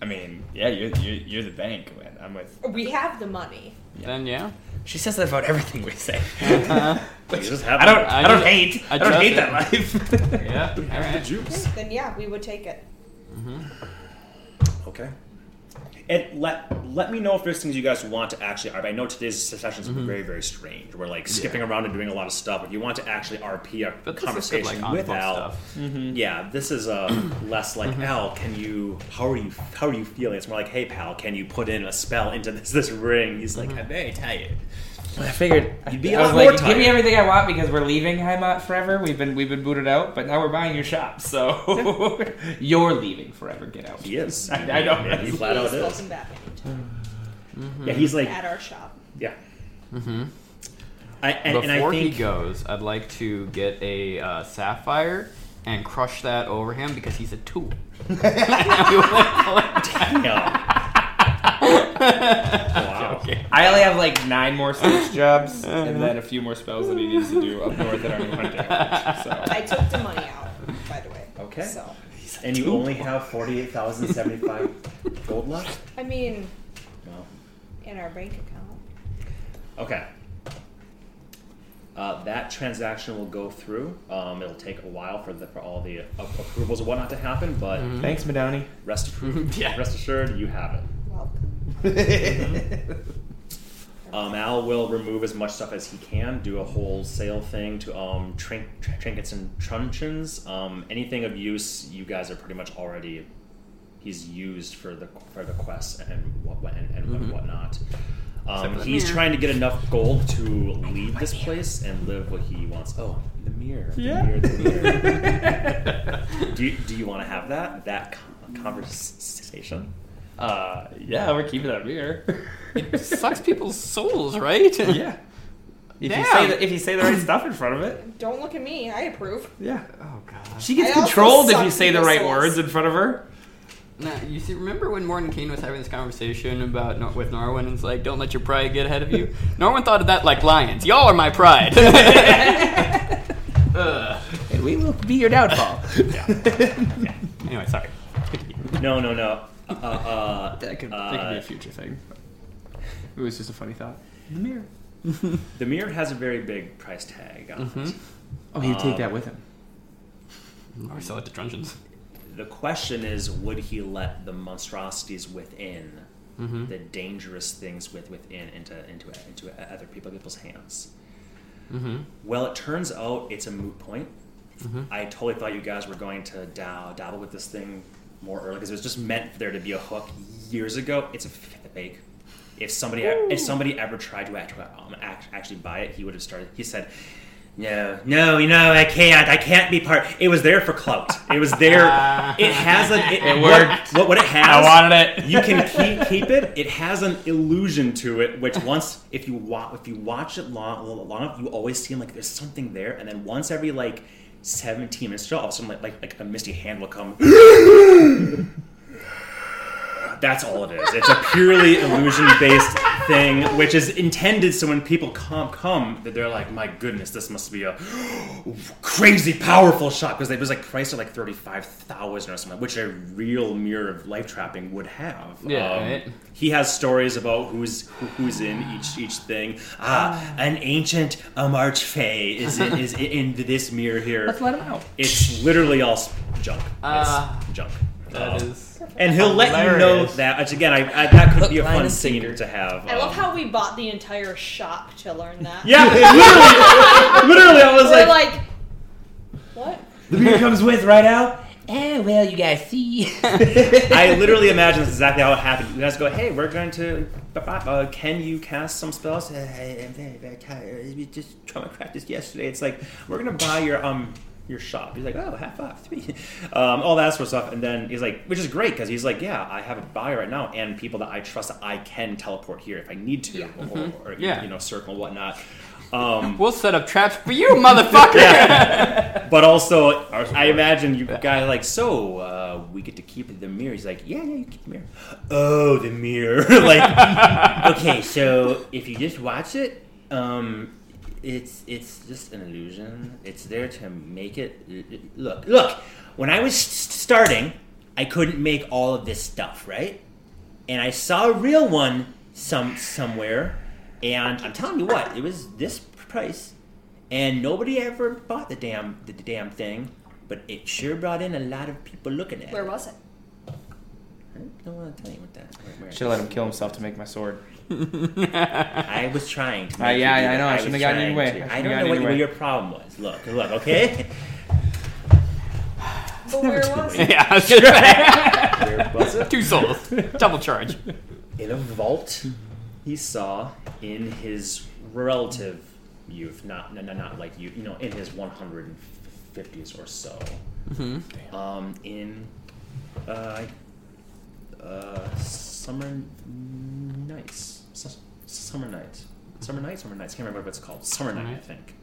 [0.00, 1.92] I mean, yeah, you're, you're, you're the bank.
[1.98, 2.16] man.
[2.18, 2.58] I'm with.
[2.70, 3.74] We have the money.
[3.96, 4.50] Then yeah.
[4.84, 6.20] She says that about everything we say.
[6.40, 6.98] Uh-huh.
[7.30, 7.98] You just have I don't.
[8.06, 8.82] I I, don't hate.
[8.90, 9.36] I I, don't hate it.
[9.36, 10.32] that life.
[10.42, 10.74] Yeah.
[10.76, 11.22] All right.
[11.24, 11.64] juice.
[11.68, 12.84] Okay, then yeah, we would take it.
[13.38, 14.88] Mm-hmm.
[14.88, 15.10] Okay.
[16.10, 18.84] And let let me know if there's things you guys want to actually RP.
[18.84, 20.06] I know today's sessions Mm-hmm.
[20.06, 20.92] very very strange.
[20.92, 22.64] We're like skipping around and doing a lot of stuff.
[22.64, 25.76] If you want to actually RP a But conversation good, like with Al, stuff.
[25.76, 27.06] yeah, this is uh,
[27.44, 28.02] less like Mm-hmm.
[28.02, 28.32] Al.
[28.34, 28.98] Can you?
[29.10, 29.52] How are you?
[29.74, 30.36] How are you feeling?
[30.36, 33.38] It's more like, hey pal, can you put in a spell into this this ring?
[33.38, 33.78] He's like, Mm-hmm.
[33.78, 34.56] I'm very tired.
[35.18, 35.74] I figured.
[35.90, 38.62] You'd be I a was like, give me everything I want because we're leaving Heimat
[38.62, 38.98] forever.
[39.02, 41.20] We've been we've been booted out, but now we're buying your shop.
[41.20, 42.22] So
[42.60, 43.66] you're leaving forever.
[43.66, 44.00] Get out.
[44.00, 44.48] He is.
[44.50, 44.92] I- I know.
[45.04, 45.82] Yeah, he flat out He's is.
[45.82, 46.28] welcome back
[46.64, 47.00] anytime
[47.86, 48.96] Yeah, he's like, at our shop.
[49.18, 49.32] yeah.
[49.92, 50.24] Mm-hmm.
[51.22, 55.28] I, and, and I Before think he goes, I'd like to get a uh, sapphire
[55.66, 57.70] and crush that over him because he's a tool.
[62.00, 63.18] wow.
[63.22, 63.44] Okay.
[63.52, 66.98] I only have like nine more stage jobs and then a few more spells that
[66.98, 69.22] he needs to do up north at our new hunting lodge.
[69.24, 70.48] So I took the money out,
[70.88, 71.26] by the way.
[71.40, 71.62] Okay.
[71.62, 71.88] So,
[72.42, 75.78] And you only have forty-eight thousand seventy-five gold left.
[75.98, 76.46] I mean,
[77.06, 77.26] Well,
[77.84, 78.80] in our bank account.
[79.78, 80.06] okay.
[81.96, 83.98] Uh, that transaction will go through.
[84.08, 87.16] Um, it'll take a while for the for all the uh, approvals and whatnot to
[87.16, 88.64] happen, but thanks, Madowny.
[88.86, 89.12] rest
[89.58, 89.76] Yeah.
[89.76, 90.80] rest assured, you have it.
[91.82, 93.04] Welcome.
[94.12, 97.96] Um, Al will remove as much stuff as he can, do a wholesale thing to
[97.96, 98.66] um, trink,
[99.00, 100.44] trinkets and truncheons.
[100.48, 103.24] Um, anything of use, you guys are pretty much already.
[104.00, 107.32] He's used for the for the quest and what what- and, and Mhm.
[107.32, 107.78] whatnot.
[108.48, 109.14] Um, Except for the he's mirror.
[109.14, 112.94] trying to get enough gold to leave this place and live what he wants.
[112.98, 113.92] Oh, the mirror.
[113.94, 114.22] The Yeah.
[114.22, 116.26] mirror, the mirror.
[116.56, 118.16] do you, do you want to have that that
[118.60, 119.94] conversation?
[120.38, 122.46] Uh, yeah, we're keeping that beer.
[122.74, 124.76] It sucks people's souls, right?
[124.88, 125.16] yeah.
[126.00, 128.40] If you say the, if you say the right stuff in front of it, Don't
[128.40, 128.90] look at me.
[128.90, 129.50] I approve.
[129.60, 129.84] yeah.
[130.00, 130.40] Oh god.
[130.62, 132.30] She gets I also controlled if suck you say the people's right souls.
[132.30, 133.26] words in front of her.
[133.98, 137.74] Now, you see, remember when Mordenkainen was having this conversation about Nor- with Norwin, and
[137.74, 139.26] it's like, "Don't let your pride get ahead of you."
[139.58, 140.86] Norwin thought of that like lions.
[140.86, 141.74] Y'all are my pride.
[143.74, 144.22] Ugh.
[144.52, 145.80] And we will be your downfall.
[147.46, 147.88] Anyway, sorry.
[148.80, 149.44] No, no, no.
[149.70, 151.96] Uh, uh, that could, uh, that could be a future thing.
[153.16, 153.98] It was just a funny thought.
[154.30, 154.64] The mirror.
[155.58, 157.68] The mirror has a very big price tag on it.
[157.74, 157.94] Mhm.
[158.54, 159.36] Oh, he'd take Um, that with him.
[160.90, 161.74] Or sell it to truncheons.
[162.36, 166.00] The question is, would he let the monstrosities within,
[166.38, 166.68] Mhm.
[166.68, 170.88] the dangerous things with within, into into into other people people's hands?
[171.72, 171.98] Mm-hmm.
[172.24, 174.08] Well, it turns out it's a moot point.
[174.62, 174.86] Mhm.
[174.90, 177.82] I totally thought you guys were going to dab- dabble with this thing
[178.22, 180.08] more early because it was just meant for there to be a hook
[180.50, 181.08] years ago.
[181.12, 181.98] It's a fake.
[182.58, 186.12] If somebody if somebody ever tried to act, um, act, actually buy it, he would
[186.12, 186.48] have started.
[186.54, 186.88] He said,
[187.56, 189.30] "No, no, you know, I can't.
[189.30, 191.10] I can't be part." It was there for clout.
[191.30, 191.84] It was there.
[192.38, 192.98] it has an.
[193.10, 193.94] It, It what- worked.
[193.94, 194.46] What, what it has.
[194.46, 194.94] I wanted
[195.24, 195.24] it.
[195.24, 195.66] You can
[196.06, 196.52] keep keep it.
[196.58, 200.50] It has an illusion to it, which once if you watch if you watch it
[200.50, 204.02] long long enough, you always seem like there's something there, and then once every like
[204.42, 207.16] seventeen minutes, all of a sudden like like, like a misty hand will come.
[210.20, 210.94] That's all it is.
[210.94, 216.28] It's a purely illusion-based thing, which is intended so when people come, come, that they're
[216.28, 217.76] like, "My goodness, this must be a
[218.82, 222.76] crazy powerful shot," because it was like priced at like thirty-five thousand or something, which
[222.76, 225.38] a real mirror of life trapping would have.
[225.44, 226.08] Yeah, Um, right.
[226.32, 229.58] He has stories about who's who, who's in each each thing.
[229.78, 234.26] Ah, an ancient um, archfey is in, is in this mirror here.
[234.26, 234.82] Let's let him out.
[234.98, 235.98] It's literally all
[236.42, 236.62] junk.
[236.82, 237.38] Ah.
[237.42, 237.72] it's junk.
[238.12, 238.82] That Um, is.
[238.96, 240.38] and he'll let you know that.
[240.38, 242.86] Which again, I, I, that could be a fun and scene to have.
[242.88, 245.64] I love um, how we bought the entire shop to learn that.
[245.64, 245.84] Yeah,
[247.24, 248.40] literally, literally, I was We're like, like,
[249.54, 249.80] what?
[250.10, 251.44] The beer comes with right out.
[251.68, 253.06] Eh, well, you guys see.
[253.22, 255.72] I literally imagine that's exactly how it happened.
[255.76, 257.06] You guys go, hey, we're going to.
[257.36, 259.30] Uh, can you cast some spells?
[259.30, 260.96] Uh, I- I'm very, very tired.
[260.96, 262.48] We just trauma practice yesterday.
[262.48, 264.12] It's like we're gonna buy your um
[264.50, 264.96] your shop.
[264.96, 266.10] He's like, oh, half off, sweet.
[266.52, 267.52] Um, all that sort of stuff.
[267.52, 270.18] And then he's like, which is great because he's like, yeah, I have a buyer
[270.18, 273.24] right now and people that I trust that I can teleport here if I need
[273.24, 274.42] to, or, or, Yeah.
[274.42, 275.38] you know, circle and whatnot.
[275.92, 279.16] Um, We'll set up traps for you, motherfucker.
[279.30, 283.72] But also, I imagine you guys like, so uh, we get to keep the mirror.
[283.72, 284.84] He's like, yeah, yeah, you keep the mirror.
[285.30, 286.42] Oh, the mirror.
[286.48, 290.72] like, okay, so if you just watch it, um,
[291.22, 293.18] it's it's just an illusion.
[293.24, 294.66] It's there to make it
[295.16, 295.46] look.
[295.46, 295.78] Look,
[296.16, 297.52] when I was starting,
[297.96, 300.00] I couldn't make all of this stuff, right?
[300.68, 303.58] And I saw a real one some somewhere,
[304.02, 306.54] and I'm telling you what, it was this price
[307.10, 309.90] and nobody ever bought the damn the, the damn thing,
[310.28, 312.64] but it sure brought in a lot of people looking at Where it.
[312.64, 312.94] Where was it?
[313.48, 315.54] I don't want to tell you what that.
[315.62, 317.42] Where, where Should have let him kill himself to make my sword.
[317.70, 319.74] I was trying to.
[319.80, 321.42] Uh, make yeah, I know, I was shouldn't have gotten in your way.
[321.42, 322.98] I I don't know what, your what your problem was.
[322.98, 324.06] Look, look, okay.
[326.30, 327.10] But where was it?
[327.10, 328.76] yeah, I was gonna say.
[328.76, 329.30] Where was it?
[329.30, 329.92] Two souls.
[330.18, 330.76] Double charge.
[331.38, 332.26] In a vault,
[332.84, 333.50] he saw
[333.82, 335.64] in his relative
[336.08, 340.18] youth, not not, not like you, you know, in his 150s or so.
[340.70, 341.34] Mm-hmm.
[341.34, 342.26] Um, in
[343.08, 343.42] uh,
[344.62, 347.59] uh, summer nights, Su-
[348.30, 349.04] summer night,
[349.40, 350.14] summer night, summer nights.
[350.14, 350.84] Can't remember what it's called.
[350.84, 351.44] Summer night, I Night.
[351.44, 351.74] think.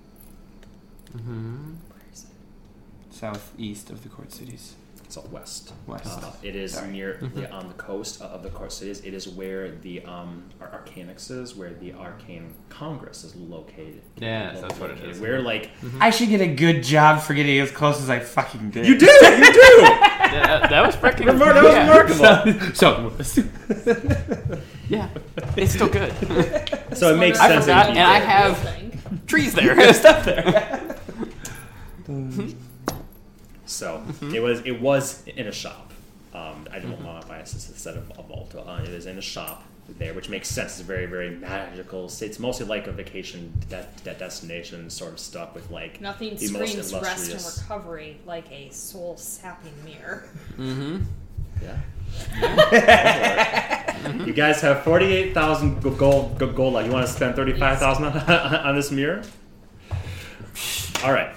[1.15, 1.73] Mm-hmm.
[1.89, 3.13] Where is it?
[3.13, 4.75] Southeast of the court cities.
[5.05, 5.71] It's out west.
[5.85, 6.21] West.
[6.21, 6.91] Uh, it is Sorry.
[6.91, 7.17] near
[7.49, 8.99] on the coast of the court cities.
[9.05, 14.01] It is where the um, Ar- Arcanix is, where the Arcane Congress is located.
[14.17, 15.11] Yes, that's what it Located.
[15.15, 15.21] is.
[15.21, 15.69] Where like
[16.01, 18.85] I should get a good job for getting as close as I fucking did.
[18.85, 19.59] you do, you do.
[20.31, 21.25] that, that was freaking.
[21.27, 21.87] Remar- that was yeah.
[21.87, 22.75] remarkable.
[22.75, 23.11] so,
[24.89, 25.09] Yeah,
[25.57, 26.13] it's still good.
[26.97, 27.65] So it makes I sense.
[27.65, 29.01] forgot, that and I have Thing.
[29.27, 30.95] trees there, stuff there.
[33.65, 34.01] So
[34.33, 35.91] it was it was in a shop.
[36.33, 38.55] Um, I don't want to buy a s- a set of a vault.
[38.55, 39.63] Uh, it is in a shop
[39.97, 40.79] there, which makes sense.
[40.79, 42.05] It's very very magical.
[42.21, 46.49] It's mostly like a vacation de- de- destination sort of stuff with like Nothing the
[46.51, 50.27] most screams rest and recovery like a soul sapping mirror.
[50.57, 51.03] Mm-hmm.
[51.61, 51.77] Yeah.
[54.25, 56.37] you guys have forty-eight thousand gold.
[56.37, 56.73] Go- gold.
[56.73, 58.15] Like, you want to spend thirty-five thousand on,
[58.67, 59.23] on this mirror?
[61.03, 61.35] All right.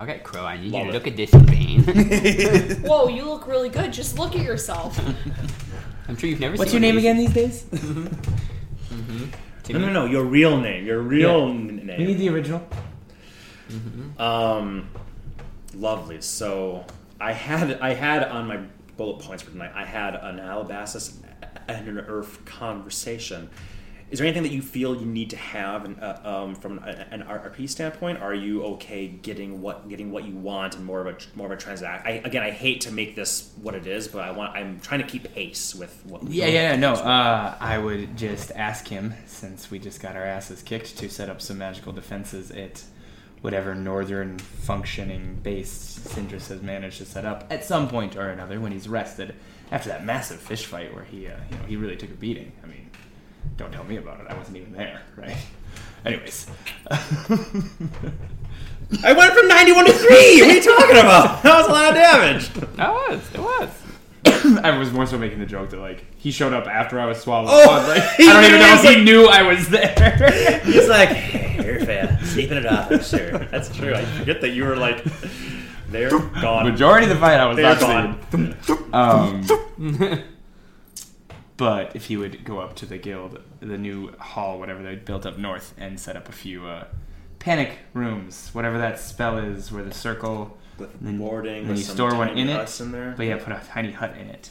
[0.00, 0.98] Okay, Crow, I need Love you to it.
[0.98, 1.82] look at this in vain.
[2.84, 3.92] Whoa, you look really good.
[3.92, 4.98] Just look at yourself.
[6.12, 7.64] I'm sure you've never what's seen your name one again these days?
[7.64, 7.80] of these.
[7.80, 9.72] Mm-hmm.
[9.72, 9.92] No, no, mm-hmm.
[9.94, 10.04] no.
[10.04, 10.84] Your real name.
[10.84, 11.54] Your real Yeah.
[11.54, 11.98] n- name.
[11.98, 12.68] We need the original.
[13.70, 14.20] Mm-hmm.
[14.20, 14.90] Um,
[15.74, 16.20] lovely.
[16.20, 16.84] So
[17.18, 18.58] I had I had on my
[18.98, 19.72] bullet points for tonight.
[19.74, 21.16] I had an Alabastus
[21.66, 23.48] and an Urf conversation.
[24.12, 27.06] Is there anything that you feel you need to have an, uh, um, from an,
[27.10, 28.20] an RP standpoint?
[28.20, 31.52] Are you okay getting what getting what you want and more of a more of
[31.52, 32.06] a transact?
[32.06, 35.00] I, again, I hate to make this what it is, but I want I'm trying
[35.00, 36.24] to keep pace with what.
[36.24, 36.76] Yeah, yeah, yeah.
[36.76, 36.92] no.
[36.92, 41.30] Uh, I would just ask him, since we just got our asses kicked, to set
[41.30, 42.84] up some magical defenses at
[43.40, 48.60] whatever northern functioning base Sindris has managed to set up at some point or another
[48.60, 49.34] when he's rested
[49.70, 52.52] after that massive fish fight where he, uh, you know, he really took a beating.
[52.62, 52.90] I mean,
[53.56, 54.26] don't tell me about it.
[54.28, 55.36] I wasn't even there, right?
[56.04, 56.46] Anyways,
[56.90, 56.98] I
[59.12, 60.40] went from ninety one to three.
[60.42, 61.42] What are you talking about?
[61.52, 62.48] That was a lot of damage.
[62.76, 63.70] That was, it was.
[64.64, 67.20] I was more so making the joke that like he showed up after I was
[67.20, 67.50] swallowed.
[67.52, 70.60] Oh, but, like, he I don't even know if was he knew I was there.
[70.64, 72.18] He's like, hey, you're fair.
[72.24, 73.38] Sleeping it off, I'm sure.
[73.38, 73.94] That's true.
[73.94, 75.04] I forget that you were like,
[75.88, 76.64] they're gone.
[76.68, 78.56] Majority of the fight I was They're not gone.
[78.92, 79.44] Um,
[81.56, 85.26] but if he would go up to the guild, the new hall, whatever they built
[85.26, 86.84] up north, and set up a few uh,
[87.38, 90.56] panic rooms, whatever that spell is, where the circle.
[90.78, 93.14] With Then- boarding, then you store one in it, in there.
[93.16, 94.48] But yeah, put a tiny hut in it.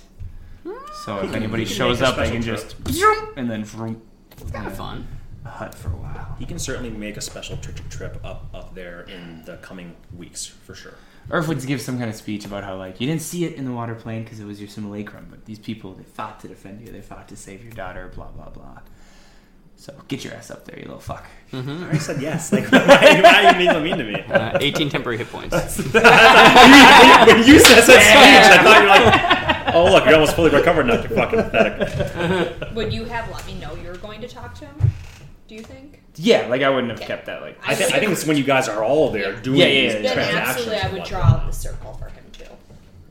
[1.03, 4.01] So if anybody shows up, they can special just and then vroom,
[4.53, 5.07] Kind of fun.
[5.43, 6.35] a hut for a while.
[6.37, 10.45] He can certainly make a special trip, trip up up there in the coming weeks
[10.45, 10.93] for sure.
[11.29, 13.55] Or if would give some kind of speech about how like you didn't see it
[13.55, 16.47] in the water plane because it was your simulacrum, but these people they fought to
[16.47, 18.79] defend you, they fought to save your daughter, blah blah blah.
[19.81, 21.25] So get your ass up there, you little fuck.
[21.51, 22.53] I already said yes.
[22.53, 24.13] Like, why, why are you being so mean to me?
[24.13, 25.55] Uh, 18 temporary hit points.
[25.79, 26.03] when
[27.47, 30.85] you said that speech, I thought you were like, oh look, you're almost fully recovered
[30.85, 31.01] now.
[31.01, 32.75] You're fucking pathetic.
[32.75, 34.91] Would you have let me know you were going to talk to him?
[35.47, 36.00] Do you think?
[36.17, 37.57] Yeah, like I wouldn't have kept that like.
[37.65, 39.93] I, th- I think it's when you guys are all there doing Yeah, yeah, these
[39.93, 40.67] yeah, Then transactions.
[40.67, 42.43] absolutely, I would draw out the circle for him too.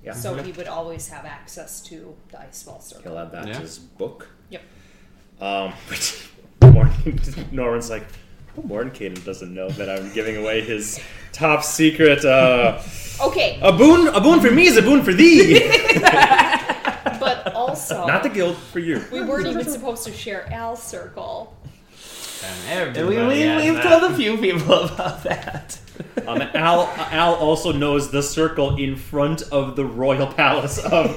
[0.05, 0.13] Yeah.
[0.13, 3.13] So he would always have access to the ice wall circle.
[3.13, 3.39] He'll circle.
[3.39, 3.55] add that Yeah.
[3.55, 4.29] to his book.
[4.51, 4.63] Yep.
[5.41, 5.73] Um,
[6.73, 7.21] Morgan,
[7.53, 8.07] Norman's like,
[8.59, 11.01] oh, Mordenkainen doesn't know that I'm giving away his
[11.33, 12.25] top secret.
[12.25, 12.83] Uh,
[13.23, 15.61] Okay, a boon, a boon for me is a boon for thee.
[17.21, 19.05] but also Not the guild for you.
[19.13, 21.55] we weren't even supposed to share Al's circle.
[22.45, 24.01] And we, we, we've that.
[24.01, 25.79] told a few people about that.
[26.27, 31.11] Um, Al, Al also knows the circle in front of the royal palace of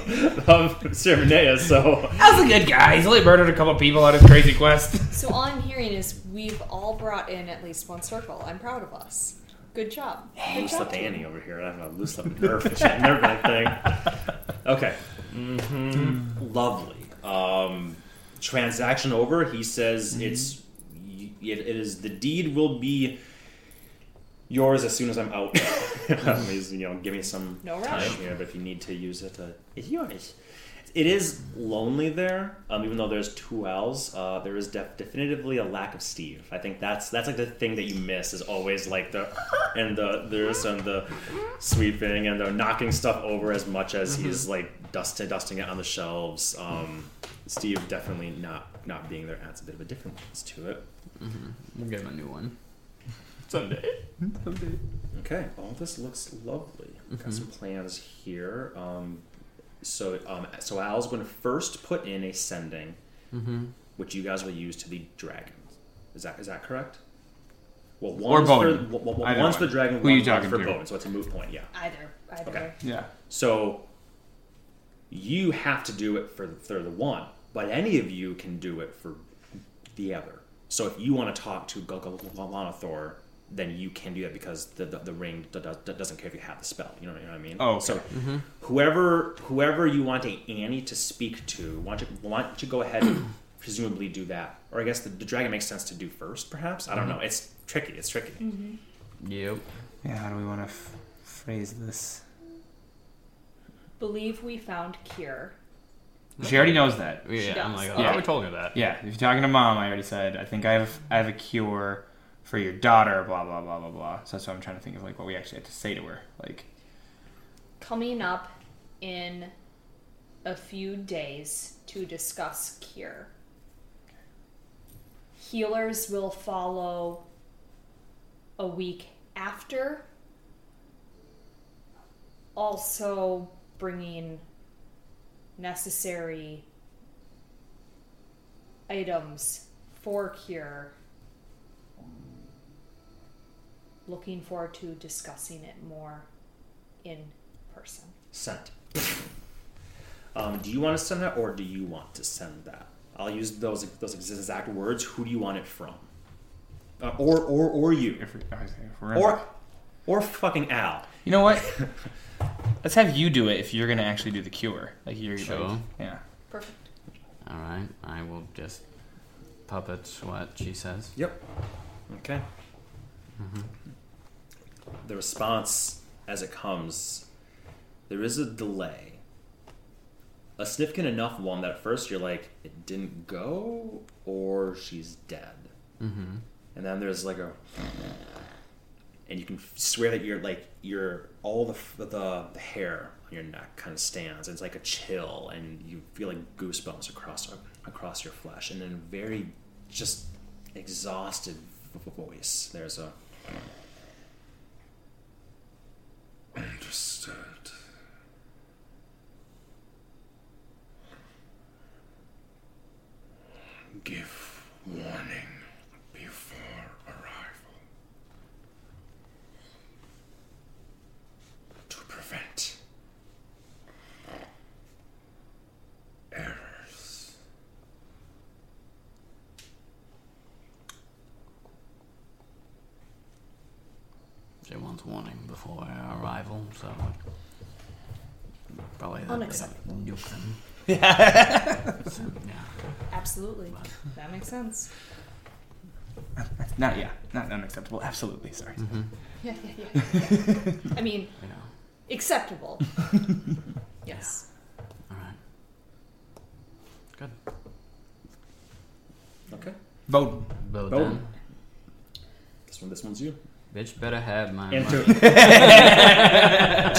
[0.48, 2.96] of Cerminea, so Al's a good guy.
[2.96, 5.12] He's only murdered a couple people on his crazy quest.
[5.14, 8.42] So all I'm hearing is we've all brought in at least one circle.
[8.46, 9.36] I'm proud of us.
[9.74, 10.28] Good job.
[10.36, 10.82] Good loose job.
[10.82, 11.04] up team.
[11.04, 11.60] Annie over here.
[11.60, 14.46] I don't know, loose up nerve, nerve that thing.
[14.66, 14.94] Okay.
[15.32, 16.20] hmm
[16.52, 16.96] Lovely.
[17.22, 17.96] Um,
[18.40, 19.44] transaction over.
[19.44, 20.62] He says it's
[21.52, 23.18] it, it is the deed will be
[24.48, 25.54] yours as soon as I'm out.
[26.06, 29.22] Please, you know, give me some No time here, but if you need to use
[29.22, 30.34] it, uh, it's yours.
[30.94, 34.14] It is lonely there, um, even though there's two L's.
[34.14, 36.46] Uh, there is def- definitively a lack of Steve.
[36.52, 39.28] I think that's that's like the thing that you miss is always like the
[39.74, 41.10] and the there's and the
[41.58, 45.78] sweeping and the knocking stuff over as much as he's like dusting dusting it on
[45.78, 46.54] the shelves.
[46.56, 47.10] Um,
[47.48, 50.84] Steve definitely not not being there adds a bit of a difference to it.
[51.20, 52.56] We'll get him a new one.
[53.48, 53.84] Someday.
[55.20, 56.90] Okay, all this looks lovely.
[57.22, 58.72] Got some plans here.
[58.76, 59.18] Um,
[59.82, 62.94] so, um, so Al's going to first put in a sending,
[63.34, 63.64] Mm-hmm.
[63.96, 65.76] which you guys will use to the dragons.
[66.14, 66.98] Is that is that correct?
[68.00, 69.52] Well, Or one's for, well, well, one's one.
[69.54, 70.64] for dragon, Who you talking for to?
[70.64, 71.50] Bowden, so it's a move point.
[71.52, 71.62] Yeah.
[71.74, 72.72] Either, either Okay.
[72.82, 73.04] Yeah.
[73.28, 73.82] So
[75.10, 78.58] you have to do it for the, for the one, but any of you can
[78.58, 79.14] do it for
[79.96, 80.40] the other.
[80.68, 83.14] So if you want to talk to Galanathor,
[83.50, 86.34] then you can do that because the, the, the ring d- d- doesn't care if
[86.34, 86.92] you have the spell.
[87.00, 87.56] You know, you know what I mean?
[87.60, 87.84] Oh, okay.
[87.84, 88.38] So mm-hmm.
[88.62, 92.68] whoever whoever you want a Annie to speak to, why don't you, why don't you
[92.68, 94.58] go ahead and presumably do that?
[94.72, 96.88] Or I guess the, the dragon makes sense to do first, perhaps?
[96.88, 97.18] I don't mm-hmm.
[97.18, 97.24] know.
[97.24, 97.92] It's tricky.
[97.92, 98.32] It's tricky.
[98.32, 99.30] Mm-hmm.
[99.30, 99.58] Yep.
[100.04, 100.16] Yeah.
[100.16, 102.22] How do we want to f- phrase this?
[104.00, 105.52] Believe we found cure.
[106.42, 107.30] She already knows that.
[107.30, 108.16] Yeah, I'm like, oh, Yeah.
[108.16, 108.76] we told her that.
[108.76, 108.96] Yeah.
[108.98, 111.32] If you're talking to mom, I already said I think I have I have a
[111.32, 112.06] cure
[112.42, 113.22] for your daughter.
[113.24, 114.24] Blah blah blah blah blah.
[114.24, 115.94] So that's what I'm trying to think of like what we actually have to say
[115.94, 116.20] to her.
[116.42, 116.64] Like
[117.80, 118.50] Coming up
[119.00, 119.50] in
[120.44, 123.28] a few days to discuss cure.
[125.38, 127.24] Healers will follow
[128.58, 130.04] a week after.
[132.56, 133.48] Also
[133.78, 134.38] bringing
[135.58, 136.64] necessary
[138.90, 139.66] items
[140.02, 140.92] for cure.
[144.06, 146.22] Looking forward to discussing it more
[147.04, 147.18] in
[147.74, 148.04] person.
[148.32, 148.70] Sent.
[150.36, 152.86] Um, do you want to send that, or do you want to send that?
[153.16, 155.04] I'll use those those exact words.
[155.04, 155.94] Who do you want it from?
[157.00, 159.40] Uh, or or or you, if, we, if we're or
[160.06, 161.06] or fucking Al.
[161.24, 161.62] You know what?
[162.84, 164.92] Let's have you do it if you're gonna actually do the cure.
[165.06, 165.58] Like you're Sure.
[165.68, 166.18] like, yeah.
[166.50, 166.88] Perfect.
[167.48, 167.88] All right.
[168.02, 168.82] I will just
[169.66, 171.10] puppet what she says.
[171.16, 171.42] Yep.
[172.18, 172.40] Okay.
[175.06, 177.26] The response as it comes,
[178.08, 179.12] there is a delay.
[180.58, 185.54] A significant enough one that at first you're like, it didn't go, or she's dead.
[186.00, 186.36] Mm-hmm.
[186.76, 187.52] And then there's like a,
[189.28, 193.42] and you can swear that you're like you're all the the, the hair on your
[193.42, 194.48] neck kind of stands.
[194.48, 197.52] It's like a chill, and you feel like goosebumps across
[197.86, 198.70] across your flesh.
[198.70, 199.48] And a very
[199.88, 200.26] just
[200.74, 201.56] exhausted
[202.16, 203.12] voice, there's a
[206.56, 207.34] Understood.
[214.04, 215.48] Give warning
[216.12, 216.58] before
[217.06, 217.74] arrival.
[221.88, 222.76] To prevent
[226.32, 227.34] errors.
[235.02, 236.88] She warning before our arrival, so
[238.98, 239.94] probably that they Unacceptable.
[239.96, 240.54] Nuke them.
[240.86, 242.02] Yeah.
[242.08, 242.52] so, yeah.
[243.12, 243.72] Absolutely.
[244.16, 244.92] That makes sense.
[246.78, 247.10] Not yeah.
[247.32, 248.02] Not unacceptable.
[248.02, 248.52] Absolutely.
[248.52, 248.74] Sorry.
[248.76, 249.02] Mm-hmm.
[249.42, 250.00] Yeah, yeah, yeah.
[250.64, 250.72] yeah.
[250.96, 252.14] I mean, You know.
[252.14, 252.80] acceptable.
[254.06, 254.48] yes.
[255.10, 255.34] All right.
[257.16, 257.30] Good.
[259.54, 259.72] okay.
[260.08, 260.44] Bowden.
[260.72, 261.08] Well Bowden.
[261.08, 261.26] done.
[262.66, 263.36] This one, this one's you.
[263.74, 265.04] Bitch better have my And money.
[265.04, 265.14] to,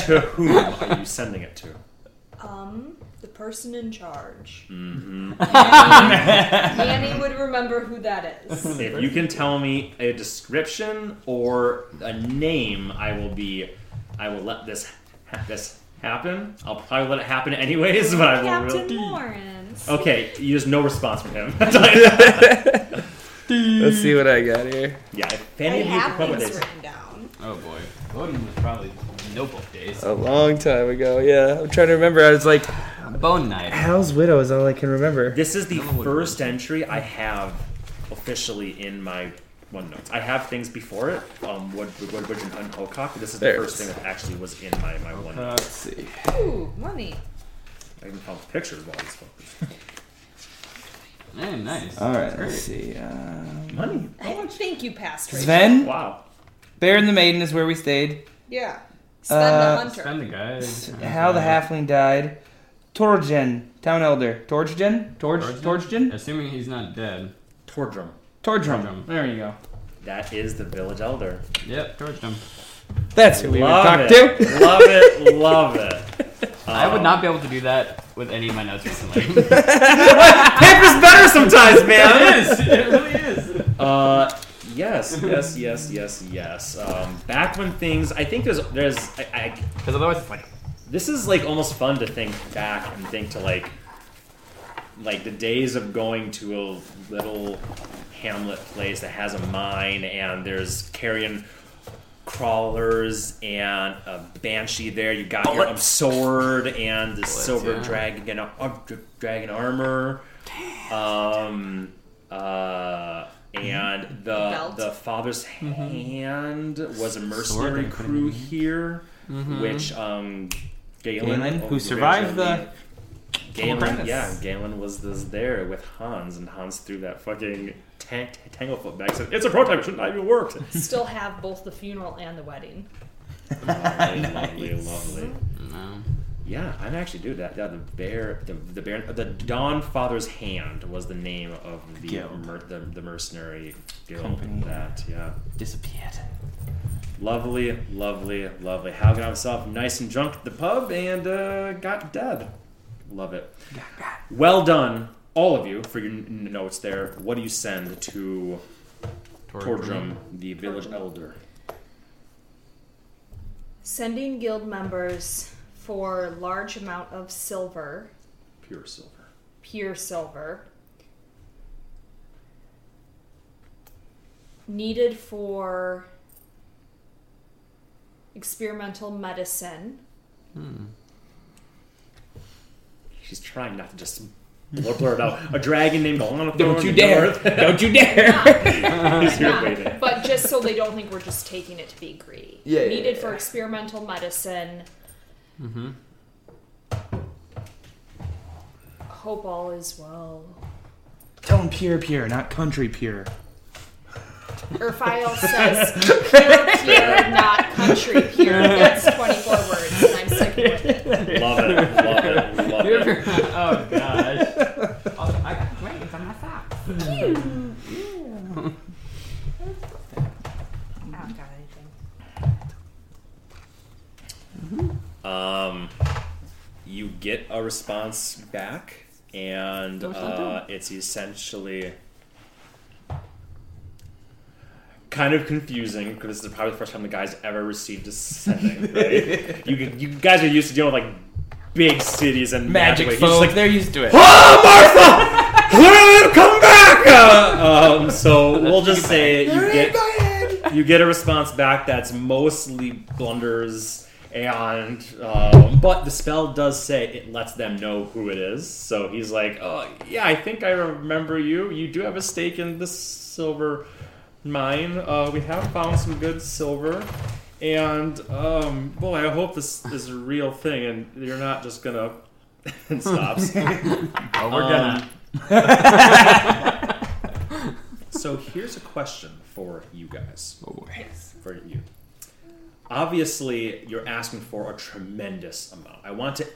[0.05, 1.69] to whom are you sending it to?
[2.45, 4.65] Um, the person in charge.
[4.69, 5.41] Mm-hmm.
[6.81, 8.65] Annie would remember who that is.
[8.79, 13.69] If you can tell me a description or a name, I will be.
[14.19, 14.91] I will let this
[15.27, 16.55] ha- this happen.
[16.65, 18.49] I'll probably let it happen anyways, but I will.
[18.49, 18.97] Captain Really...
[18.97, 19.87] Lawrence.
[19.87, 21.53] Okay, you just no response from him.
[23.49, 24.97] Let's see what I got here.
[25.13, 27.29] yeah, if I any of you can have come up with things this, written down.
[27.41, 27.79] Oh boy.
[28.13, 28.91] Bowden was probably
[29.35, 30.03] notebook days.
[30.03, 31.19] A long time ago.
[31.19, 32.23] Yeah, I'm trying to remember.
[32.23, 32.65] I was like,
[33.19, 33.71] Bone night.
[33.71, 35.31] Hal's widow is all I can remember.
[35.35, 37.53] this is the No one first entry I have
[38.11, 39.31] officially in my
[39.73, 40.11] OneNotes.
[40.11, 43.13] I have things before it, um, Wood, Woodbridge and Hunt Pocock.
[43.13, 43.87] but This is the There it first is.
[43.87, 45.37] thing that actually was in my my OneNotes.
[45.37, 46.07] let's see.
[46.39, 47.15] Ooh, money.
[48.03, 49.55] I even found pictures while he's focused.
[51.37, 51.97] Hey, nice.
[51.99, 52.95] All right, let's see.
[52.97, 54.09] Um, Money.
[54.21, 55.41] I don't think you passed right.
[55.41, 56.21] Sven, Wow.
[56.79, 58.23] Bear and the Maiden is where we stayed.
[58.49, 58.79] Yeah.
[59.21, 60.01] Sven Uh, the hunter.
[60.01, 60.63] Spend the guide.
[61.03, 62.37] Hal the halfling died.
[62.93, 64.43] Torgen, town elder.
[64.47, 65.17] Torgen?
[65.19, 65.61] Torg, Torgen?
[65.61, 66.13] Torgen?
[66.13, 67.33] Assuming he's not dead.
[67.67, 68.09] Tordrum.
[68.43, 68.81] Tordrum.
[68.83, 69.05] Tordrum.
[69.05, 69.53] There you go.
[70.05, 71.41] That is the village elder.
[71.67, 72.35] Yep, torched him.
[73.15, 74.37] That's who we would love talk it.
[74.37, 74.59] to.
[74.59, 75.35] love it.
[75.35, 76.51] Love it.
[76.67, 79.21] I would not be able to do that with any of my notes recently.
[79.33, 79.51] Paper's
[81.01, 82.21] better sometimes, man.
[82.21, 82.59] it is.
[82.59, 83.79] It really is.
[83.79, 84.37] Uh,
[84.73, 86.77] yes, yes, yes, yes, yes.
[86.77, 90.45] Um, back when things, I think there's, there's, I, I, Because otherwise, it's like
[90.89, 93.69] this is like almost fun to think back and think to like,
[95.01, 97.59] like the days of going to a little
[98.21, 101.45] hamlet place that has a mine and there's carrion
[102.25, 105.13] crawlers and a banshee there.
[105.13, 107.83] You got your um, sword and the silver yeah.
[107.83, 108.79] dragon, uh,
[109.19, 110.21] dragon armor.
[110.91, 111.93] Um,
[112.29, 114.77] uh, and the Belt.
[114.77, 120.49] the father's hand was a mercenary Sword and crew here, which um,
[121.03, 122.69] Galen, Galen, who survived the originally-
[123.55, 128.97] Galen, yeah, Galen was was there with Hans, and Hans threw that fucking tang- Tanglefoot
[128.97, 129.13] back.
[129.15, 132.37] Said, "It's a prototype; it should not even work." Still have both the funeral and
[132.37, 132.87] the wedding.
[133.65, 135.29] lovely, lovely, lovely.
[135.71, 135.93] no.
[136.47, 137.57] Yeah, I'm actually do that.
[137.57, 142.21] Yeah, the bear, the the bear, the Don Father's Hand was the name of the
[142.45, 143.73] mer, the, the mercenary
[144.07, 144.21] guild.
[144.21, 144.61] Company.
[144.63, 146.13] That yeah, disappeared.
[147.19, 148.91] lovely, lovely, lovely.
[148.91, 152.47] How got himself nice and drunk at the pub and uh, got dead.
[153.11, 153.53] Love it.
[154.31, 157.13] Well done, all of you, for your n- notes there.
[157.19, 158.59] What do you send to
[159.49, 161.35] Tordrum, the village elder?
[163.83, 168.09] Sending guild members for large amount of silver,
[168.63, 169.27] Pure silver.
[169.61, 170.65] pure silver,
[174.67, 176.05] needed for
[178.33, 179.99] experimental medicine.
[180.53, 180.85] Hmm.
[183.27, 184.21] She's trying not to just
[184.71, 185.55] blur, blur it out.
[185.55, 187.33] A dragon named Alana Don't you dare!
[187.43, 188.31] Don't you dare!
[189.21, 189.97] He's here waiting.
[189.99, 192.61] but just so they don't think we're just taking it to be greedy.
[192.63, 193.21] Yeah, yeah, Needed yeah.
[193.21, 194.83] for experimental medicine.
[195.61, 195.89] Mm-hmm.
[199.07, 200.43] Hope all is well.
[201.41, 203.25] Tell him pure, pure, not country pure.
[204.73, 205.91] Urfile says
[206.29, 208.61] pure, pure, not country pure.
[208.61, 211.41] That's 24 words, and I'm sick of it.
[211.41, 211.75] Love it.
[212.05, 212.34] Love it.
[212.85, 214.47] Love You ever- oh gosh.
[215.17, 216.75] oh, I got wings on my socks.
[216.87, 216.89] I
[221.11, 221.49] don't got
[224.69, 224.99] anything.
[225.23, 225.89] Um,
[226.85, 231.93] you get a response back, and uh, it's essentially
[235.09, 238.11] kind of confusing because this is probably the first time the guy's ever received a
[238.11, 238.93] sending.
[238.93, 239.65] Right?
[239.67, 241.13] you you guys are used to dealing with like
[241.75, 244.11] big cities and Magic He's like, they're used to it.
[244.13, 245.35] Oh, Martha!
[246.33, 247.05] Come back!
[247.05, 252.91] Uh, um, so we'll just say you get you get a response back that's mostly
[253.17, 258.67] blunders, and um, but the spell does say it lets them know who it is.
[258.67, 261.71] So he's like, "Oh yeah, I think I remember you.
[261.71, 263.85] You do have a stake in this silver
[264.43, 264.97] mine.
[264.97, 267.05] Uh, we have found some good silver."
[267.61, 272.11] And um, boy, I hope this is a real thing, and you're not just gonna.
[272.89, 273.51] and stops.
[273.55, 275.07] Oh, we're Um,
[275.49, 277.01] gonna.
[278.09, 280.63] So here's a question for you guys.
[280.65, 280.85] Oh,
[281.43, 281.81] For you.
[282.89, 285.99] Obviously, you're asking for a tremendous amount.
[286.03, 286.47] I want to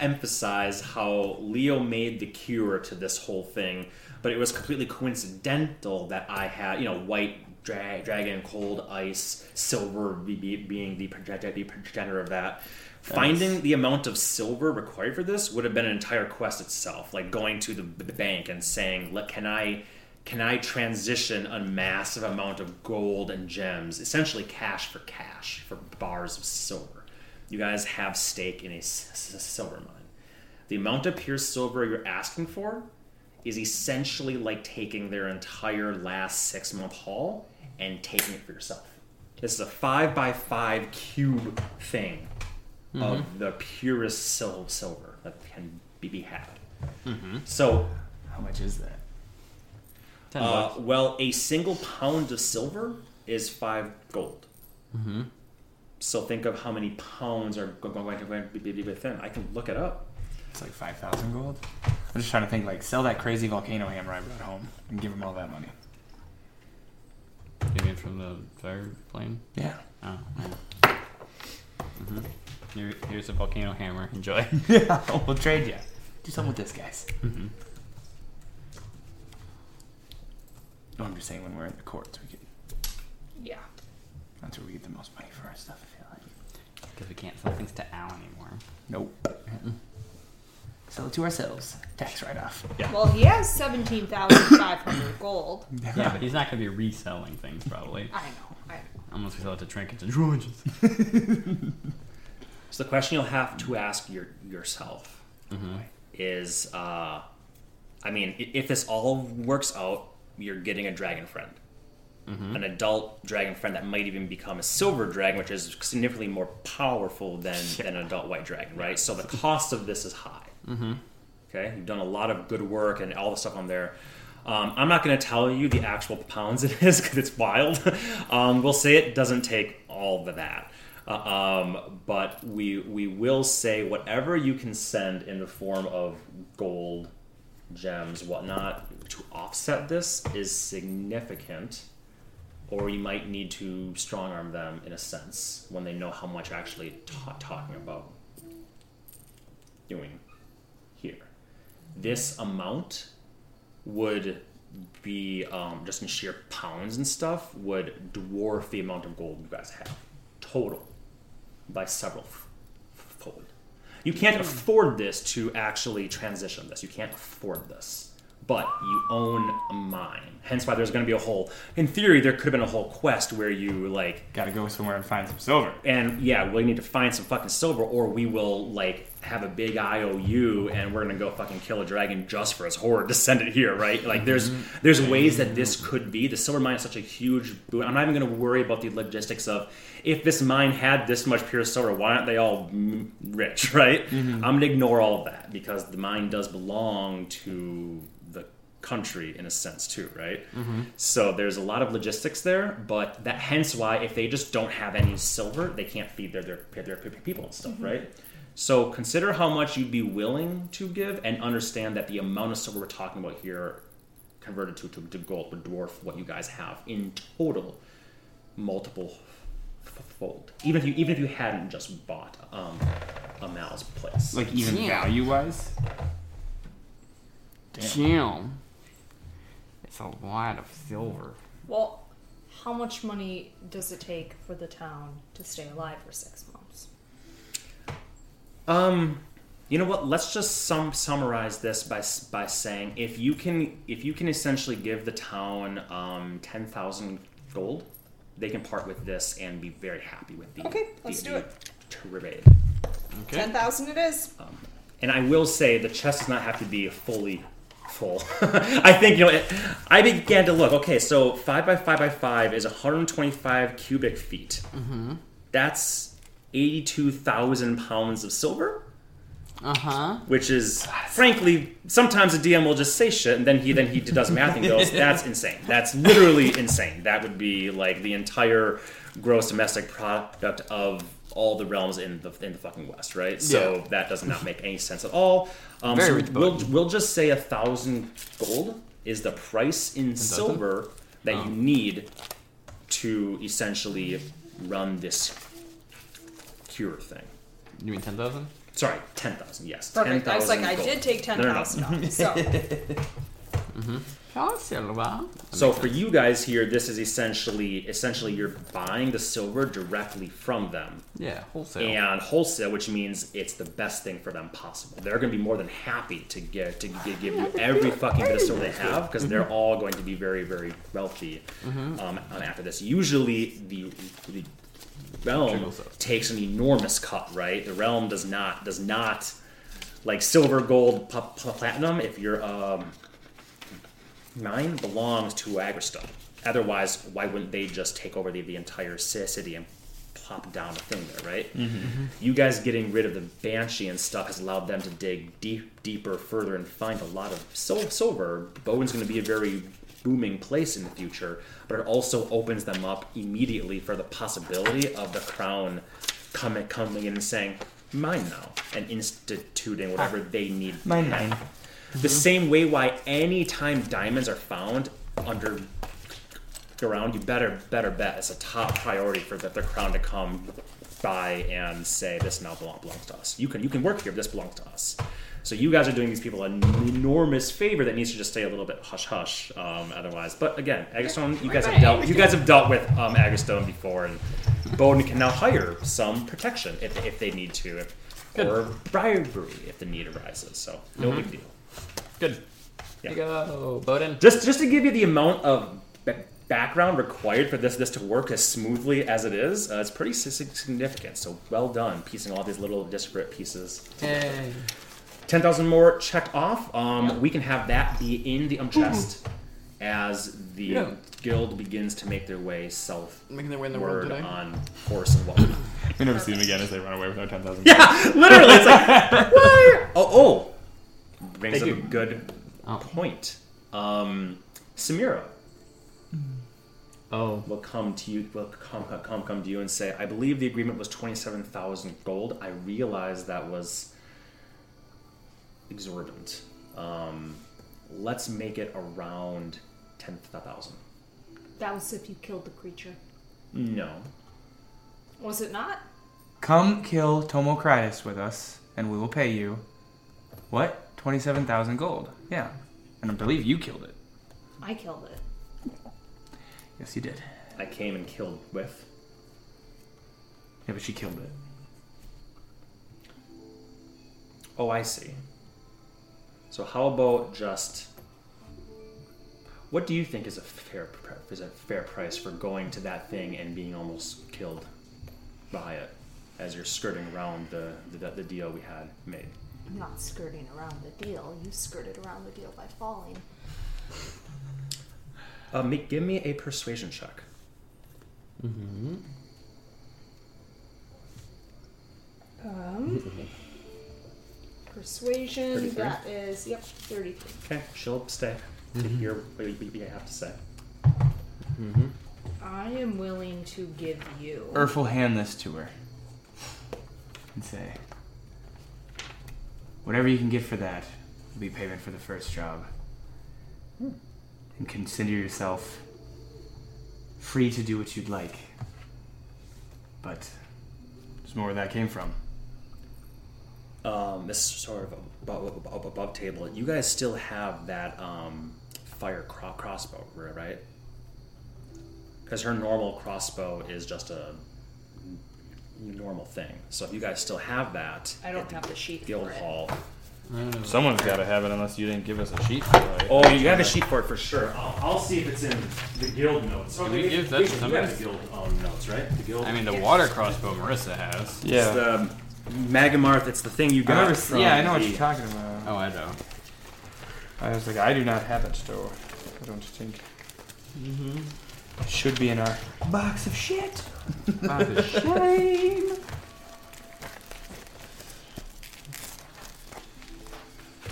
[0.00, 3.86] emphasize how Leo made the cure to this whole thing,
[4.22, 9.48] but it was completely coincidental that I had, you know, white dra- dragon, cold ice,
[9.54, 12.62] silver be- be- being the project- the progenitor of that.
[13.02, 17.12] Finding the amount of silver required for this would have been an entire quest itself,
[17.12, 19.82] like going to the bank and saying, "Let can I
[20.24, 25.76] can I transition a massive amount of gold and gems, essentially cash for cash, for
[25.98, 27.04] bars of silver?
[27.50, 30.08] You guys have stake in a s- s- silver mine.
[30.68, 32.84] The amount of pure silver you're asking for
[33.44, 37.46] is essentially like taking their entire last six month haul
[37.78, 38.86] and taking it for yourself.
[39.40, 42.28] This is a five by five cube thing
[42.94, 46.46] of the purest sil- silver that can be, be had.
[47.44, 47.88] So
[48.32, 49.00] How much is that?
[50.30, 50.78] Ten uh, bucks.
[50.78, 52.94] well, a single pound of silver
[53.26, 54.46] is five gold.
[54.96, 55.22] Mm-hmm.
[56.00, 59.18] So think of how many pounds are go- going to be be within.
[59.20, 60.06] I can look it up.
[60.50, 61.58] It's like five thousand gold.
[61.84, 62.64] I'm just trying to think.
[62.64, 65.68] Like, sell that crazy volcano hammer I brought home and give him all that money.
[67.76, 69.40] You mean from the fire plane?
[69.56, 69.74] Yeah.
[70.02, 70.18] Oh.
[70.82, 72.18] Mm-hmm.
[72.74, 74.08] Here, here's a volcano hammer.
[74.12, 74.46] Enjoy.
[74.68, 75.00] Yeah.
[75.26, 75.74] we'll trade you.
[76.22, 77.06] Do something with this, guys.
[77.22, 77.46] mm-hmm.
[80.98, 82.38] No, I'm just saying when we're in the courts, we can.
[83.42, 83.58] Yeah.
[84.40, 85.80] That's where we get the most money for our stuff.
[85.82, 86.90] I feel like.
[86.94, 88.52] Because we can't sell things to Al anymore.
[88.88, 89.33] Nope.
[90.94, 91.76] Sell it to ourselves.
[91.96, 92.64] Tax write off.
[92.92, 95.66] Well, he has seventeen thousand five hundred gold.
[95.96, 98.08] Yeah, but he's not going to be reselling things probably.
[98.14, 98.56] I know.
[98.70, 98.80] I know.
[99.12, 100.62] Unless we sell it to trinkets and Georges.
[102.70, 105.20] So the question you'll have to ask your, yourself
[105.52, 105.76] Mm-hmm.
[106.14, 107.20] is, uh,
[108.02, 110.08] I mean, if this all works out,
[110.38, 111.50] you're getting a dragon friend,
[112.28, 112.56] Mm-hmm.
[112.56, 116.46] an adult dragon friend that might even become a silver dragon, which is significantly more
[116.64, 118.98] powerful than, than an adult white dragon, right?
[118.98, 120.43] So the cost of this is high.
[120.68, 120.92] Mm-hmm.
[121.48, 123.94] Okay, you've done a lot of good work and all the stuff on there.
[124.46, 127.80] Um, I'm not going to tell you the actual pounds it is because it's wild.
[128.30, 130.70] um, we'll say it doesn't take all of that,
[131.06, 136.16] uh, um, but we we will say whatever you can send in the form of
[136.56, 137.08] gold,
[137.72, 141.84] gems, whatnot to offset this is significant.
[142.68, 146.26] Or you might need to strong arm them in a sense when they know how
[146.26, 148.10] much you're actually ta- talking about
[149.88, 150.18] doing.
[151.96, 153.08] This amount
[153.84, 154.40] would
[155.02, 159.48] be um, just in sheer pounds and stuff would dwarf the amount of gold you
[159.56, 159.96] guys have
[160.40, 160.88] total
[161.68, 162.48] by several f-
[162.94, 163.44] fold.
[164.02, 166.82] You can't afford this to actually transition this.
[166.82, 168.10] You can't afford this.
[168.46, 170.38] But you own a mine.
[170.42, 171.50] Hence why there's going to be a whole.
[171.76, 174.96] In theory, there could have been a whole quest where you like Gotta go somewhere
[174.96, 175.72] and find some silver.
[175.86, 179.48] and yeah, we need to find some fucking silver, or we will like have a
[179.48, 183.14] big IOU, and we're gonna go fucking kill a dragon just for his hoard to
[183.14, 184.04] send it here, right?
[184.04, 184.50] Like, there's
[184.82, 186.28] there's ways that this could be.
[186.28, 187.84] The silver mine is such a huge boon.
[187.84, 189.72] I'm not even gonna worry about the logistics of
[190.04, 192.70] if this mine had this much pure silver, why aren't they all
[193.22, 194.06] rich, right?
[194.06, 194.44] Mm-hmm.
[194.44, 198.46] I'm gonna ignore all of that because the mine does belong to the
[198.82, 200.44] country in a sense too, right?
[200.54, 200.82] Mm-hmm.
[200.96, 204.70] So there's a lot of logistics there, but that hence why if they just don't
[204.70, 207.84] have any silver, they can't feed their their, their people and stuff, mm-hmm.
[207.84, 208.10] right?
[208.54, 212.58] So consider how much you'd be willing to give, and understand that the amount of
[212.58, 213.82] silver we're talking about here,
[214.40, 217.76] converted to, to, to gold, would dwarf what you guys have in total,
[218.56, 219.16] multiple
[220.18, 220.52] fold.
[220.64, 222.78] Even if you even if you hadn't just bought um,
[223.42, 225.00] a Mal's place, Like even Yeah.
[225.02, 225.72] value wise.
[227.72, 228.58] Damn.
[229.82, 231.34] It's a lot of silver.
[231.66, 232.06] Well,
[232.62, 236.53] how much money does it take for the town to stay alive for six months?
[238.66, 239.20] Um,
[239.68, 240.06] you know what?
[240.06, 244.76] Let's just sum summarize this by by saying if you can if you can essentially
[244.76, 247.18] give the town um, ten thousand
[247.52, 247.84] gold,
[248.38, 251.36] they can part with this and be very happy with the Okay, let's do the
[251.38, 251.70] it.
[251.90, 252.42] trade.
[253.22, 253.36] Okay.
[253.36, 254.34] Ten thousand it is.
[255.02, 257.42] And I will say the chest does not have to be fully
[257.90, 258.22] full.
[258.40, 259.30] I think you know.
[259.30, 259.52] It,
[259.88, 260.72] I began to look.
[260.72, 264.62] Okay, so five by five by five is 125 cubic feet.
[264.74, 265.14] Mm-hmm.
[265.52, 266.13] That's
[266.54, 268.80] 82,000 pounds of silver.
[269.62, 270.18] Uh huh.
[270.26, 274.00] which is frankly sometimes a DM will just say shit and then he then he
[274.00, 278.80] does math and goes that's insane that's literally insane that would be like the entire
[279.22, 281.02] gross domestic product of
[281.34, 283.88] all the realms in the in the fucking west right so Yeah.
[283.90, 285.48] that does not make any sense at all
[285.84, 288.10] um, Very so rich we'll, we'll just say a thousand
[288.40, 290.90] gold is the price in silver
[291.22, 291.44] that Oh.
[291.44, 292.10] you need
[293.00, 294.20] to essentially
[294.66, 295.32] run this
[296.74, 297.22] cure thing
[297.82, 298.46] You mean 10,000?
[298.72, 300.26] sorry 10,000 yes Perfect.
[300.28, 301.82] I was like, 10,000 I did take ten thousand.
[301.82, 302.06] No, no, no.
[302.08, 303.06] thousand off.
[303.76, 304.00] So
[304.36, 305.20] Oh, silver.
[305.52, 310.72] So for you guys here, this is essentially essentially you're buying the silver directly from
[310.72, 311.82] them Yeah, wholesale.
[311.88, 314.98] and wholesale, which means it's the best thing for them possible.
[315.02, 318.24] They're going to be more than happy to get to gi- give you every fucking
[318.24, 321.96] bit of silver they have because they're all going to be very very wealthy um,
[322.00, 322.82] um, after this.
[322.82, 323.90] Usually the
[324.28, 324.42] the
[325.24, 327.64] realm takes an enormous cut, right?
[327.64, 329.32] The realm does not does not
[330.04, 332.00] like silver, gold, pl- pl- platinum.
[332.00, 332.84] If you're um,
[334.36, 336.08] mine belongs to Agristone.
[336.44, 339.64] Otherwise, why wouldn't they just take over the, the entire city and
[340.12, 341.50] plop down a thing there, right?
[342.20, 345.82] You guys getting rid of the Banshee and stuff has allowed them to dig deep,
[345.82, 348.48] deeper, further, and find a lot of sil- silver.
[348.64, 349.62] Bowen's going to be a very
[350.04, 354.94] booming place in the future, but it also opens them up immediately for the possibility
[354.94, 355.80] of the crown
[356.32, 357.58] coming coming in and saying,
[357.92, 360.86] "Mine now," and instituting whatever ah, they need.
[360.86, 361.30] Mine, mine.
[361.30, 362.08] The mm-hmm.
[362.08, 365.60] same way why anytime diamonds are found under
[366.78, 370.46] ground, you better better bet it's a top priority for the, the crown to come
[371.02, 373.38] by and say this now belongs to us.
[373.38, 374.96] You can you can work here, this belongs to us.
[375.44, 378.44] So you guys are doing these people an enormous favor that needs to just stay
[378.44, 379.52] a little bit hush hush.
[379.56, 383.14] Um, otherwise, but again, Agristone, you guys have dealt you guys have dealt with um,
[383.14, 384.18] Agristone before, and
[384.78, 387.94] Bowden can now hire some protection if, if they need to, if,
[388.38, 390.56] or bribery if the need arises.
[390.56, 391.16] So no Mhm.
[391.16, 391.40] big deal.
[392.20, 392.42] Good.
[393.02, 393.10] Yeah.
[393.10, 394.16] You go, Bowden.
[394.20, 395.78] Just just to give you the amount of
[396.48, 400.14] background required for this this to work as smoothly as it is, uh, it's pretty
[400.14, 401.18] significant.
[401.18, 403.86] So well done, piecing all these little disparate pieces.
[404.00, 404.54] Yay.
[405.26, 406.74] Ten thousand more checked off.
[406.74, 407.18] Um, Yeah.
[407.18, 409.26] We can have that be in the um chest
[409.80, 410.90] as the Yeah.
[411.22, 413.22] guild begins to make their way south.
[413.30, 414.20] Making their way in the world today.
[414.20, 415.50] on horse and whatnot.
[415.98, 417.66] We never see them again as they run away with our 10,000.
[417.66, 418.86] yeah, literally, it's like
[419.32, 419.88] what?
[419.94, 420.50] Oh, oh,
[421.38, 422.32] brings They up a good
[422.66, 422.78] Oh.
[422.78, 423.36] point.
[423.72, 424.38] Um,
[424.76, 425.20] Samira
[427.12, 427.44] Oh.
[427.46, 428.28] will come to you.
[428.34, 431.94] Will come come come to you and say, "I believe the agreement was twenty-seven thousand
[432.04, 432.38] gold.
[432.40, 433.92] I realize that was
[435.70, 436.42] exorbitant.
[436.76, 437.36] Um,
[437.90, 439.58] let's make it around
[439.98, 440.74] ten thousand.
[441.58, 442.94] That was if you killed the creature.
[443.52, 443.88] No,
[445.20, 445.78] Was it not?
[446.40, 449.58] Come kill Tomocritus with us, and we will pay you.
[450.50, 450.96] What?
[450.96, 452.10] 27,000 gold.
[452.30, 452.50] Yeah.
[453.00, 453.94] And I believe you killed it.
[454.60, 455.70] I killed it.
[456.80, 457.22] Yes, you did.
[457.58, 458.84] I came and killed with.
[460.66, 461.30] Yeah, but she killed it.
[464.58, 465.12] Oh, I see.
[466.54, 467.88] So how about just
[469.70, 470.88] what do you think is a fair
[471.32, 474.64] is a fair price for going to that thing and being almost killed
[475.50, 475.90] by it
[476.38, 479.26] as you're skirting around the the, the deal we had made?
[479.66, 481.36] I'm not skirting around the deal.
[481.44, 483.16] You skirted around the deal by falling.
[485.52, 487.24] Uh, make, give me a persuasion check.
[488.46, 488.94] Mm-hmm.
[492.44, 493.28] Um,
[494.74, 495.54] persuasion.
[495.54, 495.82] 33?
[495.82, 497.56] That is yep, thirty-three.
[497.56, 498.34] Okay, she'll stay
[498.74, 500.32] to hear what you, you have to say.
[500.84, 501.86] Mm-hmm.
[502.42, 504.46] I am willing to give you.
[504.52, 505.68] Urf will hand this to her
[507.34, 507.72] and say,
[509.84, 510.84] Whatever you can get for that
[511.34, 512.64] will be payment for the first job.
[513.78, 515.80] And consider yourself
[517.18, 518.36] free to do what you'd like.
[520.00, 520.30] But
[521.22, 522.12] there's more where that came from.
[523.84, 526.48] Um, this is sort of above, above, above table.
[526.48, 528.52] You guys still have that um,
[528.84, 530.58] fire cro- crossbow, right?
[532.24, 534.34] Because her normal crossbow is just a
[535.78, 536.52] normal thing.
[536.70, 539.30] So if you guys still have that, I don't the have the sheet guild for
[539.32, 539.36] it.
[539.36, 539.70] hall.
[540.64, 543.06] Someone's got to have it unless you didn't give us a sheet for it.
[543.10, 544.54] Oh, you have a sheet for it for sure.
[544.56, 545.54] I'll, I'll see if it's in
[546.00, 546.78] the guild notes.
[546.78, 547.86] Did we give that to You somebody?
[547.86, 549.06] have the guild um, notes, right?
[549.18, 549.44] The guild.
[549.44, 551.20] I mean, the water crossbow Marissa has.
[551.20, 552.06] it's Yeah.
[552.46, 553.26] The Magamarth.
[553.26, 553.94] It's the thing you I got.
[553.94, 555.62] remember, from yeah, I know what the- you're talking about.
[555.66, 556.16] Oh, I don't.
[557.40, 558.90] I was like, I do not have it, so
[559.42, 560.00] I don't think.
[560.78, 561.18] Mm-hmm.
[561.82, 562.56] It should be in our
[562.90, 563.82] box of shit.
[565.02, 565.96] Shame.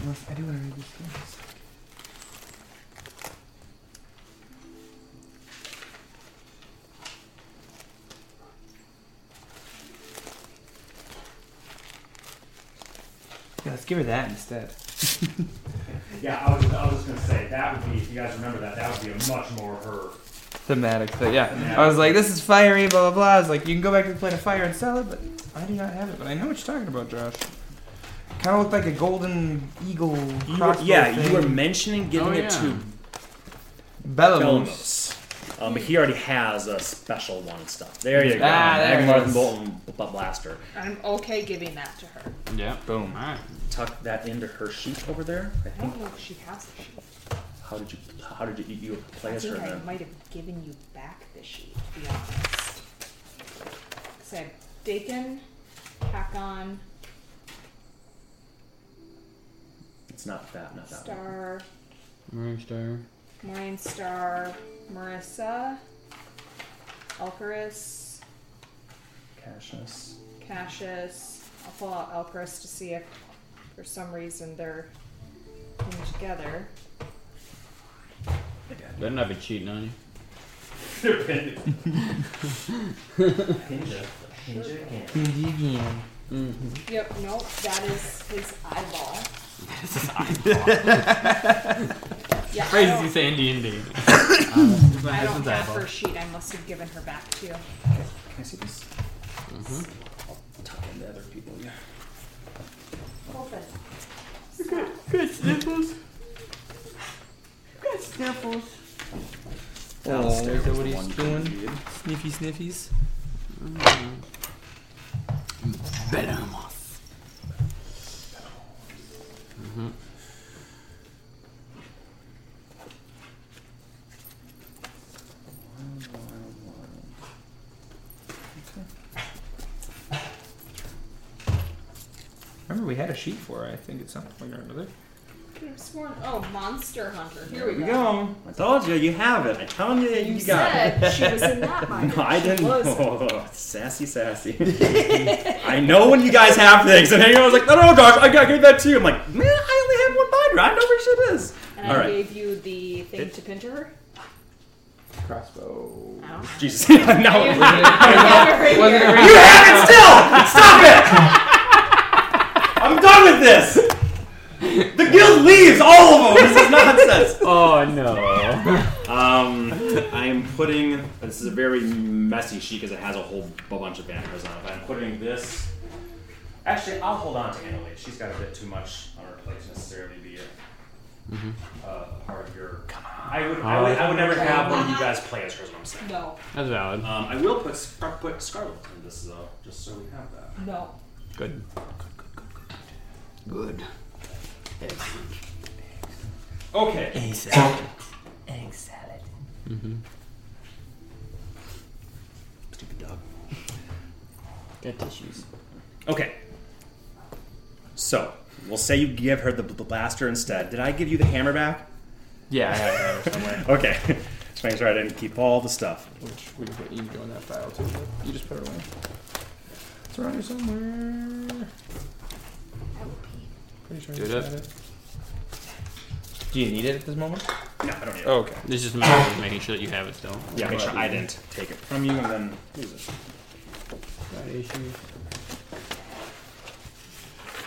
[0.02, 0.84] Unless I do want to read these
[13.64, 14.70] Yeah, let's give her that instead.
[16.22, 18.60] Yeah, I was, I was just gonna say that would be if you guys remember
[18.60, 20.10] that that would be a much more her.
[20.68, 21.74] Thematic thing, yeah.
[21.76, 23.26] I was like, this is fiery, blah blah blah.
[23.26, 25.08] I was like, you can go back to the plane of fire and sell it,
[25.10, 25.18] but
[25.56, 26.18] I do not have it.
[26.18, 27.34] But I know what you're talking about, Josh.
[28.38, 30.16] Kind of looked like a golden eagle
[30.46, 31.26] You were, yeah, thing.
[31.26, 32.48] you were mentioning giving Oh, it yeah.
[32.50, 32.78] to
[34.08, 35.16] Belamos.
[35.62, 35.66] Belamos.
[35.66, 37.98] Um, but he already has a special one and stuff.
[38.00, 38.44] There you go.
[38.44, 39.34] Ah, there it Magamarth is.
[39.34, 40.58] Bolton B- B- Blaster.
[40.76, 42.32] I'm okay giving that to her.
[42.56, 42.76] Yeah.
[42.86, 43.12] Boom.
[43.16, 43.38] Alright.
[43.70, 45.52] Tuck that into her sheet over there.
[45.64, 45.92] I I think.
[45.92, 47.38] don't know if she has the sheet.
[47.64, 47.98] How did you?
[48.22, 48.74] How did you?
[48.74, 49.84] You play I as her think I then?
[49.86, 52.82] might have given you back the sheet, to be honest.
[54.18, 54.50] Because I have
[54.84, 55.40] Dakin,
[56.12, 56.78] Hakon,
[60.10, 60.76] It's not that.
[60.76, 61.08] Not that.
[61.08, 61.16] One.
[61.16, 61.60] Star,
[62.32, 62.98] Morning Star.
[63.44, 64.52] Morning Star,
[64.92, 65.76] Marissa,
[67.18, 68.20] Elkaris,
[69.42, 70.18] Cassius.
[70.40, 71.50] Cassius.
[71.64, 73.02] I'll pull out Elkaris to see if
[73.74, 74.86] for some reason they're
[75.80, 76.68] in together.
[79.00, 79.90] Better not be cheating on you.
[86.32, 86.94] Mm-hmm.
[86.94, 89.18] Yep, nope, that is his eyeball.
[92.52, 93.80] yeah, I Crazy don't, you say in D&D.
[94.06, 96.16] I don't have her sheet.
[96.16, 97.52] I must have given her back to you.
[97.52, 98.04] Can
[98.38, 98.84] I see this?
[99.52, 99.88] Mhm.
[100.28, 101.54] I'll tuck in the other people.
[101.62, 101.70] Yeah.
[103.34, 103.62] Open.
[105.10, 105.94] Good sniffles.
[107.80, 108.64] Good sniffles.
[110.04, 111.44] Downstairs is that was what the he's one you doing?
[111.44, 111.70] needed.
[112.02, 112.90] Sniffy sniffies.
[116.10, 117.00] Behemoth.
[132.68, 133.72] Remember, we had a sheet for it.
[133.72, 134.86] I think at some point or another.
[135.54, 136.12] Could have sworn.
[136.24, 137.46] Oh, Monster Hunter.
[137.50, 137.92] Here we Here we go.
[138.26, 138.34] go.
[138.46, 139.56] I told you, you have it.
[139.56, 141.10] I telling you, you, You, got it.
[141.12, 142.14] she was in that mind.
[142.14, 142.66] No, I She didn't.
[142.66, 142.86] was.
[142.86, 144.56] Oh, sassy, sassy.
[145.64, 148.28] I know when you guys have things, and I was like, no, no, Josh, I
[148.30, 148.96] got gave that to you.
[148.98, 150.60] I'm like, man, I only have one binder.
[150.60, 151.54] I don't know where shit is.
[151.78, 152.06] And All I right.
[152.12, 153.92] gave you the thing to pin to her.
[155.26, 156.20] Crossbow.
[156.24, 156.48] I don't know.
[156.58, 157.24] Jesus, no, you have
[157.56, 159.14] have it right Wasn't here.
[159.16, 160.12] it it still.
[160.52, 161.51] Stop it.
[163.42, 164.96] I'm done with this.
[164.96, 166.44] The guild leaves all of them.
[166.54, 167.38] This is nonsense.
[167.44, 168.16] Oh no.
[169.12, 169.72] Um,
[170.12, 171.02] I am putting.
[171.20, 174.44] This is a very messy sheet because it has a whole a bunch of banners
[174.44, 174.58] on it.
[174.62, 175.68] But I'm putting this.
[176.64, 177.98] Actually, I'll hold on to Annalise.
[177.98, 182.48] She's got a bit too much on her plate to necessarily be a, uh, part
[182.48, 182.82] of your.
[182.86, 183.12] Come on.
[183.32, 183.58] I would.
[183.60, 183.98] I would.
[183.98, 185.64] I would never have one of you guys play as her.
[185.64, 186.08] Is what I'm saying.
[186.08, 187.00] No, That's valid.
[187.00, 190.64] Um, I will put Scar- put Scarlet in this though, just so we have that.
[190.66, 190.90] no.
[191.36, 191.62] Good.
[193.48, 193.82] Good.
[196.74, 197.10] Okay.
[197.14, 197.84] Egg salad.
[198.48, 199.20] Egg salad.
[199.68, 199.94] Mm-hmm.
[202.72, 203.18] Stupid dog.
[204.82, 205.44] Got tissues.
[206.08, 206.32] Okay.
[207.94, 208.32] So
[208.68, 210.70] we'll say you give her the, the blaster instead.
[210.70, 211.88] Did I give you the hammer back?
[212.50, 213.64] Yeah, I have that somewhere.
[213.68, 213.98] Okay.
[214.52, 216.08] Just making sure I didn't keep all the stuff.
[216.20, 217.84] Which we can put Ego in that file too.
[218.18, 218.78] But you just put it away.
[220.04, 221.66] It's around here somewhere.
[223.92, 224.44] Pretty sure I it?
[224.44, 224.66] had.
[226.52, 227.46] Do you need it at this moment?
[227.84, 228.26] No, I don't need it.
[228.26, 228.56] Oh, okay.
[228.64, 230.34] This is just a matter of making sure that you have it still.
[230.56, 233.10] Yeah, make sure I didn't take it from you and then use it.
[234.34, 234.90] That issue.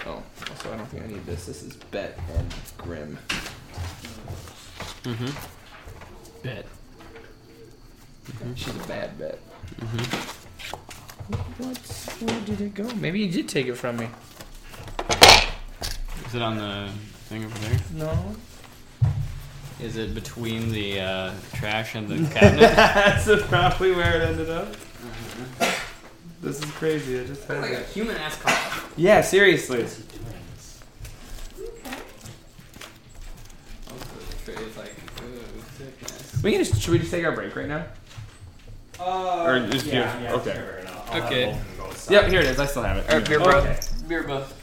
[0.08, 1.46] Oh, also I don't think I need this.
[1.46, 3.20] This is Bet and Grim.
[5.04, 6.42] Mm-hmm.
[6.44, 6.66] Bet.
[8.56, 9.38] She's a bad bet.
[11.58, 11.78] What?
[12.22, 12.92] Where did it go?
[12.96, 14.08] Maybe you did take it from me.
[16.28, 16.90] Is it on the
[17.30, 17.80] thing over there?
[17.94, 18.36] No.
[19.82, 22.60] Is it between the uh, trash and the cabinet?
[22.76, 24.74] That's probably where it ended up.
[26.42, 27.20] This is crazy.
[27.20, 27.88] I just had like a it.
[27.88, 28.56] human ass car.
[28.96, 29.86] Yeah, seriously.
[36.44, 37.86] We can just should we just take our break right now?
[39.00, 40.30] or just yeah, here?
[40.30, 40.54] yeah, okay.
[40.54, 41.46] sure, no, I'll have Okay.
[41.46, 42.14] both of them go aside.
[42.14, 42.60] Yep, here it is.
[42.60, 43.10] I still have it.
[43.10, 43.80] Alright, beer Okay.
[44.08, 44.54] Beer buff.